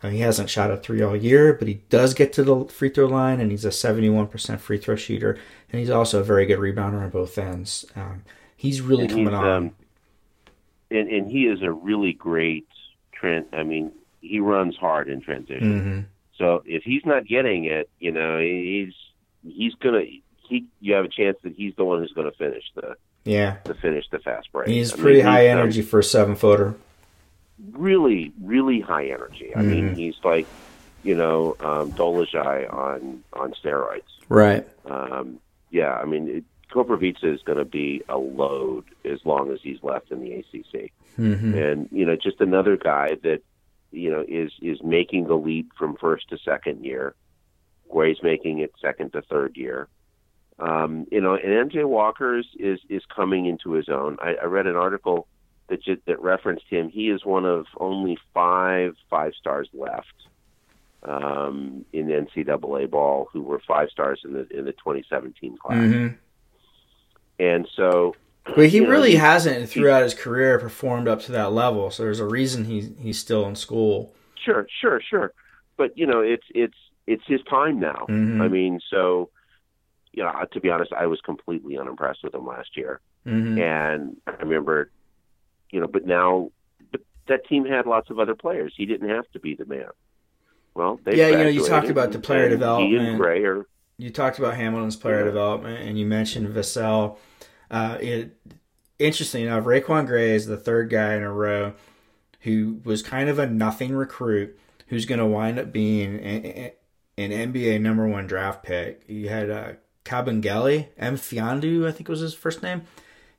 He 0.03 0.19
hasn't 0.19 0.51
shot 0.51 0.69
a 0.69 0.77
three 0.77 1.01
all 1.01 1.15
year, 1.15 1.53
but 1.53 1.67
he 1.67 1.75
does 1.89 2.13
get 2.13 2.31
to 2.33 2.43
the 2.43 2.65
free 2.65 2.89
throw 2.89 3.07
line, 3.07 3.39
and 3.39 3.49
he's 3.49 3.65
a 3.65 3.71
71% 3.71 4.59
free 4.59 4.77
throw 4.77 4.95
shooter, 4.95 5.39
and 5.71 5.79
he's 5.79 5.89
also 5.89 6.19
a 6.19 6.23
very 6.23 6.45
good 6.45 6.59
rebounder 6.59 7.01
on 7.01 7.09
both 7.09 7.37
ends. 7.39 7.85
Um, 7.95 8.23
he's 8.55 8.81
really 8.81 9.03
And 9.03 9.09
coming 9.09 9.27
he's, 9.27 9.33
on. 9.33 9.45
um, 9.49 9.71
and 10.91 11.09
and 11.09 11.31
he 11.31 11.45
is 11.47 11.61
a 11.61 11.71
really 11.71 12.13
great 12.13 12.67
trend. 13.13 13.47
I 13.53 13.63
mean, 13.63 13.91
he 14.21 14.39
runs 14.39 14.75
hard 14.77 15.09
in 15.09 15.21
transition. 15.21 15.81
hmm 15.81 15.99
So 16.37 16.61
if 16.65 16.83
he's 16.83 17.05
not 17.05 17.25
getting 17.27 17.65
it, 17.65 17.89
you 17.99 18.11
know, 18.11 18.39
he's 18.39 18.93
he's 19.43 19.73
gonna 19.75 20.01
he. 20.47 20.65
You 20.79 20.93
have 20.93 21.05
a 21.05 21.09
chance 21.09 21.37
that 21.43 21.53
he's 21.55 21.75
the 21.75 21.85
one 21.85 21.99
who's 21.99 22.13
going 22.13 22.29
to 22.31 22.37
finish 22.37 22.63
the 22.75 22.95
Yeah, 23.23 23.57
to 23.65 23.73
finish 23.75 24.05
the 24.11 24.19
fast 24.19 24.51
break. 24.51 24.67
he's 24.69 24.93
I 24.93 24.97
mean, 24.97 25.03
pretty 25.03 25.21
high 25.21 25.49
um, 25.49 25.57
energy 25.59 25.81
for 25.81 25.99
a 25.99 26.03
seven 26.03 26.35
footer. 26.35 26.75
Really, 27.71 28.31
really 28.41 28.79
high 28.79 29.07
energy. 29.07 29.55
I 29.55 29.61
mean, 29.61 29.89
Mhm. 29.91 29.95
he's 29.95 30.15
like, 30.23 30.47
you 31.03 31.15
know, 31.15 31.55
um, 31.59 31.91
Dolajai 31.91 32.71
on 32.73 33.23
on 33.33 33.53
steroids. 33.53 34.01
Right. 34.27 34.65
Um, 34.85 35.39
yeah, 35.71 35.93
I 35.93 36.05
mean, 36.05 36.27
it, 36.27 36.43
Koprivica 36.71 37.23
is 37.23 37.41
going 37.43 37.59
to 37.59 37.65
be 37.65 38.01
a 38.09 38.17
load 38.17 38.85
as 39.05 39.23
long 39.25 39.51
as 39.51 39.59
he's 39.61 39.81
left 39.83 40.11
in 40.11 40.21
the 40.21 40.33
ACC, 40.33 40.91
hmm 41.15 41.53
and 41.53 41.87
you 41.91 42.05
know, 42.05 42.15
just 42.15 42.41
another 42.41 42.75
guy 42.75 43.15
that 43.23 43.41
you 43.91 44.09
know 44.11 44.25
is 44.27 44.51
is 44.61 44.81
making 44.83 45.27
the 45.27 45.35
leap 45.37 45.69
from 45.77 45.95
first 45.95 46.29
to 46.29 46.37
second 46.39 46.83
year. 46.83 47.15
Gray's 47.89 48.21
making 48.23 48.59
it 48.59 48.73
second 48.81 49.13
to 49.13 49.21
third 49.21 49.55
year. 49.55 49.87
Um, 50.57 51.05
you 51.11 51.21
know, 51.21 51.35
and 51.35 51.69
MJ 51.71 51.85
Walker's 51.85 52.47
is 52.57 52.79
is 52.89 53.03
coming 53.15 53.45
into 53.45 53.71
his 53.73 53.89
own. 53.89 54.17
I, 54.21 54.35
I 54.41 54.45
read 54.45 54.67
an 54.67 54.75
article 54.75 55.27
that 55.69 55.79
that 56.05 56.21
referenced 56.21 56.65
him. 56.69 56.89
He 56.89 57.09
is 57.09 57.25
one 57.25 57.45
of 57.45 57.65
only 57.77 58.17
five 58.33 58.95
five 59.09 59.33
stars 59.39 59.67
left 59.73 60.07
um, 61.03 61.85
in 61.93 62.07
NCAA 62.07 62.89
ball 62.89 63.27
who 63.31 63.41
were 63.41 63.61
five 63.67 63.89
stars 63.89 64.21
in 64.23 64.33
the 64.33 64.47
in 64.57 64.65
the 64.65 64.71
2017 64.73 65.57
class. 65.57 65.77
hmm 65.77 66.07
And 67.39 67.67
so, 67.75 68.15
But 68.55 68.69
he 68.69 68.79
know, 68.79 68.89
really 68.89 69.11
he- 69.11 69.17
hasn't 69.17 69.69
throughout 69.69 70.03
his 70.03 70.13
career 70.13 70.59
performed 70.59 71.07
up 71.07 71.21
to 71.21 71.31
that 71.33 71.51
level. 71.51 71.91
So 71.91 72.03
there's 72.03 72.19
a 72.19 72.25
reason 72.27 72.65
he's 72.65 72.91
he's 72.99 73.19
still 73.19 73.45
in 73.47 73.55
school. 73.55 74.13
sure, 74.43 74.67
sure, 74.81 75.01
sure. 75.01 75.33
But 75.77 75.97
you 75.97 76.05
know, 76.07 76.21
it's 76.21 76.45
it's 76.53 76.77
it's 77.07 77.23
his 77.27 77.41
time 77.49 77.79
now. 77.79 78.05
Mhm. 78.09 78.41
I 78.41 78.47
mean, 78.47 78.79
so 78.89 79.29
you 80.13 80.23
know, 80.23 80.31
to 80.53 80.59
be 80.61 80.69
honest, 80.69 80.93
I 80.93 81.07
was 81.07 81.19
completely 81.21 81.77
unimpressed 81.77 82.23
with 82.23 82.33
him 82.33 82.45
last 82.47 82.77
year. 82.77 82.99
hmm 83.25 83.57
and 83.59 84.15
I 84.27 84.31
remember, 84.39 84.89
you 85.69 85.79
know, 85.79 85.87
but 85.87 86.05
now, 86.05 86.51
that 87.27 87.47
team 87.47 87.65
had 87.65 87.85
lots 87.85 88.09
of 88.09 88.19
other 88.19 88.35
players. 88.35 88.73
He 88.75 88.85
didn't 88.85 89.09
have 89.09 89.29
to 89.31 89.39
be 89.39 89.55
the 89.55 89.65
man. 89.65 89.87
Well, 90.75 90.99
they 91.03 91.15
Yeah, 91.15 91.29
you 91.29 91.37
know, 91.37 91.47
you 91.47 91.65
talked 91.65 91.89
about 91.89 92.11
the 92.11 92.19
player 92.19 92.49
development. 92.49 93.21
are 93.21 93.67
You 93.97 94.09
talked 94.09 94.39
about 94.39 94.55
Hamilton's 94.55 94.95
player 94.95 95.19
Yeah. 95.19 95.25
development, 95.25 95.87
and 95.87 95.97
you 95.97 96.05
mentioned 96.05 96.47
Vassell. 96.49 97.17
Uh, 97.71 97.97
it 97.99 98.37
interesting 98.99 99.45
enough, 99.45 99.65
RaiQuan 99.65 100.05
Gray 100.07 100.31
is 100.31 100.45
the 100.45 100.57
third 100.57 100.89
guy 100.89 101.15
in 101.15 101.23
a 101.23 101.31
row 101.31 101.73
who 102.41 102.79
was 102.83 103.01
kind 103.01 103.29
of 103.29 103.39
a 103.39 103.47
nothing 103.47 103.95
recruit 103.95 104.57
who's 104.87 105.05
going 105.05 105.19
to 105.19 105.25
wind 105.25 105.57
up 105.57 105.71
being 105.71 106.19
an, 106.19 106.71
an 107.17 107.31
NBA 107.31 107.81
number 107.81 108.07
one 108.07 108.27
draft 108.27 108.63
pick. 108.63 109.03
You 109.07 109.29
had 109.29 109.49
uh, 109.49 109.73
Kabengele, 110.03 110.89
Mfiondu, 110.99 111.87
I 111.87 111.91
think 111.91 112.07
was 112.07 112.19
his 112.19 112.33
first 112.33 112.61
name. 112.61 112.83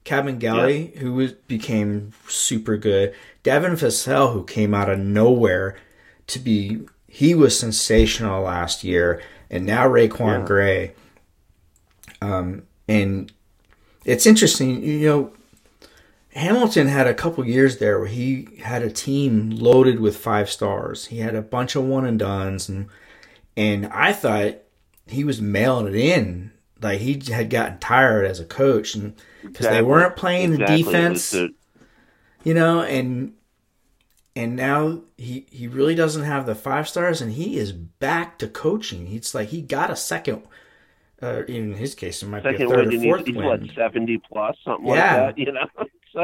Kabengele, 0.07 0.97
who 0.97 1.13
was 1.15 1.33
became 1.33 2.13
super 2.29 2.77
good. 2.77 3.15
Devin 3.43 3.73
Vassell, 3.73 4.33
who 4.33 4.45
came 4.45 4.73
out 4.73 4.89
of 4.89 4.99
nowhere 4.99 5.77
to 6.29 6.39
be, 6.39 6.81
he 7.09 7.35
was 7.35 7.59
sensational 7.59 8.43
last 8.45 8.85
year, 8.85 9.21
and 9.51 9.67
now 9.67 9.87
RaiQuan 9.87 10.41
Yeah. 10.41 10.47
Gray. 10.47 10.95
Um, 12.23 12.63
and 12.89 13.33
it's 14.05 14.27
interesting, 14.27 14.83
you 14.83 15.07
know, 15.09 15.33
Hamilton 16.35 16.89
had 16.89 17.07
a 17.07 17.15
couple 17.15 17.47
years 17.47 17.79
there 17.79 17.99
where 17.99 18.09
he 18.09 18.49
had 18.63 18.83
a 18.83 18.91
team 18.91 19.51
loaded 19.51 20.01
with 20.01 20.17
five 20.17 20.51
stars. 20.51 21.07
He 21.07 21.19
had 21.19 21.35
a 21.35 21.43
bunch 21.43 21.75
of 21.75 21.85
one 21.85 22.05
and 22.07 22.19
dones, 22.19 22.69
and 22.69 22.89
and 23.57 23.87
I 23.87 24.13
thought 24.13 24.57
he 25.07 25.25
was 25.25 25.41
mailing 25.41 25.87
it 25.87 25.95
in. 25.95 26.53
Like 26.83 27.01
he 27.01 27.21
had 27.33 27.49
gotten 27.49 27.79
tired 27.79 28.27
as 28.27 28.39
a 28.39 28.45
coach, 28.45 28.95
and 28.95 29.15
because 29.47 29.69
they 29.69 29.83
weren't 29.83 30.17
playing 30.17 30.53
exactly. 30.55 30.77
the 30.79 30.83
defense, 30.85 31.31
the- 31.31 31.55
you 32.45 32.55
know, 32.55 32.81
and 32.83 33.33
and 34.35 34.55
now 34.57 35.01
he 35.17 35.47
he 35.51 35.67
really 35.69 35.95
doesn't 35.95 36.23
have 36.25 36.47
the 36.47 36.55
five 36.55 36.89
stars, 36.89 37.21
and 37.21 37.33
he 37.33 37.57
is 37.59 37.73
back 37.73 38.39
to 38.39 38.49
coaching. 38.49 39.11
It's 39.13 39.35
like 39.35 39.49
he 39.49 39.63
got 39.63 39.91
a 39.91 39.97
second. 39.97 40.43
Uh, 41.23 41.43
in 41.49 41.73
his 41.73 41.95
case, 41.95 42.23
it 42.23 42.27
might 42.29 42.43
be 42.43 42.51
a 42.63 42.69
third 42.69 42.89
win, 42.89 42.99
or 42.99 43.03
fourth 43.17 43.27
he's, 43.27 43.35
win. 43.37 43.47
what 43.47 43.61
seventy 43.75 44.19
plus, 44.31 44.55
something 44.65 44.87
Yeah. 44.87 45.27
like 45.27 45.37
that. 45.37 45.39
You 45.47 45.53
know, 45.53 45.67
so, 46.13 46.21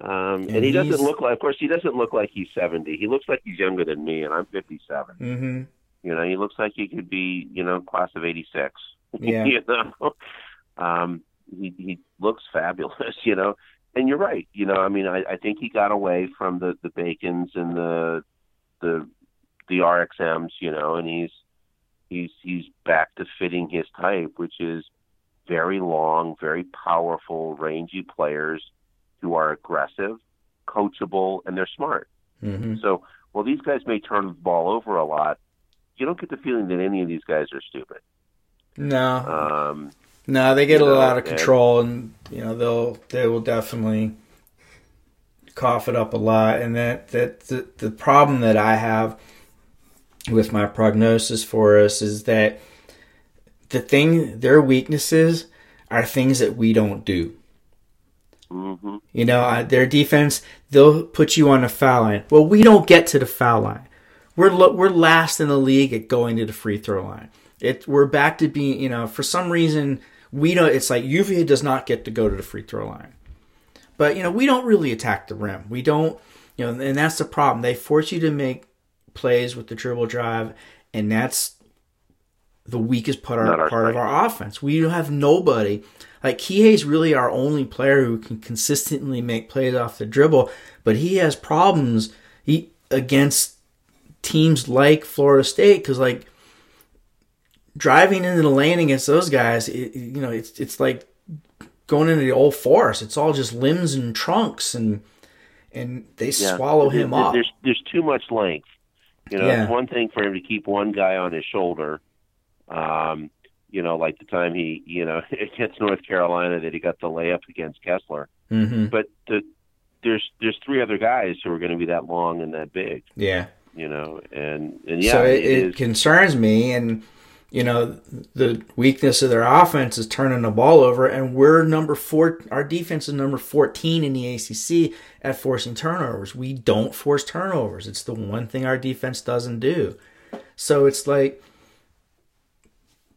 um, 0.00 0.42
and, 0.42 0.50
And 0.56 0.64
he 0.64 0.70
doesn't 0.70 1.00
look 1.04 1.20
like. 1.20 1.32
Of 1.32 1.38
course, 1.40 1.56
he 1.58 1.66
doesn't 1.66 1.94
look 1.96 2.12
like 2.12 2.30
he's 2.32 2.46
seventy. 2.54 2.96
He 2.96 3.08
looks 3.08 3.24
like 3.28 3.40
he's 3.44 3.58
younger 3.58 3.84
than 3.84 4.04
me, 4.04 4.22
and 4.22 4.32
I'm 4.32 4.46
fifty-seven. 4.46 5.16
hmm 5.18 5.62
You 6.08 6.14
know, 6.14 6.22
he 6.22 6.36
looks 6.36 6.54
like 6.58 6.72
he 6.76 6.86
could 6.86 7.10
be, 7.10 7.48
you 7.52 7.64
know, 7.64 7.80
class 7.80 8.10
of 8.14 8.24
'86. 8.24 8.72
Yeah. 9.18 9.44
you 9.44 9.62
know, 9.66 9.92
um, 10.78 11.22
he 11.50 11.74
he 11.76 11.98
looks 12.20 12.42
fabulous. 12.52 12.94
You 13.24 13.34
know, 13.34 13.54
and 13.94 14.08
you're 14.08 14.18
right. 14.18 14.46
You 14.52 14.66
know, 14.66 14.76
I 14.76 14.88
mean, 14.88 15.06
I, 15.06 15.22
I 15.30 15.36
think 15.36 15.58
he 15.60 15.68
got 15.68 15.90
away 15.90 16.28
from 16.38 16.58
the 16.58 16.76
the 16.82 16.90
Bacons 16.90 17.52
and 17.54 17.76
the 17.76 18.24
the 18.80 19.08
the 19.68 19.78
RXMs. 19.78 20.50
You 20.60 20.70
know, 20.70 20.96
and 20.96 21.08
he's 21.08 21.30
he's 22.08 22.30
he's 22.42 22.64
back 22.84 23.14
to 23.16 23.26
fitting 23.38 23.68
his 23.68 23.86
type, 23.98 24.32
which 24.36 24.60
is 24.60 24.84
very 25.48 25.80
long, 25.80 26.36
very 26.40 26.64
powerful, 26.64 27.54
rangy 27.56 28.02
players 28.02 28.62
who 29.20 29.34
are 29.34 29.52
aggressive, 29.52 30.16
coachable, 30.66 31.40
and 31.46 31.56
they're 31.56 31.68
smart. 31.76 32.08
hmm 32.40 32.74
So, 32.82 33.02
while 33.32 33.44
these 33.44 33.60
guys 33.60 33.80
may 33.86 34.00
turn 34.00 34.26
the 34.26 34.32
ball 34.32 34.70
over 34.70 34.96
a 34.96 35.04
lot, 35.04 35.38
you 35.96 36.06
don't 36.06 36.20
get 36.20 36.30
the 36.30 36.36
feeling 36.36 36.68
that 36.68 36.80
any 36.80 37.00
of 37.02 37.08
these 37.08 37.24
guys 37.26 37.46
are 37.52 37.60
stupid. 37.60 37.98
No, 38.76 39.16
Um, 39.16 39.90
no, 40.26 40.54
they 40.54 40.66
get 40.66 40.80
a 40.80 40.84
know, 40.84 40.94
lot 40.94 41.12
out 41.12 41.18
of 41.18 41.24
control, 41.24 41.80
and 41.80 42.14
you 42.30 42.40
know 42.42 42.56
they'll 42.56 42.98
they 43.10 43.26
will 43.26 43.40
definitely 43.40 44.14
cough 45.54 45.88
it 45.88 45.96
up 45.96 46.14
a 46.14 46.16
lot. 46.16 46.60
And 46.60 46.74
that 46.76 47.08
that 47.08 47.40
the, 47.40 47.66
the 47.78 47.90
problem 47.90 48.40
that 48.40 48.56
I 48.56 48.76
have 48.76 49.18
with 50.30 50.52
my 50.52 50.66
prognosis 50.66 51.44
for 51.44 51.78
us 51.78 52.02
is 52.02 52.24
that 52.24 52.60
the 53.70 53.80
thing 53.80 54.40
their 54.40 54.60
weaknesses 54.60 55.46
are 55.90 56.04
things 56.04 56.38
that 56.40 56.56
we 56.56 56.72
don't 56.72 57.04
do. 57.04 57.34
hmm 58.50 58.96
You 59.12 59.24
know, 59.24 59.40
uh, 59.40 59.62
their 59.62 59.86
defense, 59.86 60.42
they'll 60.70 61.04
put 61.04 61.36
you 61.36 61.48
on 61.50 61.62
the 61.62 61.68
foul 61.68 62.02
line. 62.02 62.24
Well, 62.30 62.46
we 62.46 62.62
don't 62.62 62.86
get 62.86 63.06
to 63.08 63.18
the 63.18 63.26
foul 63.26 63.62
line. 63.62 63.88
We're 64.36 64.50
lo- 64.52 64.74
we're 64.74 64.90
last 64.90 65.40
in 65.40 65.48
the 65.48 65.58
league 65.58 65.92
at 65.94 66.08
going 66.08 66.36
to 66.36 66.44
the 66.44 66.52
free 66.52 66.78
throw 66.78 67.04
line. 67.04 67.30
It 67.60 67.88
we're 67.88 68.06
back 68.06 68.36
to 68.38 68.48
being, 68.48 68.78
you 68.80 68.90
know, 68.90 69.06
for 69.06 69.22
some 69.22 69.50
reason 69.50 70.00
we 70.36 70.52
don't. 70.52 70.68
It's 70.68 70.90
like 70.90 71.04
UVA 71.04 71.44
does 71.44 71.62
not 71.62 71.86
get 71.86 72.04
to 72.04 72.10
go 72.10 72.28
to 72.28 72.36
the 72.36 72.42
free 72.42 72.62
throw 72.62 72.86
line, 72.86 73.14
but 73.96 74.16
you 74.16 74.22
know 74.22 74.30
we 74.30 74.44
don't 74.44 74.66
really 74.66 74.92
attack 74.92 75.28
the 75.28 75.34
rim. 75.34 75.64
We 75.70 75.80
don't, 75.80 76.20
you 76.56 76.66
know, 76.66 76.78
and 76.80 76.96
that's 76.96 77.18
the 77.18 77.24
problem. 77.24 77.62
They 77.62 77.74
force 77.74 78.12
you 78.12 78.20
to 78.20 78.30
make 78.30 78.64
plays 79.14 79.56
with 79.56 79.68
the 79.68 79.74
dribble 79.74 80.06
drive, 80.06 80.52
and 80.92 81.10
that's 81.10 81.54
the 82.66 82.78
weakest 82.78 83.22
part, 83.22 83.38
our, 83.38 83.62
our 83.62 83.68
part 83.70 83.88
of 83.88 83.96
our 83.96 84.26
offense. 84.26 84.62
We 84.62 84.80
don't 84.80 84.90
have 84.90 85.10
nobody. 85.10 85.82
Like 86.22 86.38
Kihei's 86.38 86.84
really 86.84 87.14
our 87.14 87.30
only 87.30 87.64
player 87.64 88.04
who 88.04 88.18
can 88.18 88.38
consistently 88.38 89.22
make 89.22 89.48
plays 89.48 89.74
off 89.74 89.98
the 89.98 90.04
dribble, 90.04 90.50
but 90.84 90.96
he 90.96 91.16
has 91.16 91.34
problems 91.34 92.12
he, 92.44 92.72
against 92.90 93.54
teams 94.20 94.68
like 94.68 95.04
Florida 95.04 95.44
State 95.44 95.78
because 95.78 95.98
like 95.98 96.26
driving 97.76 98.24
into 98.24 98.42
the 98.42 98.48
lane 98.50 98.78
against 98.78 99.06
those 99.06 99.28
guys, 99.30 99.68
it, 99.68 99.94
you 99.96 100.20
know, 100.20 100.30
it's 100.30 100.58
it's 100.60 100.80
like 100.80 101.06
going 101.86 102.08
into 102.08 102.20
the 102.22 102.32
old 102.32 102.54
forest. 102.54 103.02
It's 103.02 103.16
all 103.16 103.32
just 103.32 103.52
limbs 103.52 103.94
and 103.94 104.14
trunks, 104.14 104.74
and 104.74 105.02
and 105.72 106.04
they 106.16 106.26
Yeah. 106.26 106.56
swallow 106.56 106.88
him 106.88 107.10
there- 107.10 107.20
up. 107.20 107.32
There's 107.32 107.52
there's 107.62 107.82
too 107.92 108.02
much 108.02 108.24
length. 108.30 108.68
You 109.30 109.38
know, 109.38 109.46
Yeah. 109.46 109.62
it's 109.64 109.70
one 109.70 109.86
thing 109.88 110.08
for 110.08 110.22
him 110.22 110.34
to 110.34 110.40
keep 110.40 110.66
one 110.66 110.92
guy 110.92 111.16
on 111.16 111.32
his 111.32 111.44
shoulder. 111.44 112.00
Um, 112.68 113.30
you 113.70 113.82
know, 113.82 113.96
like 113.96 114.18
the 114.18 114.24
time 114.24 114.54
he, 114.54 114.82
you 114.86 115.04
know, 115.04 115.22
against 115.32 115.80
North 115.80 116.02
Carolina 116.06 116.60
that 116.60 116.72
he 116.72 116.78
got 116.80 117.00
the 117.00 117.08
layup 117.08 117.40
against 117.48 117.82
Kessler. 117.82 118.28
hmm 118.48 118.86
But 118.86 119.06
the, 119.28 119.42
there's 120.02 120.30
there's 120.40 120.58
three 120.64 120.80
other 120.80 120.98
guys 120.98 121.36
who 121.42 121.50
are 121.52 121.58
going 121.58 121.72
to 121.72 121.76
be 121.76 121.86
that 121.86 122.06
long 122.06 122.40
and 122.40 122.54
that 122.54 122.72
big. 122.72 123.02
Yeah. 123.16 123.46
You 123.74 123.88
know, 123.88 124.20
and 124.32 124.78
and 124.88 125.02
yeah, 125.02 125.12
so 125.12 125.24
it, 125.24 125.44
it 125.44 125.66
it 125.66 125.76
concerns 125.76 126.34
me, 126.34 126.72
and 126.72 127.02
you 127.50 127.62
know, 127.62 128.00
the 128.34 128.62
weakness 128.74 129.22
of 129.22 129.30
their 129.30 129.44
offense 129.44 129.98
is 129.98 130.06
turning 130.06 130.42
the 130.42 130.50
ball 130.50 130.80
over, 130.80 131.06
and 131.06 131.34
we're 131.34 131.64
number 131.64 131.94
four. 131.94 132.40
Our 132.50 132.64
defense 132.64 133.08
is 133.08 133.14
number 133.14 133.38
14 133.38 134.02
in 134.02 134.12
the 134.12 134.34
ACC 134.34 134.92
at 135.22 135.36
forcing 135.36 135.74
turnovers. 135.74 136.34
We 136.34 136.52
don't 136.52 136.94
force 136.94 137.24
turnovers. 137.24 137.86
It's 137.86 138.02
the 138.02 138.14
one 138.14 138.48
thing 138.48 138.66
our 138.66 138.76
defense 138.76 139.20
doesn't 139.20 139.60
do. 139.60 139.96
So 140.56 140.86
it's 140.86 141.06
like 141.06 141.42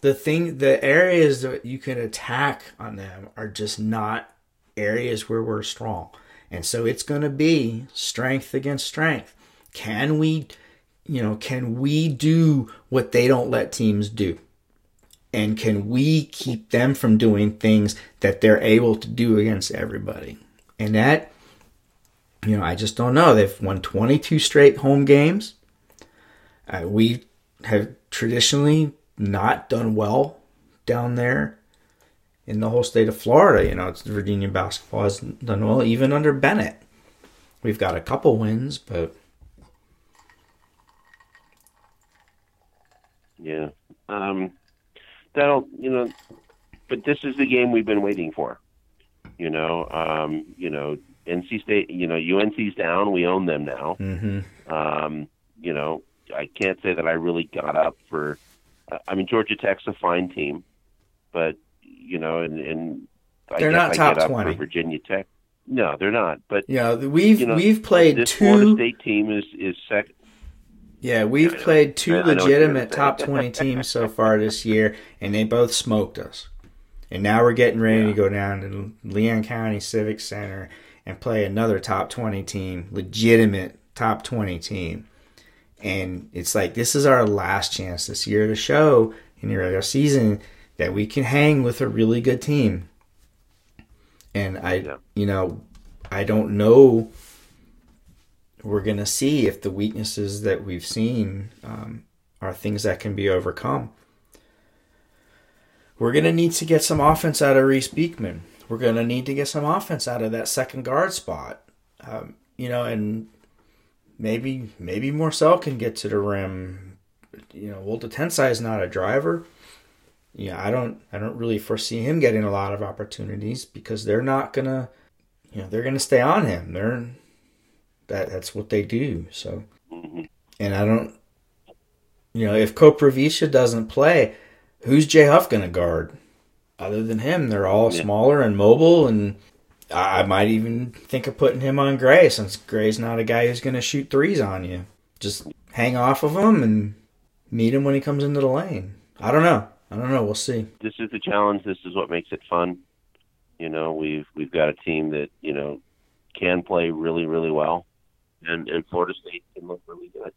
the 0.02 0.14
thing, 0.14 0.60
the 0.60 0.84
areas 0.84 1.42
that 1.42 1.66
you 1.66 1.80
can 1.80 1.98
attack 1.98 2.64
on 2.80 2.98
them 2.98 3.30
are 3.36 3.48
just 3.48 3.80
not 3.80 4.32
areas 4.78 5.28
where 5.28 5.42
we're 5.42 5.64
strong. 5.64 6.10
And 6.52 6.66
so 6.66 6.86
it's 6.86 7.04
going 7.04 7.22
to 7.22 7.30
be 7.30 7.88
strength 7.94 8.54
against 8.54 8.88
strength. 8.88 9.36
Can 9.74 10.18
we 10.20 10.48
you 11.10 11.24
know, 11.24 11.36
can 11.36 11.80
we 11.80 12.08
do 12.08 12.72
what 12.90 13.12
they 13.12 13.28
don't 13.28 13.50
let 13.50 13.72
teams 13.72 14.10
do? 14.10 14.38
And 15.34 15.58
can 15.58 15.90
we 15.90 16.26
keep 16.26 16.70
them 16.70 16.94
from 16.94 17.18
doing 17.18 17.58
things 17.58 17.96
that 18.20 18.42
they're 18.42 18.62
able 18.62 18.96
to 18.96 19.08
do 19.08 19.40
against 19.40 19.72
everybody? 19.72 20.38
And 20.78 20.94
that, 20.94 21.32
you 22.46 22.56
know, 22.56 22.64
I 22.64 22.76
just 22.76 22.96
don't 22.96 23.16
know. 23.16 23.34
They've 23.34 23.62
won 23.62 23.82
22 23.82 24.38
straight 24.38 24.78
home 24.78 25.04
games. 25.04 25.56
Uh, 26.68 26.84
we 26.86 27.24
have 27.64 27.90
traditionally 28.12 28.94
not 29.18 29.68
done 29.68 29.96
well 29.96 30.38
down 30.86 31.16
there 31.16 31.58
in 32.46 32.60
the 32.60 32.70
whole 32.70 32.84
state 32.84 33.08
of 33.08 33.18
Florida. 33.18 33.68
You 33.68 33.76
know, 33.76 33.88
it's 33.88 34.04
Virginia 34.04 34.48
basketball 34.48 35.04
has 35.04 35.20
done 35.20 35.68
well 35.68 35.82
even 35.84 36.14
under 36.14 36.34
Bennett. 36.34 36.84
We've 37.64 37.80
got 37.80 37.98
a 37.98 38.02
couple 38.02 38.38
wins, 38.38 38.78
but 38.78 39.16
Yeah. 43.42 43.70
Um, 44.08 44.52
that'll, 45.34 45.68
you 45.80 45.90
know, 45.90 46.12
but 46.88 47.04
this 47.06 47.24
is 47.24 47.38
the 47.38 47.46
game 47.46 47.72
we've 47.72 47.86
been 47.86 48.02
waiting 48.02 48.32
for. 48.32 48.60
You 49.38 49.50
know, 49.50 49.88
um, 49.90 50.46
you 50.58 50.70
know, 50.70 50.98
NC 51.26 51.62
State, 51.62 51.90
you 51.90 52.08
know, 52.08 52.16
UNC's 52.16 52.76
down. 52.76 53.12
We 53.12 53.26
own 53.26 53.46
them 53.46 53.66
now. 53.66 53.96
Mm-hmm. 54.00 54.74
Um, 54.74 55.28
you 55.62 55.74
know, 55.74 56.04
I 56.36 56.48
can't 56.48 56.82
say 56.82 56.94
that 56.94 57.08
I 57.08 57.12
really 57.12 57.50
got 57.54 57.76
up 57.76 57.98
for. 58.10 58.38
I 59.08 59.16
mean, 59.16 59.28
Georgia 59.28 59.56
Tech's 59.56 59.86
a 59.86 59.94
fine 59.94 60.30
team, 60.30 60.64
but 61.32 61.56
you 61.82 62.18
know, 62.18 62.42
and, 62.42 62.60
and 62.60 63.08
they're 63.58 63.72
not 63.72 63.92
I 63.92 63.94
top 63.94 64.28
twenty. 64.28 64.56
Virginia 64.56 64.98
Tech, 65.00 65.28
no, 65.68 65.96
they're 66.00 66.12
not. 66.12 66.40
But 66.48 66.66
yeah, 66.68 66.96
we've 66.96 67.40
you 67.40 67.46
know, 67.46 67.56
we've 67.56 67.84
played 67.84 68.18
this 68.18 68.32
two. 68.32 68.46
Florida 68.46 68.74
State 68.74 69.00
team 69.00 69.32
is 69.32 69.46
is 69.58 69.76
second. 69.88 70.16
Yeah, 71.02 71.24
we've 71.24 71.56
played 71.58 71.96
two 71.96 72.12
I 72.18 72.20
know 72.20 72.20
what 72.22 72.28
you're 72.28 72.44
legitimate 72.46 72.92
top 72.92 73.18
20 73.20 73.52
teams 73.52 73.88
so 73.88 74.08
far 74.08 74.38
this 74.38 74.66
year, 74.66 74.96
and 75.22 75.34
they 75.34 75.44
both 75.46 75.74
smoked 75.74 76.18
us. 76.20 76.50
And 77.12 77.24
now 77.24 77.42
we're 77.42 77.54
getting 77.54 77.80
ready 77.80 78.04
to 78.06 78.14
go 78.14 78.30
down 78.30 78.62
to 78.62 78.92
Leon 79.04 79.44
County 79.44 79.80
Civic 79.80 80.20
Center 80.20 80.70
and 81.06 81.20
play 81.20 81.44
another 81.46 81.80
top 81.80 82.10
20 82.10 82.44
team, 82.44 82.88
legitimate 82.92 83.80
top 83.96 84.24
20 84.24 84.60
team. 84.60 85.08
And 85.82 86.30
it's 86.34 86.54
like, 86.54 86.74
this 86.74 86.94
is 86.96 87.06
our 87.06 87.26
last 87.26 87.72
chance 87.74 88.06
this 88.06 88.28
year 88.28 88.46
to 88.48 88.56
show 88.56 89.14
in 89.42 89.50
the 89.50 89.56
regular 89.56 89.82
season 89.82 90.42
that 90.78 90.94
we 90.94 91.08
can 91.08 91.24
hang 91.24 91.64
with 91.64 91.82
a 91.82 91.88
really 91.88 92.22
good 92.22 92.42
team. 92.42 92.90
And 94.36 94.58
I, 94.60 94.76
Yeah. 94.76 94.98
you 95.16 95.26
know, 95.26 95.62
I 96.12 96.24
don't 96.24 96.58
know 96.58 97.10
we're 98.64 98.82
going 98.82 98.98
to 98.98 99.06
see 99.06 99.48
if 99.48 99.62
the 99.62 99.72
weaknesses 99.72 100.42
that 100.42 100.64
we've 100.64 100.86
seen 100.86 101.52
um, 101.64 102.04
are 102.42 102.54
things 102.54 102.84
that 102.84 103.00
can 103.00 103.16
be 103.16 103.30
overcome. 103.30 103.92
We're 105.98 106.12
going 106.12 106.26
to 106.26 106.34
need 106.34 106.54
to 106.54 106.66
get 106.66 106.84
some 106.84 107.00
offense 107.00 107.42
out 107.42 107.58
of 107.58 107.66
Reece 107.66 107.90
Beekman. 107.90 108.42
We're 108.68 108.78
going 108.78 108.96
to 108.96 109.04
need 109.04 109.26
to 109.26 109.34
get 109.34 109.48
some 109.48 109.66
offense 109.66 110.08
out 110.08 110.22
of 110.22 110.32
that 110.32 110.48
second 110.48 110.84
guard 110.86 111.14
spot. 111.14 111.62
Um, 112.02 112.36
you 112.58 112.70
know, 112.70 112.86
and 112.86 113.28
maybe 114.18 114.70
maybe 114.78 115.12
Morsell 115.12 115.62
can 115.62 115.78
get 115.78 115.96
to 115.98 116.10
the 116.10 116.20
rim. 116.20 116.98
You 117.54 117.72
know, 117.72 117.82
Woldetensae 117.82 118.52
is 118.52 118.62
not 118.62 118.84
a 118.84 118.88
driver. 118.88 119.46
Yeah, 120.34 120.64
I 120.64 120.72
don't 120.72 121.02
I 121.12 121.18
don't 121.18 121.38
really 121.38 121.58
foresee 121.58 122.04
him 122.04 122.20
getting 122.20 122.44
a 122.44 122.52
lot 122.52 122.74
of 122.74 122.84
opportunities 122.84 123.66
because 123.66 124.06
they're 124.06 124.22
not 124.22 124.54
gonna 124.54 124.90
you 125.52 125.62
know, 125.62 125.68
they're 125.68 125.84
gonna 125.84 126.00
stay 126.00 126.22
on 126.22 126.46
him. 126.46 126.74
They're 126.74 127.10
that 128.10 128.30
that's 128.30 128.54
what 128.54 128.70
they 128.70 128.84
do. 128.84 129.26
So, 129.32 129.64
Mhm. 129.92 130.28
and 130.60 130.76
I 130.76 130.86
don't, 130.86 131.14
you 132.34 132.46
know, 132.46 132.56
if 132.56 132.76
Koprivica 132.76 133.50
doesn't 133.50 133.88
play, 133.88 134.36
who's 134.86 135.08
Jay 135.08 135.26
Huff 135.26 135.50
going 135.50 135.64
to 135.64 135.70
guard? 135.70 136.12
Other 136.78 137.04
than 137.04 137.20
him, 137.20 137.50
they're 137.50 137.68
all 137.68 137.92
Yeah. 137.94 138.02
smaller 138.02 138.42
and 138.42 138.56
mobile, 138.56 139.08
and 139.08 139.36
I, 139.92 140.20
I 140.22 140.26
might 140.26 140.48
even 140.48 140.92
think 140.92 141.28
of 141.28 141.38
putting 141.38 141.62
him 141.62 141.80
on 141.80 141.98
Gray 141.98 142.30
since 142.30 142.56
Gray's 142.56 143.00
not 143.00 143.20
a 143.20 143.24
guy 143.24 143.48
who's 143.48 143.60
going 143.62 143.74
to 143.74 143.82
shoot 143.82 144.10
threes 144.10 144.40
on 144.40 144.64
you. 144.64 144.86
Just 145.20 145.48
hang 145.74 145.98
off 145.98 146.24
of 146.24 146.36
him 146.38 146.64
and 146.64 146.94
meet 147.52 147.74
him 147.74 147.84
when 147.84 147.96
he 147.96 148.02
comes 148.02 148.24
into 148.24 148.40
the 148.40 148.48
lane. 148.48 148.96
I 149.20 149.32
don't 149.32 149.44
know. 149.44 149.68
I 149.92 149.96
don't 149.98 150.12
know. 150.12 150.24
We'll 150.24 150.36
see. 150.36 150.68
this 150.82 150.94
is 151.00 151.10
the 151.12 151.20
challenge. 151.20 151.64
This 151.64 151.80
is 151.86 151.96
what 151.96 152.10
makes 152.10 152.32
it 152.32 152.42
fun. 152.50 152.78
You 153.58 153.68
know, 153.70 153.92
we've 153.92 154.26
we've 154.36 154.52
got 154.52 154.70
a 154.70 154.74
team 154.74 155.10
that 155.10 155.30
you 155.42 155.52
know 155.52 155.82
can 156.40 156.62
play 156.64 156.92
really 156.92 157.26
really 157.26 157.52
well, 157.52 157.86
and 158.44 158.68
and 158.70 158.86
Florida 158.88 159.14
State 159.22 159.44
can 159.56 159.68
look 159.68 159.82
really 159.88 160.10
good. 160.14 160.34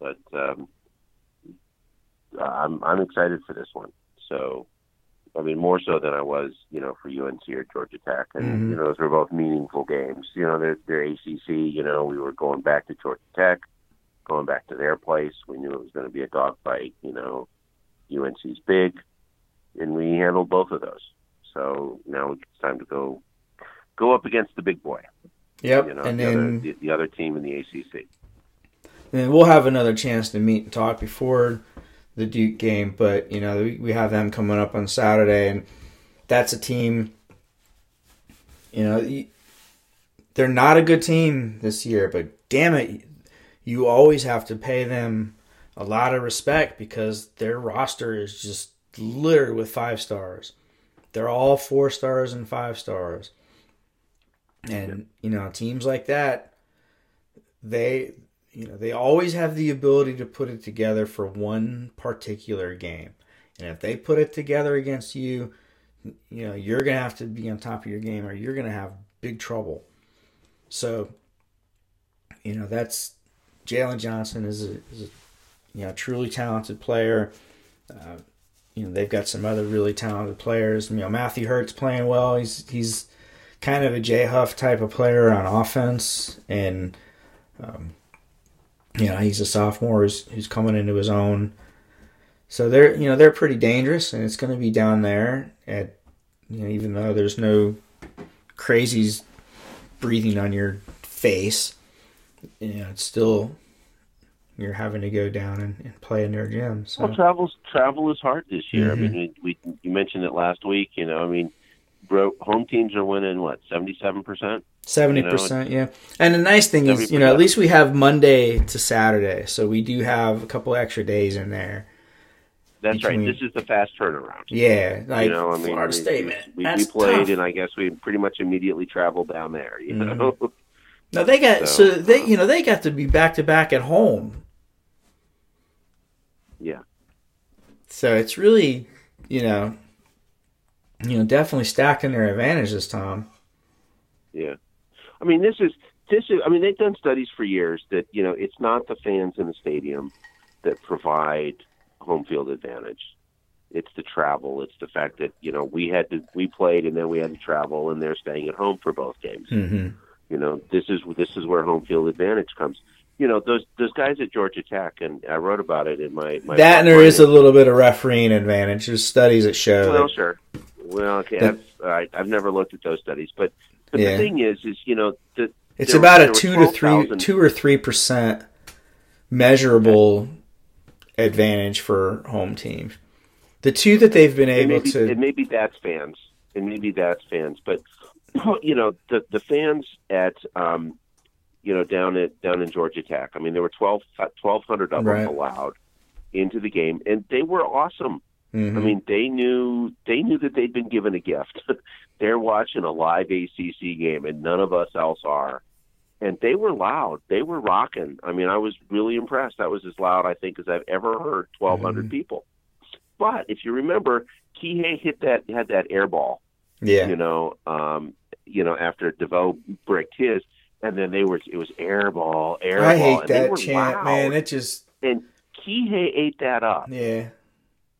But 0.00 0.18
um, 0.32 0.68
I'm 2.38 2.82
I'm 2.84 3.00
excited 3.00 3.40
for 3.46 3.54
this 3.54 3.68
one. 3.72 3.92
So, 4.28 4.66
I 5.36 5.42
mean, 5.42 5.58
more 5.58 5.80
so 5.80 5.98
than 5.98 6.12
I 6.12 6.22
was, 6.22 6.52
you 6.70 6.80
know, 6.80 6.94
for 7.02 7.08
UNC 7.08 7.42
or 7.48 7.66
Georgia 7.72 7.98
Tech, 8.06 8.26
and 8.34 8.44
Mhm. 8.44 8.70
you 8.70 8.76
know, 8.76 8.84
those 8.84 8.98
were 8.98 9.08
both 9.08 9.32
meaningful 9.32 9.84
games. 9.84 10.28
You 10.34 10.42
know, 10.42 10.58
they're, 10.58 10.78
they're 10.86 11.02
ACC. 11.04 11.48
You 11.48 11.82
know, 11.82 12.04
we 12.04 12.18
were 12.18 12.32
going 12.32 12.60
back 12.60 12.86
to 12.88 12.94
Georgia 13.02 13.20
Tech, 13.34 13.60
going 14.26 14.46
back 14.46 14.66
to 14.68 14.76
their 14.76 14.96
place. 14.96 15.32
We 15.46 15.58
knew 15.58 15.72
it 15.72 15.80
was 15.80 15.90
going 15.92 16.06
to 16.06 16.12
be 16.12 16.22
a 16.22 16.28
dogfight. 16.28 16.94
You 17.02 17.12
know, 17.12 17.48
UNC's 18.10 18.60
big, 18.66 19.00
and 19.78 19.94
we 19.94 20.12
handled 20.12 20.48
both 20.50 20.70
of 20.70 20.80
those. 20.82 21.12
So 21.54 22.00
now 22.06 22.32
it's 22.32 22.42
time 22.60 22.78
to 22.78 22.84
go 22.84 23.22
go 23.96 24.12
up 24.14 24.26
against 24.26 24.54
the 24.54 24.62
big 24.62 24.82
boy. 24.82 25.00
Yep. 25.62 25.88
You 25.88 25.94
know, 25.94 26.02
and 26.02 26.18
the, 26.18 26.24
then 26.24 26.38
other, 26.38 26.58
the, 26.58 26.76
the 26.80 26.90
other 26.90 27.06
team 27.06 27.36
in 27.36 27.42
the 27.42 27.56
ACC. 27.56 28.06
And 29.12 29.32
we'll 29.32 29.44
have 29.44 29.66
another 29.66 29.94
chance 29.94 30.28
to 30.30 30.38
meet 30.38 30.64
and 30.64 30.72
talk 30.72 31.00
before 31.00 31.62
the 32.16 32.26
Duke 32.26 32.58
game, 32.58 32.94
but 32.96 33.30
you 33.30 33.40
know 33.40 33.62
we 33.78 33.92
have 33.92 34.10
them 34.10 34.30
coming 34.30 34.58
up 34.58 34.74
on 34.74 34.88
Saturday, 34.88 35.48
and 35.48 35.64
that's 36.26 36.52
a 36.52 36.58
team. 36.58 37.14
You 38.72 38.84
know, 38.84 39.24
they're 40.34 40.48
not 40.48 40.76
a 40.76 40.82
good 40.82 41.00
team 41.00 41.60
this 41.60 41.86
year, 41.86 42.08
but 42.08 42.48
damn 42.48 42.74
it, 42.74 43.04
you 43.64 43.86
always 43.86 44.24
have 44.24 44.44
to 44.46 44.56
pay 44.56 44.84
them 44.84 45.36
a 45.76 45.84
lot 45.84 46.14
of 46.14 46.22
respect 46.22 46.78
because 46.78 47.28
their 47.36 47.58
roster 47.58 48.20
is 48.20 48.42
just 48.42 48.70
littered 48.98 49.54
with 49.54 49.70
five 49.70 50.00
stars. 50.00 50.52
They're 51.12 51.28
all 51.28 51.56
four 51.56 51.88
stars 51.88 52.32
and 52.32 52.46
five 52.48 52.78
stars, 52.78 53.30
and 54.64 55.06
you 55.20 55.30
know 55.30 55.50
teams 55.50 55.86
like 55.86 56.06
that, 56.06 56.54
they 57.62 58.14
you 58.52 58.66
know 58.66 58.76
they 58.76 58.92
always 58.92 59.34
have 59.34 59.54
the 59.54 59.70
ability 59.70 60.14
to 60.16 60.26
put 60.26 60.48
it 60.48 60.62
together 60.62 61.06
for 61.06 61.26
one 61.26 61.90
particular 61.96 62.74
game. 62.74 63.10
And 63.60 63.68
if 63.70 63.80
they 63.80 63.96
put 63.96 64.18
it 64.18 64.32
together 64.32 64.76
against 64.76 65.14
you 65.14 65.52
you 66.30 66.46
know 66.46 66.54
you're 66.54 66.80
gonna 66.80 66.98
have 66.98 67.16
to 67.16 67.24
be 67.24 67.50
on 67.50 67.58
top 67.58 67.84
of 67.84 67.90
your 67.90 68.00
game 68.00 68.26
or 68.26 68.32
you're 68.32 68.54
gonna 68.54 68.70
have 68.70 68.92
big 69.20 69.38
trouble. 69.38 69.84
So 70.68 71.08
you 72.44 72.54
know 72.54 72.66
that's 72.66 73.14
jalen 73.66 73.98
johnson 73.98 74.44
is 74.44 74.64
a, 74.64 74.72
is 74.92 75.02
a 75.02 75.08
you 75.74 75.84
know 75.84 75.92
truly 75.92 76.28
talented 76.28 76.80
player. 76.80 77.32
Uh, 77.90 78.18
you 78.74 78.86
know 78.86 78.92
they've 78.92 79.08
got 79.08 79.28
some 79.28 79.44
other 79.44 79.64
really 79.64 79.94
talented 79.94 80.38
players. 80.38 80.90
You 80.90 80.96
know 80.96 81.08
matthew 81.08 81.46
hurt's 81.46 81.72
playing 81.72 82.06
well. 82.06 82.36
He's 82.36 82.68
he's 82.68 83.08
kind 83.60 83.84
of 83.84 83.92
a 83.94 84.00
j 84.00 84.24
huff 84.26 84.54
type 84.56 84.80
of 84.80 84.90
player 84.90 85.30
on 85.32 85.46
offense 85.46 86.40
and 86.48 86.96
um, 87.62 87.90
you 88.98 89.06
know 89.06 89.16
he's 89.16 89.40
a 89.40 89.46
sophomore 89.46 90.02
who's, 90.02 90.24
who's 90.28 90.46
coming 90.46 90.76
into 90.76 90.94
his 90.94 91.08
own 91.08 91.52
so 92.48 92.68
they're 92.68 92.96
you 92.96 93.08
know 93.08 93.16
they're 93.16 93.30
pretty 93.32 93.56
dangerous 93.56 94.12
and 94.12 94.24
it's 94.24 94.36
going 94.36 94.52
to 94.52 94.58
be 94.58 94.70
down 94.70 95.02
there 95.02 95.52
at 95.66 95.96
you 96.48 96.60
know 96.62 96.68
even 96.68 96.94
though 96.94 97.12
there's 97.12 97.38
no 97.38 97.74
crazies 98.56 99.22
breathing 100.00 100.38
on 100.38 100.52
your 100.52 100.74
face 101.02 101.74
you 102.60 102.74
know 102.74 102.88
it's 102.90 103.02
still 103.02 103.56
you're 104.56 104.72
having 104.72 105.00
to 105.00 105.10
go 105.10 105.28
down 105.28 105.60
and, 105.60 105.76
and 105.84 106.00
play 106.00 106.24
in 106.24 106.32
their 106.32 106.48
gym 106.48 106.84
so 106.84 107.04
Well, 107.04 107.14
travel's 107.14 107.56
travel 107.70 108.10
is 108.10 108.18
hard 108.18 108.44
this 108.50 108.64
year. 108.72 108.88
Mhm. 108.88 108.92
I 108.92 108.94
mean, 108.96 109.34
we, 109.42 109.56
we 109.64 109.78
you 109.82 109.90
mentioned 109.92 110.24
it 110.24 110.32
last 110.32 110.64
week. 110.64 110.90
You 110.96 111.06
know, 111.06 111.18
I 111.22 111.28
mean, 111.28 111.52
home 112.10 112.66
teams 112.66 112.94
are 112.94 113.04
winning 113.04 113.40
what 113.40 113.60
seventy 113.68 113.96
seven 114.00 114.22
percent. 114.22 114.64
Seventy 114.86 115.22
percent, 115.22 115.70
yeah. 115.70 115.88
And 116.18 116.34
the 116.34 116.38
nice 116.38 116.66
thing 116.68 116.86
is, 116.86 117.10
you 117.10 117.18
know, 117.18 117.26
at 117.30 117.38
least 117.38 117.56
we 117.56 117.68
have 117.68 117.94
Monday 117.94 118.58
to 118.58 118.78
Saturday, 118.78 119.44
so 119.46 119.66
we 119.68 119.82
do 119.82 120.00
have 120.00 120.42
a 120.42 120.46
couple 120.46 120.74
extra 120.74 121.04
days 121.04 121.36
in 121.36 121.50
there. 121.50 121.86
That's 122.80 122.96
between- 122.98 123.24
right. 123.26 123.32
This 123.34 123.42
is 123.42 123.52
the 123.54 123.62
fast 123.62 123.92
turnaround. 124.00 124.44
Yeah, 124.48 125.02
like 125.08 125.24
you 125.26 125.30
know, 125.34 125.50
I 125.52 125.56
mean, 125.56 125.66
Florida 125.66 125.86
we- 125.88 125.92
State, 125.92 126.26
man. 126.26 126.52
We, 126.54 126.64
we 126.64 126.84
played, 126.86 127.16
tough. 127.16 127.28
and 127.28 127.42
I 127.42 127.50
guess 127.50 127.70
we 127.76 127.90
pretty 127.90 128.18
much 128.18 128.36
immediately 128.40 128.86
traveled 128.86 129.28
down 129.28 129.52
there. 129.52 129.80
You 129.80 129.94
Mhm. 129.94 130.16
know, 130.16 130.52
No, 131.12 131.24
they 131.24 131.38
got 131.38 131.68
so, 131.68 131.90
So, 131.90 131.94
they 132.00 132.22
uh, 132.22 132.26
you 132.26 132.36
know 132.36 132.46
they 132.46 132.62
got 132.62 132.82
to 132.82 132.90
be 132.90 133.06
back 133.06 133.34
to 133.34 133.42
back 133.42 133.72
at 133.72 133.82
home. 133.82 134.42
yeah. 136.60 136.80
So 137.88 138.14
it's 138.14 138.36
really, 138.38 138.86
you 139.28 139.42
know, 139.42 139.76
you 141.04 141.18
know, 141.18 141.24
definitely 141.24 141.64
stacking 141.64 142.12
their 142.12 142.28
advantages, 142.28 142.88
Tom. 142.88 143.30
Yeah, 144.32 144.54
I 145.20 145.24
mean, 145.24 145.42
this 145.42 145.56
is 145.60 145.72
this 146.10 146.24
is. 146.28 146.40
I 146.44 146.48
mean, 146.48 146.62
they've 146.62 146.76
done 146.76 146.96
studies 146.96 147.28
for 147.36 147.44
years 147.44 147.84
that 147.90 148.06
you 148.12 148.22
know 148.22 148.32
it's 148.32 148.58
not 148.58 148.86
the 148.86 148.96
fans 148.96 149.34
in 149.38 149.46
the 149.46 149.54
stadium 149.54 150.12
that 150.62 150.82
provide 150.82 151.56
home 152.00 152.24
field 152.24 152.48
advantage. 152.48 153.00
It's 153.70 153.88
the 153.96 154.02
travel. 154.02 154.62
It's 154.62 154.74
the 154.80 154.88
fact 154.88 155.18
that 155.18 155.32
you 155.40 155.52
know 155.52 155.64
we 155.64 155.88
had 155.88 156.10
to 156.10 156.24
we 156.34 156.46
played 156.46 156.86
and 156.86 156.96
then 156.96 157.08
we 157.08 157.18
had 157.18 157.32
to 157.32 157.38
travel, 157.38 157.90
and 157.90 158.02
they're 158.02 158.16
staying 158.16 158.48
at 158.48 158.54
home 158.54 158.78
for 158.82 158.92
both 158.92 159.20
games. 159.20 159.48
Mm-hmm. 159.50 159.88
You 160.30 160.36
know, 160.36 160.60
this 160.70 160.84
is 160.88 161.00
this 161.16 161.36
is 161.36 161.46
where 161.46 161.62
home 161.62 161.84
field 161.86 162.08
advantage 162.08 162.54
comes. 162.56 162.80
You 163.18 163.26
know, 163.26 163.40
those 163.40 163.64
those 163.78 163.92
guys 163.92 164.20
at 164.20 164.32
Georgia 164.32 164.62
Tech, 164.62 165.00
and 165.00 165.24
I 165.28 165.36
wrote 165.36 165.60
about 165.60 165.86
it 165.86 166.00
in 166.00 166.14
my 166.14 166.40
my. 166.44 166.56
That 166.56 166.80
and 166.80 166.88
there 166.88 167.02
is 167.02 167.18
a 167.18 167.26
little 167.26 167.52
bit 167.52 167.66
of 167.66 167.76
refereeing 167.76 168.32
advantage. 168.32 168.86
There's 168.86 169.04
studies 169.04 169.44
that 169.44 169.54
show. 169.54 169.92
well, 169.92 170.02
that, 170.06 170.14
sure. 170.14 170.38
Well, 170.88 171.18
okay, 171.18 171.38
I've, 171.40 171.60
I, 171.84 172.08
I've 172.14 172.28
never 172.28 172.50
looked 172.50 172.72
at 172.72 172.82
those 172.82 173.00
studies, 173.00 173.30
but 173.36 173.52
but 173.90 174.00
Yeah. 174.00 174.12
the 174.12 174.16
thing 174.16 174.40
is, 174.40 174.58
is 174.64 174.76
you 174.84 174.94
know 174.94 175.14
the 175.36 175.52
it's 175.76 175.94
about 175.94 176.20
a 176.22 176.32
two 176.32 176.56
to 176.56 176.66
three, 176.68 176.88
12,000 176.88 177.18
two 177.18 177.38
or 177.38 177.48
three 177.50 177.76
percent 177.76 178.44
measurable 179.30 180.28
advantage 181.16 181.80
for 181.80 182.22
home 182.28 182.54
teams. 182.54 182.96
The 183.62 183.72
two 183.72 183.98
that 183.98 184.12
they've 184.12 184.34
been 184.34 184.48
able 184.48 184.78
maybe, 184.78 184.92
to, 184.92 185.10
and 185.10 185.20
maybe 185.20 185.44
that's 185.44 185.76
fans, 185.82 186.16
and 186.54 186.66
maybe 186.66 186.92
that's 186.92 187.22
fans, 187.28 187.58
but 187.64 187.80
you 188.62 188.74
know 188.74 188.94
the 189.10 189.24
the 189.30 189.40
fans 189.40 189.86
at 190.08 190.36
um, 190.56 190.98
you 191.62 191.74
know 191.74 191.84
down 191.84 192.16
at 192.16 192.40
down 192.40 192.62
in 192.62 192.70
Georgia 192.70 193.02
Tech. 193.02 193.30
I 193.34 193.40
mean, 193.40 193.52
there 193.52 193.62
were 193.62 193.68
12 193.68 194.02
1,200 194.16 194.92
of 194.92 195.04
Right. 195.04 195.24
them 195.24 195.28
allowed 195.28 195.74
into 196.32 196.60
the 196.60 196.70
game, 196.70 197.00
and 197.06 197.24
they 197.30 197.42
were 197.42 197.62
awesome. 197.64 198.22
Mhm. 198.54 198.76
I 198.76 198.80
mean, 198.80 199.02
they 199.06 199.28
knew 199.28 199.92
they 200.06 200.22
knew 200.22 200.38
that 200.38 200.54
they'd 200.54 200.72
been 200.72 200.88
given 200.88 201.14
a 201.14 201.18
gift. 201.20 201.60
They're 202.18 202.38
watching 202.38 202.82
a 202.84 202.90
live 202.90 203.30
ACC 203.30 203.96
game, 203.98 204.24
and 204.24 204.42
none 204.42 204.58
of 204.60 204.72
us 204.72 204.88
else 204.94 205.20
are. 205.24 205.62
And 206.20 206.36
they 206.40 206.56
were 206.56 206.72
loud. 206.72 207.20
They 207.28 207.42
were 207.42 207.60
rocking. 207.60 208.18
I 208.24 208.32
mean, 208.32 208.48
I 208.48 208.56
was 208.56 208.74
really 208.90 209.14
impressed. 209.14 209.58
That 209.58 209.70
was 209.70 209.84
as 209.84 209.96
loud, 210.00 210.26
I 210.26 210.34
think, 210.34 210.58
as 210.58 210.66
I've 210.66 210.82
ever 210.88 211.18
heard. 211.18 211.48
Twelve 211.58 211.80
Mhm. 211.80 212.10
people. 212.10 212.44
But 213.18 213.44
if 213.48 213.64
you 213.64 213.72
remember, 213.72 214.26
Kihei 214.60 214.98
hit 214.98 215.20
that 215.20 215.44
had 215.48 215.68
that 215.68 215.86
air 215.90 216.06
ball. 216.08 216.40
yeah, 216.80 217.08
You 217.08 217.16
know, 217.16 217.54
um, 217.66 218.14
you 218.46 218.64
know, 218.64 218.76
after 218.76 219.10
DeVoe 219.12 219.58
bricked 219.84 220.14
his, 220.16 220.42
and 220.82 220.96
then 220.96 221.10
they 221.10 221.24
were 221.24 221.40
it 221.46 221.56
was 221.56 221.70
air 221.78 222.10
ball, 222.10 222.56
air 222.62 222.84
I 222.84 222.96
ball, 222.96 223.04
hate 223.04 223.20
and 223.20 223.28
they 223.28 223.40
that 223.40 223.50
were 223.50 223.56
chant, 223.56 223.96
loud. 223.96 224.04
man. 224.04 224.32
It 224.32 224.46
just, 224.46 224.88
And 225.02 225.22
Kihei 225.56 226.10
ate 226.14 226.38
that 226.38 226.62
up. 226.62 226.86
yeah, 226.88 227.28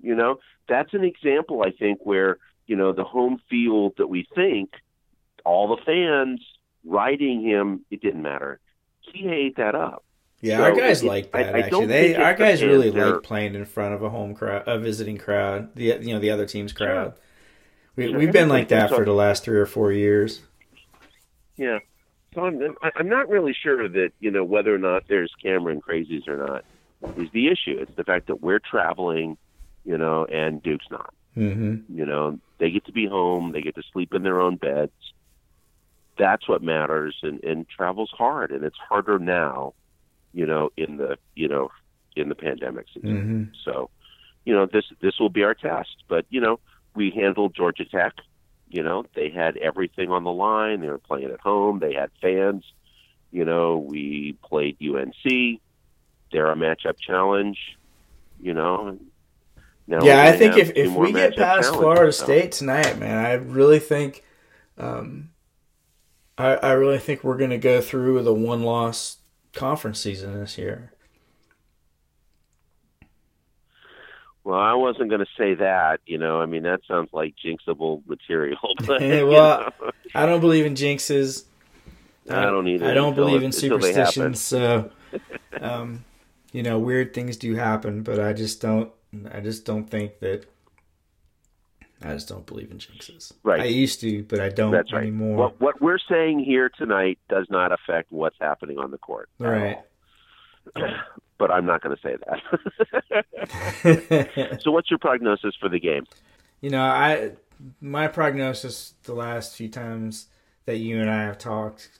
You 0.00 0.14
know, 0.14 0.38
that's 0.68 0.94
an 0.94 1.04
example, 1.04 1.62
I 1.62 1.70
think, 1.70 2.00
where, 2.04 2.38
you 2.66 2.76
know, 2.76 2.92
the 2.92 3.04
home 3.04 3.40
field 3.50 3.94
that 3.98 4.06
we 4.08 4.26
think, 4.34 4.70
all 5.44 5.68
the 5.74 5.82
fans 5.84 6.40
riding 6.84 7.42
him, 7.42 7.84
it 7.90 8.00
didn't 8.00 8.22
matter. 8.22 8.60
He 9.00 9.28
ate 9.28 9.56
that 9.56 9.74
up. 9.74 10.04
yeah. 10.40 10.58
So 10.58 10.62
our 10.64 10.72
guys 10.76 11.02
it- 11.02 11.06
like 11.06 11.32
that. 11.32 11.54
I 11.54 11.58
actually, 11.60 11.70
don't 11.70 11.88
they 11.88 12.14
our 12.14 12.34
guys 12.34 12.62
really 12.62 12.90
fans. 12.90 12.94
They're- 12.94 13.14
like 13.14 13.22
playing 13.22 13.54
in 13.54 13.64
front 13.64 13.94
of 13.94 14.02
a 14.02 14.10
home 14.10 14.34
crowd, 14.34 14.64
a 14.66 14.78
visiting 14.78 15.16
crowd. 15.18 15.74
The 15.74 15.84
you 16.02 16.12
know 16.14 16.20
the 16.20 16.30
other 16.30 16.46
team's 16.46 16.72
crowd. 16.72 17.14
We, 17.96 18.08
Sure. 18.10 18.18
we've 18.18 18.32
been 18.32 18.48
like 18.48 18.68
that 18.68 18.90
for 18.90 19.04
the 19.04 19.12
last 19.12 19.42
three 19.44 19.58
or 19.58 19.66
four 19.66 19.90
years. 19.92 20.42
Yeah. 21.56 21.78
So 22.34 22.44
I'm, 22.44 22.76
I'm 22.94 23.08
not 23.08 23.28
really 23.28 23.54
sure 23.60 23.88
that, 23.88 24.10
you 24.20 24.30
know, 24.30 24.44
whether 24.44 24.72
or 24.72 24.78
not 24.78 25.04
there's 25.08 25.32
Cameron 25.42 25.80
crazies 25.80 26.28
or 26.28 26.36
not 26.36 26.64
is 27.16 27.30
the 27.32 27.48
issue. 27.48 27.76
It's 27.80 27.94
the 27.96 28.04
fact 28.04 28.26
that 28.28 28.40
we're 28.42 28.60
traveling, 28.60 29.36
you 29.88 29.96
know, 29.96 30.26
and 30.26 30.62
Duke's 30.62 30.90
not. 30.90 31.14
hmm 31.34 31.76
You 31.88 32.04
know, 32.04 32.38
they 32.58 32.70
get 32.70 32.84
to 32.84 32.92
be 32.92 33.06
home, 33.06 33.52
they 33.52 33.62
get 33.62 33.74
to 33.76 33.82
sleep 33.90 34.12
in 34.12 34.22
their 34.22 34.38
own 34.38 34.56
beds. 34.56 34.92
That's 36.18 36.46
what 36.46 36.62
matters, 36.62 37.16
and 37.22 37.42
and 37.42 37.66
travel's 37.68 38.10
hard, 38.10 38.50
and 38.50 38.64
it's 38.64 38.76
harder 38.76 39.18
now, 39.18 39.72
you 40.34 40.44
know, 40.44 40.70
in 40.76 40.98
the 40.98 41.16
you 41.34 41.48
know, 41.48 41.70
in 42.16 42.28
the 42.28 42.34
pandemic 42.34 42.86
season. 42.92 43.10
hmm 43.10 43.44
So, 43.64 43.88
you 44.44 44.54
know, 44.54 44.66
this 44.66 44.84
this 45.00 45.18
will 45.18 45.30
be 45.30 45.42
our 45.44 45.54
test. 45.54 45.96
But 46.06 46.26
you 46.28 46.40
know, 46.40 46.60
we 46.94 47.10
handled 47.10 47.54
Georgia 47.54 47.86
Tech. 47.86 48.12
You 48.68 48.82
know, 48.82 49.06
they 49.14 49.30
had 49.30 49.56
everything 49.56 50.10
on 50.10 50.24
the 50.24 50.32
line. 50.32 50.82
They 50.82 50.90
were 50.90 50.98
playing 50.98 51.30
at 51.30 51.40
home. 51.40 51.78
They 51.78 51.94
had 51.94 52.10
fans. 52.20 52.64
You 53.30 53.46
know, 53.46 53.78
we 53.78 54.36
played 54.44 54.76
UNC. 54.82 55.60
They're 56.30 56.50
a 56.50 56.56
matchup 56.56 56.98
challenge. 57.00 57.58
You 58.38 58.52
know. 58.52 58.98
Now 59.88 60.04
Yeah, 60.04 60.22
I 60.22 60.32
think 60.32 60.56
if, 60.56 60.70
if 60.76 60.92
we 60.92 61.12
get 61.12 61.36
past 61.36 61.70
Florida. 61.70 62.12
State 62.12 62.52
tonight, 62.52 62.98
man, 62.98 63.24
I 63.24 63.32
really 63.32 63.80
think, 63.80 64.22
um, 64.76 65.30
I 66.36 66.54
I 66.56 66.72
really 66.72 66.98
think 66.98 67.24
we're 67.24 67.38
gonna 67.38 67.58
go 67.58 67.80
through 67.80 68.14
with 68.14 68.26
a 68.28 68.32
one 68.32 68.62
loss 68.62 69.16
conference 69.54 69.98
season 69.98 70.38
this 70.38 70.56
year. 70.58 70.92
Well, 74.44 74.58
I 74.58 74.72
wasn't 74.72 75.10
going 75.10 75.20
to 75.20 75.26
say 75.36 75.54
that. 75.54 76.00
You 76.06 76.16
know, 76.16 76.40
I 76.40 76.46
mean 76.46 76.62
that 76.62 76.80
sounds 76.88 77.10
like 77.12 77.34
jinxable 77.44 78.02
material. 78.06 78.58
But, 78.86 79.02
Yeah, 79.02 79.18
you 79.18 79.26
well, 79.26 79.72
know, 79.80 79.90
I 80.14 80.24
don't 80.24 80.40
believe 80.40 80.64
in 80.64 80.74
jinxes. 80.74 81.44
I 82.30 82.44
don't 82.44 82.66
either 82.68 82.86
I 82.86 82.94
don't 82.94 83.14
believe 83.14 83.42
in 83.42 83.52
until 83.52 83.78
they 83.78 83.92
happen. 83.92 84.34
superstitions. 84.34 84.40
So, 84.40 84.90
um, 85.60 86.04
you 86.52 86.62
know, 86.62 86.78
weird 86.78 87.12
things 87.12 87.36
do 87.36 87.56
happen, 87.56 88.02
but 88.02 88.20
I 88.20 88.32
just 88.32 88.62
don't. 88.62 88.90
I 89.32 89.40
just 89.40 89.64
don't 89.64 89.88
think 89.88 90.20
that. 90.20 90.44
I 92.00 92.12
just 92.12 92.28
don't 92.28 92.46
believe 92.46 92.70
in 92.70 92.78
jinxes. 92.78 93.32
Right. 93.42 93.60
I 93.60 93.64
used 93.64 94.00
to, 94.02 94.22
but 94.22 94.38
I 94.38 94.50
don't 94.50 94.70
That's 94.70 94.92
right. 94.92 95.02
anymore. 95.02 95.36
What 95.36 95.60
what 95.60 95.82
we're 95.82 95.98
saying 96.08 96.38
here 96.44 96.68
tonight 96.68 97.18
does 97.28 97.46
not 97.50 97.72
affect 97.72 98.12
what's 98.12 98.36
happening 98.40 98.78
on 98.78 98.90
the 98.90 98.98
court. 98.98 99.28
right. 99.38 99.78
But 101.38 101.52
I'm 101.52 101.66
not 101.66 101.82
going 101.82 101.96
to 101.96 102.02
say 102.02 102.16
that. 103.84 104.60
so, 104.60 104.72
what's 104.72 104.90
your 104.90 104.98
prognosis 104.98 105.54
for 105.60 105.68
the 105.68 105.78
game? 105.78 106.04
You 106.60 106.70
know, 106.70 106.82
I 106.82 107.30
my 107.80 108.08
prognosis 108.08 108.94
the 109.04 109.14
last 109.14 109.54
few 109.54 109.68
times 109.68 110.26
that 110.66 110.78
you 110.78 111.00
and 111.00 111.08
I 111.08 111.22
have 111.22 111.38
talked 111.38 111.90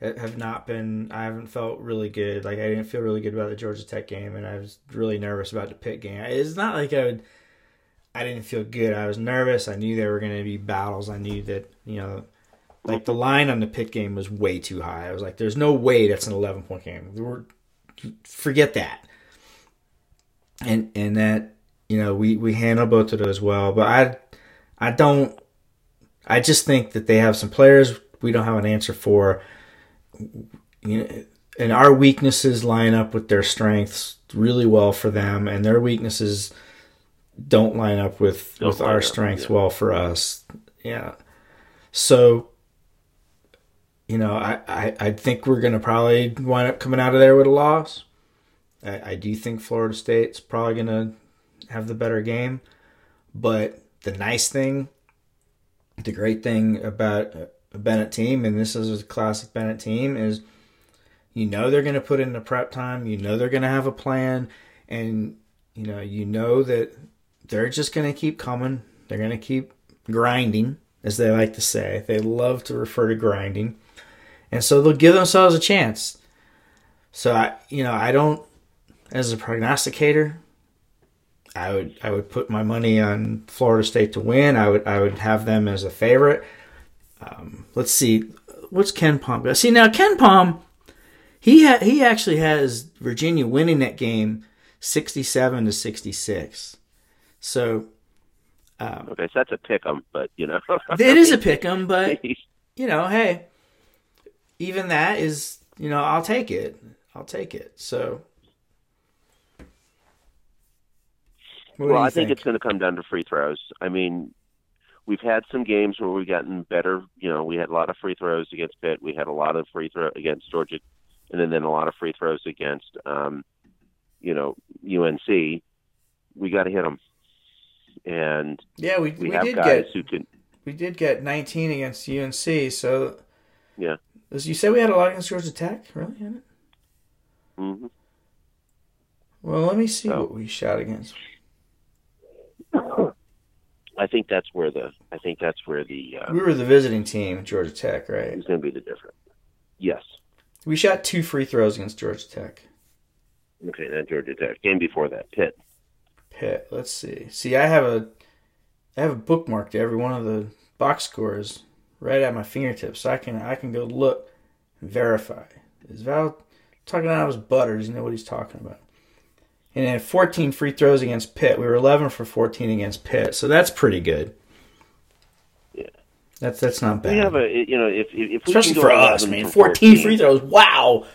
have 0.00 0.36
not 0.36 0.66
been. 0.66 1.10
I 1.12 1.24
haven't 1.24 1.46
felt 1.46 1.80
really 1.80 2.08
good. 2.08 2.44
Like 2.44 2.58
I 2.58 2.68
didn't 2.68 2.84
feel 2.84 3.00
really 3.00 3.20
good 3.20 3.34
about 3.34 3.50
the 3.50 3.56
Georgia 3.56 3.86
Tech 3.86 4.08
game, 4.08 4.36
and 4.36 4.46
I 4.46 4.58
was 4.58 4.78
really 4.92 5.18
nervous 5.18 5.52
about 5.52 5.68
the 5.68 5.74
Pitt 5.74 6.00
game. 6.00 6.20
It's 6.20 6.56
not 6.56 6.74
like 6.74 6.92
I 6.92 7.04
would. 7.04 7.22
I 8.14 8.24
didn't 8.24 8.44
feel 8.44 8.64
good. 8.64 8.94
I 8.94 9.06
was 9.06 9.18
nervous. 9.18 9.66
I 9.66 9.74
knew 9.74 9.96
there 9.96 10.12
were 10.12 10.20
going 10.20 10.36
to 10.36 10.44
be 10.44 10.56
battles. 10.56 11.08
I 11.08 11.18
knew 11.18 11.42
that 11.42 11.72
you 11.84 11.96
know, 11.96 12.24
like 12.84 13.04
the 13.04 13.14
line 13.14 13.50
on 13.50 13.60
the 13.60 13.66
Pitt 13.66 13.92
game 13.92 14.14
was 14.14 14.30
way 14.30 14.58
too 14.58 14.82
high. 14.82 15.08
I 15.08 15.12
was 15.12 15.22
like, 15.22 15.36
"There's 15.36 15.56
no 15.56 15.72
way 15.72 16.08
that's 16.08 16.26
an 16.26 16.32
11 16.32 16.62
point 16.64 16.84
game. 16.84 17.12
We're, 17.14 17.44
forget 18.24 18.74
that." 18.74 19.06
And 20.60 20.90
and 20.94 21.16
that 21.16 21.54
you 21.88 21.98
know 21.98 22.14
we 22.14 22.36
we 22.36 22.54
handle 22.54 22.86
both 22.86 23.12
of 23.12 23.20
those 23.20 23.40
well, 23.40 23.72
but 23.72 23.86
I 23.86 24.16
I 24.78 24.90
don't. 24.90 25.38
I 26.26 26.40
just 26.40 26.64
think 26.64 26.92
that 26.92 27.06
they 27.06 27.18
have 27.18 27.36
some 27.36 27.50
players 27.50 28.00
we 28.22 28.32
don't 28.32 28.44
have 28.44 28.56
an 28.56 28.66
answer 28.66 28.92
for. 28.92 29.42
You 30.82 30.98
know, 30.98 31.24
and 31.58 31.72
our 31.72 31.92
weaknesses 31.92 32.64
line 32.64 32.94
up 32.94 33.14
with 33.14 33.28
their 33.28 33.42
strengths 33.42 34.16
really 34.32 34.66
well 34.66 34.92
for 34.92 35.10
them, 35.10 35.46
and 35.48 35.64
their 35.64 35.80
weaknesses 35.80 36.52
don't 37.48 37.76
line 37.76 37.98
up 37.98 38.20
with 38.20 38.58
Don't 38.58 38.68
with 38.68 38.80
our 38.80 38.98
up, 38.98 39.04
strengths 39.04 39.44
yeah. 39.44 39.52
well 39.52 39.70
for 39.70 39.92
us. 39.92 40.44
Yeah. 40.82 41.14
So, 41.92 42.48
you 44.08 44.18
know, 44.18 44.34
I, 44.34 44.60
I, 44.68 44.96
I 45.00 45.12
think 45.12 45.46
we're 45.46 45.60
going 45.60 45.72
to 45.72 45.80
probably 45.80 46.28
wind 46.28 46.68
up 46.68 46.80
coming 46.80 47.00
out 47.00 47.14
of 47.14 47.20
there 47.20 47.36
with 47.36 47.46
a 47.46 47.50
loss. 47.50 48.04
I, 48.82 49.12
I 49.12 49.14
do 49.14 49.34
think 49.34 49.60
Florida 49.60 49.94
State's 49.94 50.40
probably 50.40 50.74
going 50.74 50.86
to 50.86 51.72
have 51.72 51.86
the 51.86 51.94
better 51.94 52.20
game. 52.20 52.60
But 53.34 53.82
the 54.02 54.12
nice 54.12 54.48
thing, 54.48 54.88
the 56.02 56.12
great 56.12 56.42
thing 56.42 56.82
about 56.84 57.34
a 57.74 57.78
Bennett 57.78 58.12
team, 58.12 58.44
and 58.44 58.58
this 58.58 58.76
is 58.76 59.02
a 59.02 59.04
classic 59.04 59.52
Bennett 59.52 59.80
team, 59.80 60.16
is 60.16 60.42
you 61.32 61.46
know 61.46 61.70
they're 61.70 61.82
going 61.82 61.94
to 61.94 62.00
put 62.00 62.20
in 62.20 62.32
the 62.32 62.40
prep 62.40 62.70
time. 62.70 63.06
You 63.06 63.16
know 63.16 63.36
they're 63.36 63.48
going 63.48 63.62
to 63.62 63.68
have 63.68 63.86
a 63.86 63.92
plan, 63.92 64.48
and 64.88 65.36
you 65.74 65.86
know 65.86 66.00
you 66.00 66.24
know 66.24 66.62
that 66.62 66.96
they're 67.46 67.68
just 67.68 67.94
going 67.94 68.10
to 68.12 68.18
keep 68.18 68.38
coming. 68.38 68.82
They're 69.08 69.18
going 69.18 69.30
to 69.30 69.38
keep 69.38 69.72
grinding, 70.10 70.78
as 71.02 71.16
they 71.16 71.30
like 71.30 71.54
to 71.54 71.60
say. 71.60 72.04
They 72.06 72.18
love 72.18 72.64
to 72.64 72.74
refer 72.74 73.08
to 73.08 73.14
grinding, 73.14 73.76
and 74.50 74.62
so 74.62 74.80
they'll 74.80 74.92
give 74.92 75.14
themselves 75.14 75.54
a 75.54 75.60
chance. 75.60 76.18
So 77.12 77.34
I, 77.34 77.54
you 77.68 77.84
know, 77.84 77.92
I 77.92 78.10
don't, 78.10 78.44
as 79.12 79.32
a 79.32 79.36
prognosticator, 79.36 80.40
I 81.56 81.72
would 81.72 81.98
I 82.02 82.10
would 82.10 82.28
put 82.28 82.50
my 82.50 82.62
money 82.62 83.00
on 83.00 83.44
Florida 83.46 83.86
State 83.86 84.12
to 84.14 84.20
win. 84.20 84.56
I 84.56 84.68
would 84.68 84.86
I 84.86 85.00
would 85.00 85.18
have 85.18 85.44
them 85.46 85.68
as 85.68 85.84
a 85.84 85.90
favorite. 85.90 86.42
Um, 87.26 87.66
let's 87.74 87.92
see, 87.92 88.24
what's 88.70 88.92
KenPom? 88.92 89.44
got? 89.44 89.56
See 89.56 89.70
now 89.70 89.88
KenPom, 89.88 90.60
he 91.40 91.64
ha- 91.64 91.78
he 91.80 92.02
actually 92.02 92.36
has 92.36 92.82
Virginia 93.00 93.46
winning 93.46 93.78
that 93.78 93.96
game, 93.96 94.44
sixty-seven 94.80 95.64
to 95.64 95.72
sixty-six. 95.72 96.76
So 97.40 97.86
Okay, 98.80 99.26
so 99.26 99.30
that's 99.34 99.52
a 99.52 99.58
pick 99.58 99.86
'em, 99.86 100.04
but 100.12 100.30
you 100.36 100.46
know, 100.46 100.60
it 100.98 101.16
is 101.16 101.30
a 101.30 101.38
pick 101.38 101.64
'em, 101.64 101.86
but 101.86 102.22
you 102.76 102.86
know, 102.86 103.06
hey, 103.06 103.46
even 104.58 104.88
that 104.88 105.18
is 105.18 105.58
you 105.78 105.88
know 105.88 106.02
I'll 106.02 106.22
take 106.22 106.50
it. 106.50 106.82
I'll 107.14 107.24
take 107.24 107.54
it. 107.54 107.72
So. 107.76 108.22
Well, 111.76 112.00
I 112.00 112.08
think, 112.10 112.30
it's 112.30 112.44
going 112.44 112.54
to 112.54 112.60
come 112.60 112.78
down 112.78 112.94
to 112.96 113.02
free 113.02 113.24
throws. 113.24 113.58
I 113.80 113.88
mean, 113.88 114.32
we've 115.06 115.20
had 115.20 115.42
some 115.50 115.64
games 115.64 115.98
where 116.00 116.10
we've 116.10 116.26
gotten 116.28 116.62
better. 116.62 117.02
You 117.18 117.30
know, 117.30 117.44
we 117.44 117.56
had 117.56 117.68
a 117.68 117.72
lot 117.72 117.90
of 117.90 117.96
free 117.98 118.14
throws 118.14 118.48
against 118.52 118.80
Pitt. 118.80 119.02
We 119.02 119.14
had 119.14 119.26
a 119.26 119.32
lot 119.32 119.56
of 119.56 119.66
free 119.72 119.88
throw 119.88 120.10
against 120.16 120.50
Georgia, 120.50 120.78
and 121.30 121.40
then, 121.40 121.50
then 121.50 121.62
a 121.62 121.70
lot 121.70 121.88
of 121.88 121.94
free 121.98 122.12
throws 122.18 122.42
against, 122.46 122.96
um, 123.06 123.44
you 124.20 124.34
know, 124.34 124.56
UNC. 124.84 125.62
We 126.36 126.50
got 126.50 126.64
to 126.64 126.70
hit 126.70 126.82
them, 126.82 126.98
and 128.04 128.58
yeah, 128.76 128.98
we 128.98 129.12
we, 129.12 129.28
we, 129.28 129.34
have 129.34 129.44
did 129.44 129.56
guys 129.56 129.84
get 129.84 129.90
who 129.92 130.02
can. 130.02 130.26
we 130.64 130.72
did 130.72 130.96
get 130.96 131.22
19 131.22 131.70
against 131.70 132.08
UNC. 132.08 132.72
So 132.72 133.18
Yeah. 133.78 133.96
as 134.32 134.48
you 134.48 134.54
said, 134.54 134.72
we 134.72 134.80
had 134.80 134.90
a 134.90 134.96
lot 134.96 135.08
against 135.10 135.28
Georgia 135.28 135.52
Tech. 135.52 135.84
Really? 135.94 136.18
Had 136.18 136.34
it? 136.36 136.42
hmm 137.56 137.86
Well, 139.42 139.60
let 139.66 139.76
me 139.76 139.86
see 139.86 140.10
Oh. 140.10 140.22
what 140.22 140.34
we 140.34 140.46
shot 140.48 140.80
against. 140.80 141.14
I 143.98 144.06
think 144.06 144.28
that's 144.28 144.48
where 144.52 144.70
the. 144.70 144.90
I 145.12 145.18
think 145.18 145.38
that's 145.38 145.66
where 145.66 145.84
the. 145.84 146.18
Uh, 146.20 146.32
We 146.32 146.40
were 146.40 146.54
the 146.54 146.64
visiting 146.64 147.04
team, 147.04 147.44
Georgia 147.44 147.70
Tech, 147.70 148.08
right? 148.08 148.28
is 148.32 148.44
going 148.44 148.60
to 148.60 148.62
be 148.64 148.70
the 148.70 148.80
difference. 148.80 149.16
Yes. 149.78 150.02
We 150.64 150.76
shot 150.76 151.04
two 151.04 151.22
free 151.22 151.44
throws 151.44 151.76
against 151.76 151.98
Georgia 151.98 152.28
Tech. 152.28 152.62
Okay, 153.68 153.88
then 153.88 154.06
Georgia 154.08 154.34
Tech. 154.34 154.60
Game 154.62 154.78
before 154.78 155.08
that, 155.08 155.30
Pitt. 155.32 155.58
Pitt. 156.30 156.68
Let's 156.70 156.90
see. 156.90 157.26
See, 157.30 157.54
I 157.56 157.66
have 157.66 157.84
a, 157.84 158.08
I 158.96 159.02
have 159.02 159.12
a 159.12 159.16
bookmarked 159.16 159.74
every 159.74 159.96
one 159.96 160.12
of 160.12 160.24
the 160.24 160.46
box 160.78 161.04
scores 161.04 161.62
right 162.00 162.22
at 162.22 162.34
my 162.34 162.42
fingertips, 162.42 163.00
so 163.00 163.10
I 163.10 163.16
can 163.18 163.40
I 163.40 163.54
can 163.54 163.72
go 163.72 163.84
look 163.84 164.30
and 164.80 164.90
verify. 164.90 165.44
Is 165.88 166.02
Val 166.02 166.38
talking 166.86 167.08
out 167.10 167.28
of 167.28 167.34
his 167.34 167.36
butter? 167.36 167.78
Does 167.78 167.86
he 167.88 167.92
know 167.92 168.02
what 168.02 168.12
he's 168.12 168.24
talking 168.24 168.60
about? 168.60 168.80
And 169.76 169.86
then 169.86 169.98
14 169.98 170.52
free 170.52 170.70
throws 170.70 171.02
against 171.02 171.34
Pitt. 171.34 171.58
We 171.58 171.64
were 171.64 171.74
11 171.74 172.10
for 172.10 172.24
14 172.24 172.70
against 172.70 173.04
Pitt, 173.04 173.34
so 173.34 173.48
that's 173.48 173.70
pretty 173.70 174.00
good. 174.00 174.34
Yeah. 175.72 175.86
That's 176.38 176.60
that's 176.60 176.80
not 176.80 177.02
bad. 177.02 177.12
We 177.12 177.18
have 177.18 177.34
a. 177.34 177.64
You 177.68 177.78
know, 177.78 177.88
if 177.88 178.06
if, 178.12 178.42
if 178.42 178.46
we 178.46 178.52
Especially 178.52 178.80
for 178.80 178.92
us, 178.92 179.22
11 179.22 179.30
man. 179.30 179.44
from 179.44 179.52
14 179.52 180.02
free 180.02 180.16
throws. 180.16 180.42
Wow. 180.42 181.06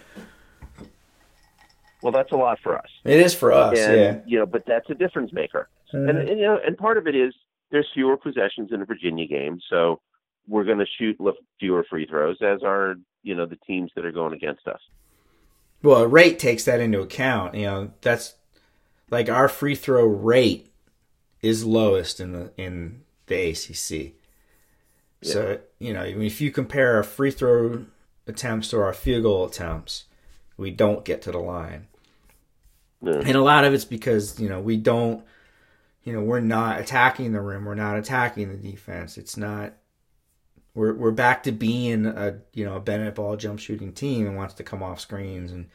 Well, 2.01 2.11
that's 2.11 2.31
a 2.31 2.35
lot 2.35 2.59
for 2.63 2.77
us. 2.77 2.87
It 3.03 3.19
is 3.19 3.33
for 3.33 3.51
us, 3.51 3.77
and, 3.77 3.97
yeah. 3.97 4.19
You 4.25 4.39
know, 4.39 4.45
but 4.45 4.63
that's 4.65 4.89
a 4.89 4.95
difference 4.95 5.33
maker. 5.33 5.69
Mhm. 5.93 6.09
And, 6.09 6.17
and 6.17 6.39
you 6.39 6.45
know, 6.45 6.59
and 6.65 6.77
part 6.77 6.97
of 6.97 7.07
it 7.07 7.15
is 7.15 7.33
there's 7.71 7.87
fewer 7.93 8.17
possessions 8.17 8.71
in 8.71 8.81
a 8.81 8.85
Virginia 8.85 9.27
game, 9.27 9.59
so 9.69 10.01
we're 10.47 10.63
going 10.63 10.79
to 10.79 10.85
shoot 10.97 11.17
fewer 11.59 11.85
free 11.89 12.05
throws, 12.05 12.37
as 12.41 12.63
are 12.63 12.95
you 13.23 13.35
know 13.35 13.45
the 13.45 13.57
teams 13.67 13.91
that 13.95 14.05
are 14.05 14.11
going 14.11 14.33
against 14.33 14.67
us. 14.67 14.79
Well, 15.81 16.05
rate 16.05 16.39
takes 16.39 16.65
that 16.65 16.81
into 16.81 17.01
account. 17.01 17.55
You 17.55 17.65
know, 17.65 17.91
that's 18.01 18.35
like 19.11 19.29
our 19.29 19.47
free 19.47 19.75
throw 19.75 20.05
rate 20.05 20.67
is 21.41 21.65
lowest 21.65 22.19
in 22.19 22.31
the 22.33 22.51
in 22.57 23.01
the 23.27 23.49
ACC. 23.51 24.13
So 25.21 25.59
you 25.79 25.93
know, 25.93 26.03
if 26.03 26.39
you 26.41 26.51
compare 26.51 26.95
our 26.95 27.03
free 27.03 27.31
throw 27.31 27.85
attempts 28.27 28.69
to 28.69 28.79
our 28.79 28.93
field 28.93 29.23
goal 29.23 29.45
attempts, 29.45 30.05
we 30.57 30.71
don't 30.71 31.03
get 31.05 31.21
to 31.23 31.31
the 31.31 31.39
line, 31.39 31.87
Yeah. 33.01 33.21
and 33.25 33.35
a 33.35 33.41
lot 33.41 33.65
of 33.65 33.73
it's 33.73 33.85
because 33.85 34.39
you 34.39 34.47
know 34.49 34.59
we 34.61 34.77
don't, 34.77 35.23
you 36.03 36.13
know, 36.13 36.21
we're 36.21 36.39
not 36.39 36.79
attacking 36.79 37.33
the 37.33 37.41
rim, 37.41 37.65
we're 37.65 37.75
not 37.75 37.97
attacking 37.97 38.49
the 38.49 38.71
defense. 38.71 39.17
It's 39.17 39.35
not. 39.37 39.73
We're 40.75 40.93
we're 40.93 41.11
back 41.11 41.43
to 41.43 41.51
being 41.51 42.05
a 42.05 42.37
you 42.53 42.63
know 42.63 42.75
a 42.75 42.79
Bennett 42.79 43.15
ball 43.15 43.35
jump 43.35 43.59
shooting 43.59 43.91
team 43.91 44.27
and 44.27 44.37
wants 44.37 44.53
to 44.55 44.63
come 44.63 44.81
off 44.83 45.01
screens 45.01 45.51
and 45.51 45.67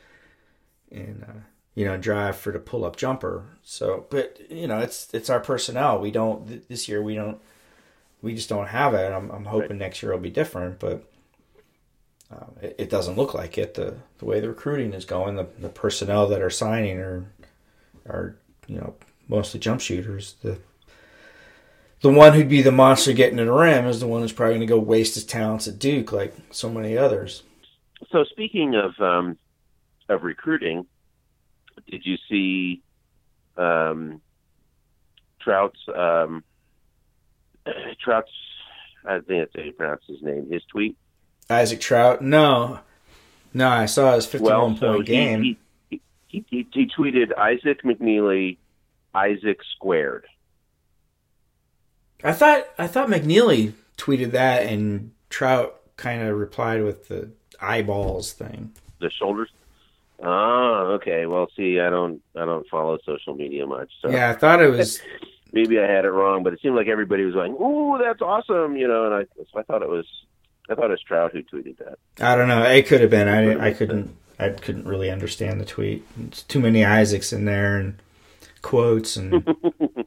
and 0.90 1.24
uh, 1.28 1.40
you 1.74 1.84
know 1.84 1.96
drive 1.96 2.36
for 2.36 2.52
the 2.52 2.58
pull 2.58 2.84
up 2.84 2.96
jumper. 2.96 3.44
So, 3.62 4.06
but 4.10 4.38
you 4.50 4.66
know 4.66 4.78
it's 4.78 5.12
it's 5.12 5.30
our 5.30 5.40
personnel. 5.40 5.98
We 6.00 6.10
don't 6.10 6.46
th- 6.46 6.62
this 6.68 6.88
year. 6.88 7.02
We 7.02 7.14
don't. 7.14 7.38
We 8.22 8.34
just 8.34 8.48
don't 8.48 8.68
have 8.68 8.94
it. 8.94 9.12
I'm 9.12 9.30
I'm 9.30 9.44
hoping 9.44 9.78
next 9.78 10.02
year 10.02 10.12
will 10.12 10.18
be 10.18 10.30
different, 10.30 10.78
but 10.78 11.04
um, 12.30 12.52
it, 12.62 12.76
it 12.78 12.90
doesn't 12.90 13.16
look 13.16 13.34
like 13.34 13.58
it. 13.58 13.74
The 13.74 13.96
the 14.18 14.24
way 14.24 14.40
the 14.40 14.48
recruiting 14.48 14.92
is 14.92 15.04
going, 15.04 15.36
the 15.36 15.46
the 15.58 15.68
personnel 15.68 16.26
that 16.28 16.40
are 16.42 16.50
signing 16.50 16.98
are 16.98 17.26
are 18.06 18.36
you 18.66 18.76
know 18.76 18.94
mostly 19.28 19.60
jump 19.60 19.80
shooters. 19.80 20.36
The 20.42 20.58
the 22.00 22.10
one 22.10 22.34
who'd 22.34 22.48
be 22.48 22.62
the 22.62 22.72
monster 22.72 23.12
getting 23.12 23.38
to 23.38 23.46
the 23.46 23.52
rim 23.52 23.86
is 23.86 24.00
the 24.00 24.06
one 24.06 24.20
who's 24.20 24.32
probably 24.32 24.56
going 24.56 24.66
to 24.68 24.74
go 24.74 24.78
waste 24.78 25.14
his 25.14 25.24
talents 25.24 25.66
at 25.66 25.78
Duke, 25.78 26.12
like 26.12 26.34
so 26.50 26.68
many 26.68 26.98
others. 26.98 27.42
So 28.12 28.24
speaking 28.24 28.74
of 28.74 29.00
um, 29.00 29.38
of 30.08 30.22
recruiting, 30.22 30.86
did 31.90 32.04
you 32.04 32.16
see 32.28 32.82
um, 33.56 34.20
Traudt's 35.40 35.78
um, 35.94 36.44
Traudt's? 38.02 38.30
I 39.06 39.20
think 39.20 39.26
that's 39.28 39.52
how 39.54 39.62
you 39.62 39.72
pronounce 39.72 40.02
his 40.06 40.22
name. 40.22 40.50
His 40.50 40.62
tweet. 40.64 40.96
Isaac 41.50 41.78
Traudt, 41.80 42.22
no, 42.22 42.80
no, 43.52 43.68
I 43.68 43.84
saw 43.86 44.14
his 44.14 44.24
fifty-one 44.26 44.52
Well, 44.52 44.76
so 44.76 44.94
point 44.94 45.08
he, 45.08 45.14
game. 45.14 45.42
he, 45.42 46.00
he, 46.28 46.44
he 46.48 46.66
he 46.72 46.86
tweeted 46.86 47.36
Isaac 47.36 47.82
McNeely, 47.82 48.56
Isaac 49.14 49.58
squared. 49.76 50.24
I 52.22 52.32
thought 52.32 52.66
I 52.78 52.86
thought 52.86 53.08
McNeely 53.08 53.74
tweeted 53.98 54.30
that, 54.32 54.62
and 54.64 55.12
Traudt 55.28 55.72
kind 55.96 56.22
of 56.22 56.36
replied 56.38 56.82
with 56.82 57.08
the 57.08 57.30
eyeballs 57.60 58.32
thing. 58.32 58.72
The 59.00 59.10
shoulders. 59.10 59.50
Oh, 60.24 60.92
okay. 60.94 61.26
Well, 61.26 61.48
see, 61.56 61.80
I 61.80 61.90
don't 61.90 62.22
I 62.34 62.44
don't 62.44 62.66
follow 62.68 62.98
social 63.04 63.34
media 63.34 63.66
much, 63.66 63.90
so 64.00 64.10
Yeah, 64.10 64.30
I 64.30 64.34
thought 64.34 64.62
it 64.62 64.70
was. 64.70 65.00
maybe 65.52 65.78
I 65.78 65.86
had 65.86 66.04
it 66.04 66.10
wrong, 66.10 66.42
but 66.42 66.52
it 66.52 66.60
seemed 66.60 66.76
like 66.76 66.88
everybody 66.88 67.24
was 67.24 67.34
going, 67.34 67.52
"Ooh, 67.52 67.98
that's 68.02 68.22
awesome," 68.22 68.76
you 68.76 68.88
know. 68.88 69.06
And 69.06 69.14
I, 69.14 69.24
so 69.36 69.58
I 69.58 69.62
thought 69.62 69.82
it 69.82 69.88
was, 69.88 70.06
I 70.70 70.74
thought 70.74 70.86
it 70.86 70.90
was 70.90 71.02
Traudt 71.08 71.32
who 71.32 71.42
tweeted 71.42 71.78
that. 71.78 71.98
I 72.20 72.36
don't 72.36 72.48
know. 72.48 72.64
It 72.64 72.86
could 72.86 73.00
have 73.00 73.10
been. 73.10 73.28
I 73.28 73.68
I 73.68 73.72
couldn't. 73.72 74.16
I 74.38 74.48
couldn't 74.50 74.86
really 74.86 75.10
understand 75.10 75.60
the 75.60 75.64
tweet. 75.64 76.04
It's 76.26 76.42
too 76.42 76.58
many 76.58 76.84
Isaacs 76.84 77.32
in 77.32 77.44
there 77.44 77.78
and 77.78 77.96
quotes 78.62 79.16
and. 79.16 79.46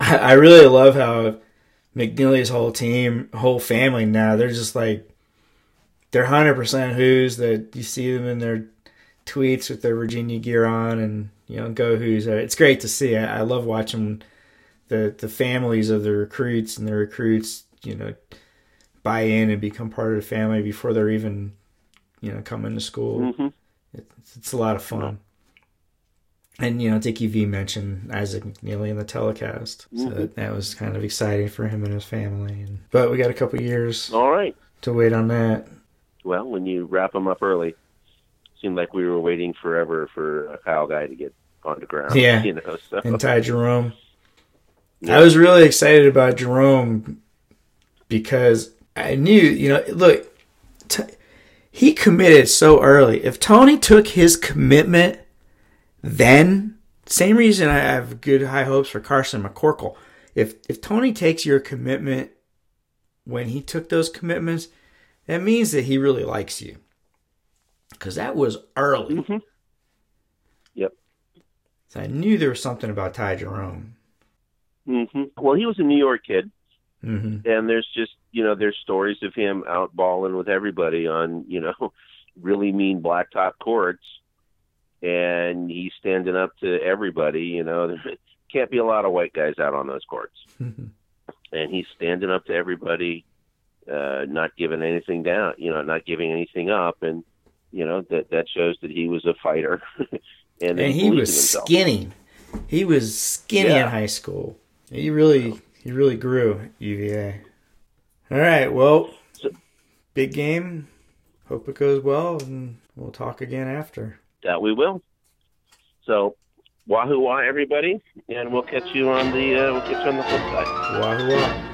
I, 0.00 0.16
I 0.16 0.32
really 0.34 0.66
love 0.66 0.94
how 0.94 1.38
McNeely's 1.96 2.50
whole 2.50 2.70
team, 2.70 3.28
whole 3.34 3.58
family 3.58 4.04
now, 4.04 4.36
they're 4.36 4.48
just 4.48 4.76
like 4.76 5.08
they're 6.10 6.26
hundred 6.26 6.54
percent 6.54 6.94
who's 6.94 7.36
that 7.38 7.74
you 7.74 7.82
see 7.82 8.14
them 8.14 8.26
in 8.26 8.38
their 8.38 8.66
tweets 9.28 9.70
with 9.70 9.82
their 9.82 9.94
Virginia 9.96 10.38
gear 10.38 10.64
on 10.64 10.98
and 10.98 11.30
you 11.46 11.56
know 11.56 11.70
go 11.70 11.96
who's. 11.96 12.26
Uh, 12.28 12.32
It's 12.32 12.54
great 12.56 12.80
to 12.80 12.88
see. 12.88 13.16
I, 13.16 13.38
I 13.38 13.40
love 13.42 13.64
watching 13.64 14.22
the 14.88 15.14
the 15.18 15.28
families 15.28 15.90
of 15.90 16.02
the 16.04 16.12
recruits 16.12 16.78
and 16.78 16.88
the 16.88 16.94
recruits, 16.94 17.64
you 17.84 17.94
know, 17.94 18.14
buy 19.02 19.20
in 19.22 19.50
and 19.50 19.60
become 19.60 19.90
part 19.90 20.10
of 20.14 20.16
the 20.16 20.22
family 20.28 20.62
before 20.62 20.92
they're 20.92 21.10
even, 21.10 21.52
you 22.20 22.32
know, 22.32 22.42
coming 22.42 22.74
to 22.74 22.80
school. 22.80 23.32
hmm 23.32 23.48
It's, 23.94 24.36
it's 24.36 24.52
a 24.52 24.56
lot 24.58 24.76
of 24.76 24.82
fun. 24.82 25.20
And 26.60 26.82
you 26.82 26.90
know, 26.90 26.98
Dickie 26.98 27.28
V 27.28 27.46
mentioned 27.46 28.10
Isaac 28.12 28.42
McNeely 28.44 28.88
in 28.88 28.96
the 28.96 29.04
telecast, 29.04 29.86
so 29.94 30.10
Mhm. 30.10 30.34
that 30.34 30.52
was 30.52 30.74
kind 30.74 30.96
of 30.96 31.04
exciting 31.04 31.48
for 31.48 31.68
him 31.68 31.84
and 31.84 31.94
his 31.94 32.04
family. 32.04 32.62
And, 32.62 32.78
but 32.90 33.10
we 33.10 33.16
got 33.16 33.30
a 33.30 33.34
couple 33.34 33.60
years 33.60 34.12
All 34.12 34.30
right. 34.30 34.56
to 34.82 34.92
wait 34.92 35.12
on 35.12 35.28
that. 35.28 35.68
Well, 36.24 36.48
when 36.48 36.66
you 36.66 36.84
wrap 36.86 37.12
them 37.12 37.28
up 37.28 37.42
early, 37.42 37.76
seemed 38.60 38.76
like 38.76 38.92
we 38.92 39.06
were 39.06 39.20
waiting 39.20 39.54
forever 39.54 40.08
for 40.14 40.46
a 40.52 40.58
Kyle 40.58 40.86
guy 40.86 41.06
to 41.06 41.14
get 41.14 41.34
on 41.64 41.80
the 41.80 41.86
ground. 41.86 42.14
Yeah. 42.14 42.42
You 42.44 42.54
know. 42.54 42.76
So 42.90 43.00
And 43.04 43.20
Ty 43.20 43.40
Jerome, 43.40 43.92
Yeah. 45.00 45.18
I 45.18 45.20
was 45.22 45.36
really 45.36 45.64
excited 45.64 46.06
about 46.06 46.36
Jerome 46.36 47.22
because 48.08 48.70
I 48.96 49.14
knew, 49.14 49.40
you 49.40 49.68
know, 49.68 49.84
look, 49.88 50.26
t- 50.88 51.04
he 51.70 51.92
committed 51.92 52.48
so 52.48 52.82
early. 52.82 53.24
If 53.24 53.38
Tony 53.38 53.78
took 53.78 54.08
his 54.08 54.36
commitment 54.36 55.20
then, 56.02 56.78
same 57.06 57.36
reason 57.36 57.68
I 57.68 57.78
have 57.78 58.20
good 58.20 58.42
high 58.42 58.64
hopes 58.64 58.88
for 58.88 59.00
Carson 59.00 59.42
McCorkle. 59.42 59.96
If 60.34 60.54
if 60.68 60.80
Tony 60.80 61.12
takes 61.12 61.44
your 61.44 61.58
commitment 61.60 62.30
when 63.24 63.48
he 63.48 63.60
took 63.60 63.88
those 63.88 64.08
commitments, 64.08 64.68
that 65.26 65.42
means 65.42 65.72
that 65.72 65.84
he 65.84 65.98
really 65.98 66.24
likes 66.24 66.62
you. 66.62 66.76
Because 67.98 68.14
that 68.14 68.36
was 68.36 68.58
early. 68.76 69.16
Mhm. 69.16 69.40
Yep. 70.74 70.92
So 71.88 72.00
I 72.00 72.06
knew 72.06 72.38
there 72.38 72.50
was 72.50 72.62
something 72.62 72.90
about 72.90 73.14
Ty 73.14 73.36
Jerome. 73.36 73.96
hmm 74.86 75.04
Well, 75.36 75.54
he 75.54 75.66
was 75.66 75.78
a 75.78 75.82
New 75.82 75.98
York 75.98 76.24
kid, 76.26 76.50
hmm 77.00 77.38
and 77.44 77.68
there's 77.68 77.88
just 77.94 78.12
you 78.32 78.44
know 78.44 78.54
there's 78.54 78.76
stories 78.82 79.18
of 79.22 79.34
him 79.34 79.64
out 79.68 79.94
balling 79.94 80.36
with 80.36 80.48
everybody 80.48 81.06
on 81.06 81.44
you 81.48 81.60
know 81.60 81.74
really 82.40 82.72
mean 82.72 83.02
blacktop 83.02 83.52
courts, 83.60 84.04
and 85.02 85.70
he's 85.70 85.92
standing 85.98 86.36
up 86.36 86.56
to 86.60 86.80
everybody. 86.82 87.46
You 87.46 87.64
know, 87.64 87.88
there 87.88 88.02
can't 88.52 88.70
be 88.70 88.78
a 88.78 88.84
lot 88.84 89.04
of 89.04 89.12
white 89.12 89.32
guys 89.32 89.58
out 89.58 89.74
on 89.74 89.86
those 89.88 90.04
courts, 90.08 90.36
and 90.58 91.70
he's 91.70 91.86
standing 91.96 92.30
up 92.30 92.44
to 92.46 92.52
everybody, 92.54 93.24
uh, 93.90 94.24
not 94.28 94.56
giving 94.56 94.82
anything 94.82 95.22
down. 95.22 95.54
You 95.58 95.70
know, 95.72 95.82
not 95.82 96.06
giving 96.06 96.30
anything 96.32 96.70
up, 96.70 97.02
and 97.02 97.24
you 97.72 97.84
know 97.84 98.02
that 98.10 98.30
that 98.30 98.46
shows 98.48 98.76
that 98.82 98.90
he 98.90 99.08
was 99.08 99.24
a 99.26 99.34
fighter, 99.42 99.82
and, 100.60 100.78
and 100.80 100.92
he 100.94 101.10
was 101.10 101.50
skinny. 101.52 102.10
He 102.66 102.84
was 102.84 103.18
skinny 103.18 103.70
Yeah. 103.70 103.84
in 103.84 103.88
high 103.90 104.06
school. 104.06 104.56
He 104.90 105.10
really, 105.10 105.60
he 105.82 105.92
really 105.92 106.16
grew 106.16 106.60
at 106.60 106.70
UVA. 106.78 107.42
All 108.30 108.38
right, 108.38 108.72
well, 108.72 109.10
So- 109.34 109.50
big 110.14 110.32
game. 110.32 110.88
Hope 111.48 111.68
it 111.68 111.74
goes 111.76 112.02
well, 112.02 112.38
and 112.42 112.76
we'll 112.96 113.10
talk 113.10 113.40
again 113.40 113.68
after. 113.68 114.20
That 114.44 114.60
we 114.62 114.72
will. 114.74 115.00
So, 116.04 116.36
wahoo 116.86 117.20
wah, 117.20 117.38
everybody, 117.38 118.00
and 118.28 118.52
we'll 118.52 118.62
catch 118.62 118.94
you 118.94 119.10
on 119.10 119.30
the 119.32 119.56
uh, 119.68 119.72
we'll 119.72 119.80
catch 119.82 120.04
you 120.04 120.10
on 120.10 120.16
the 120.16 120.22
flip 120.24 120.40
side. 120.40 121.00
Wahoo! 121.00 121.34
wah. 121.36 121.67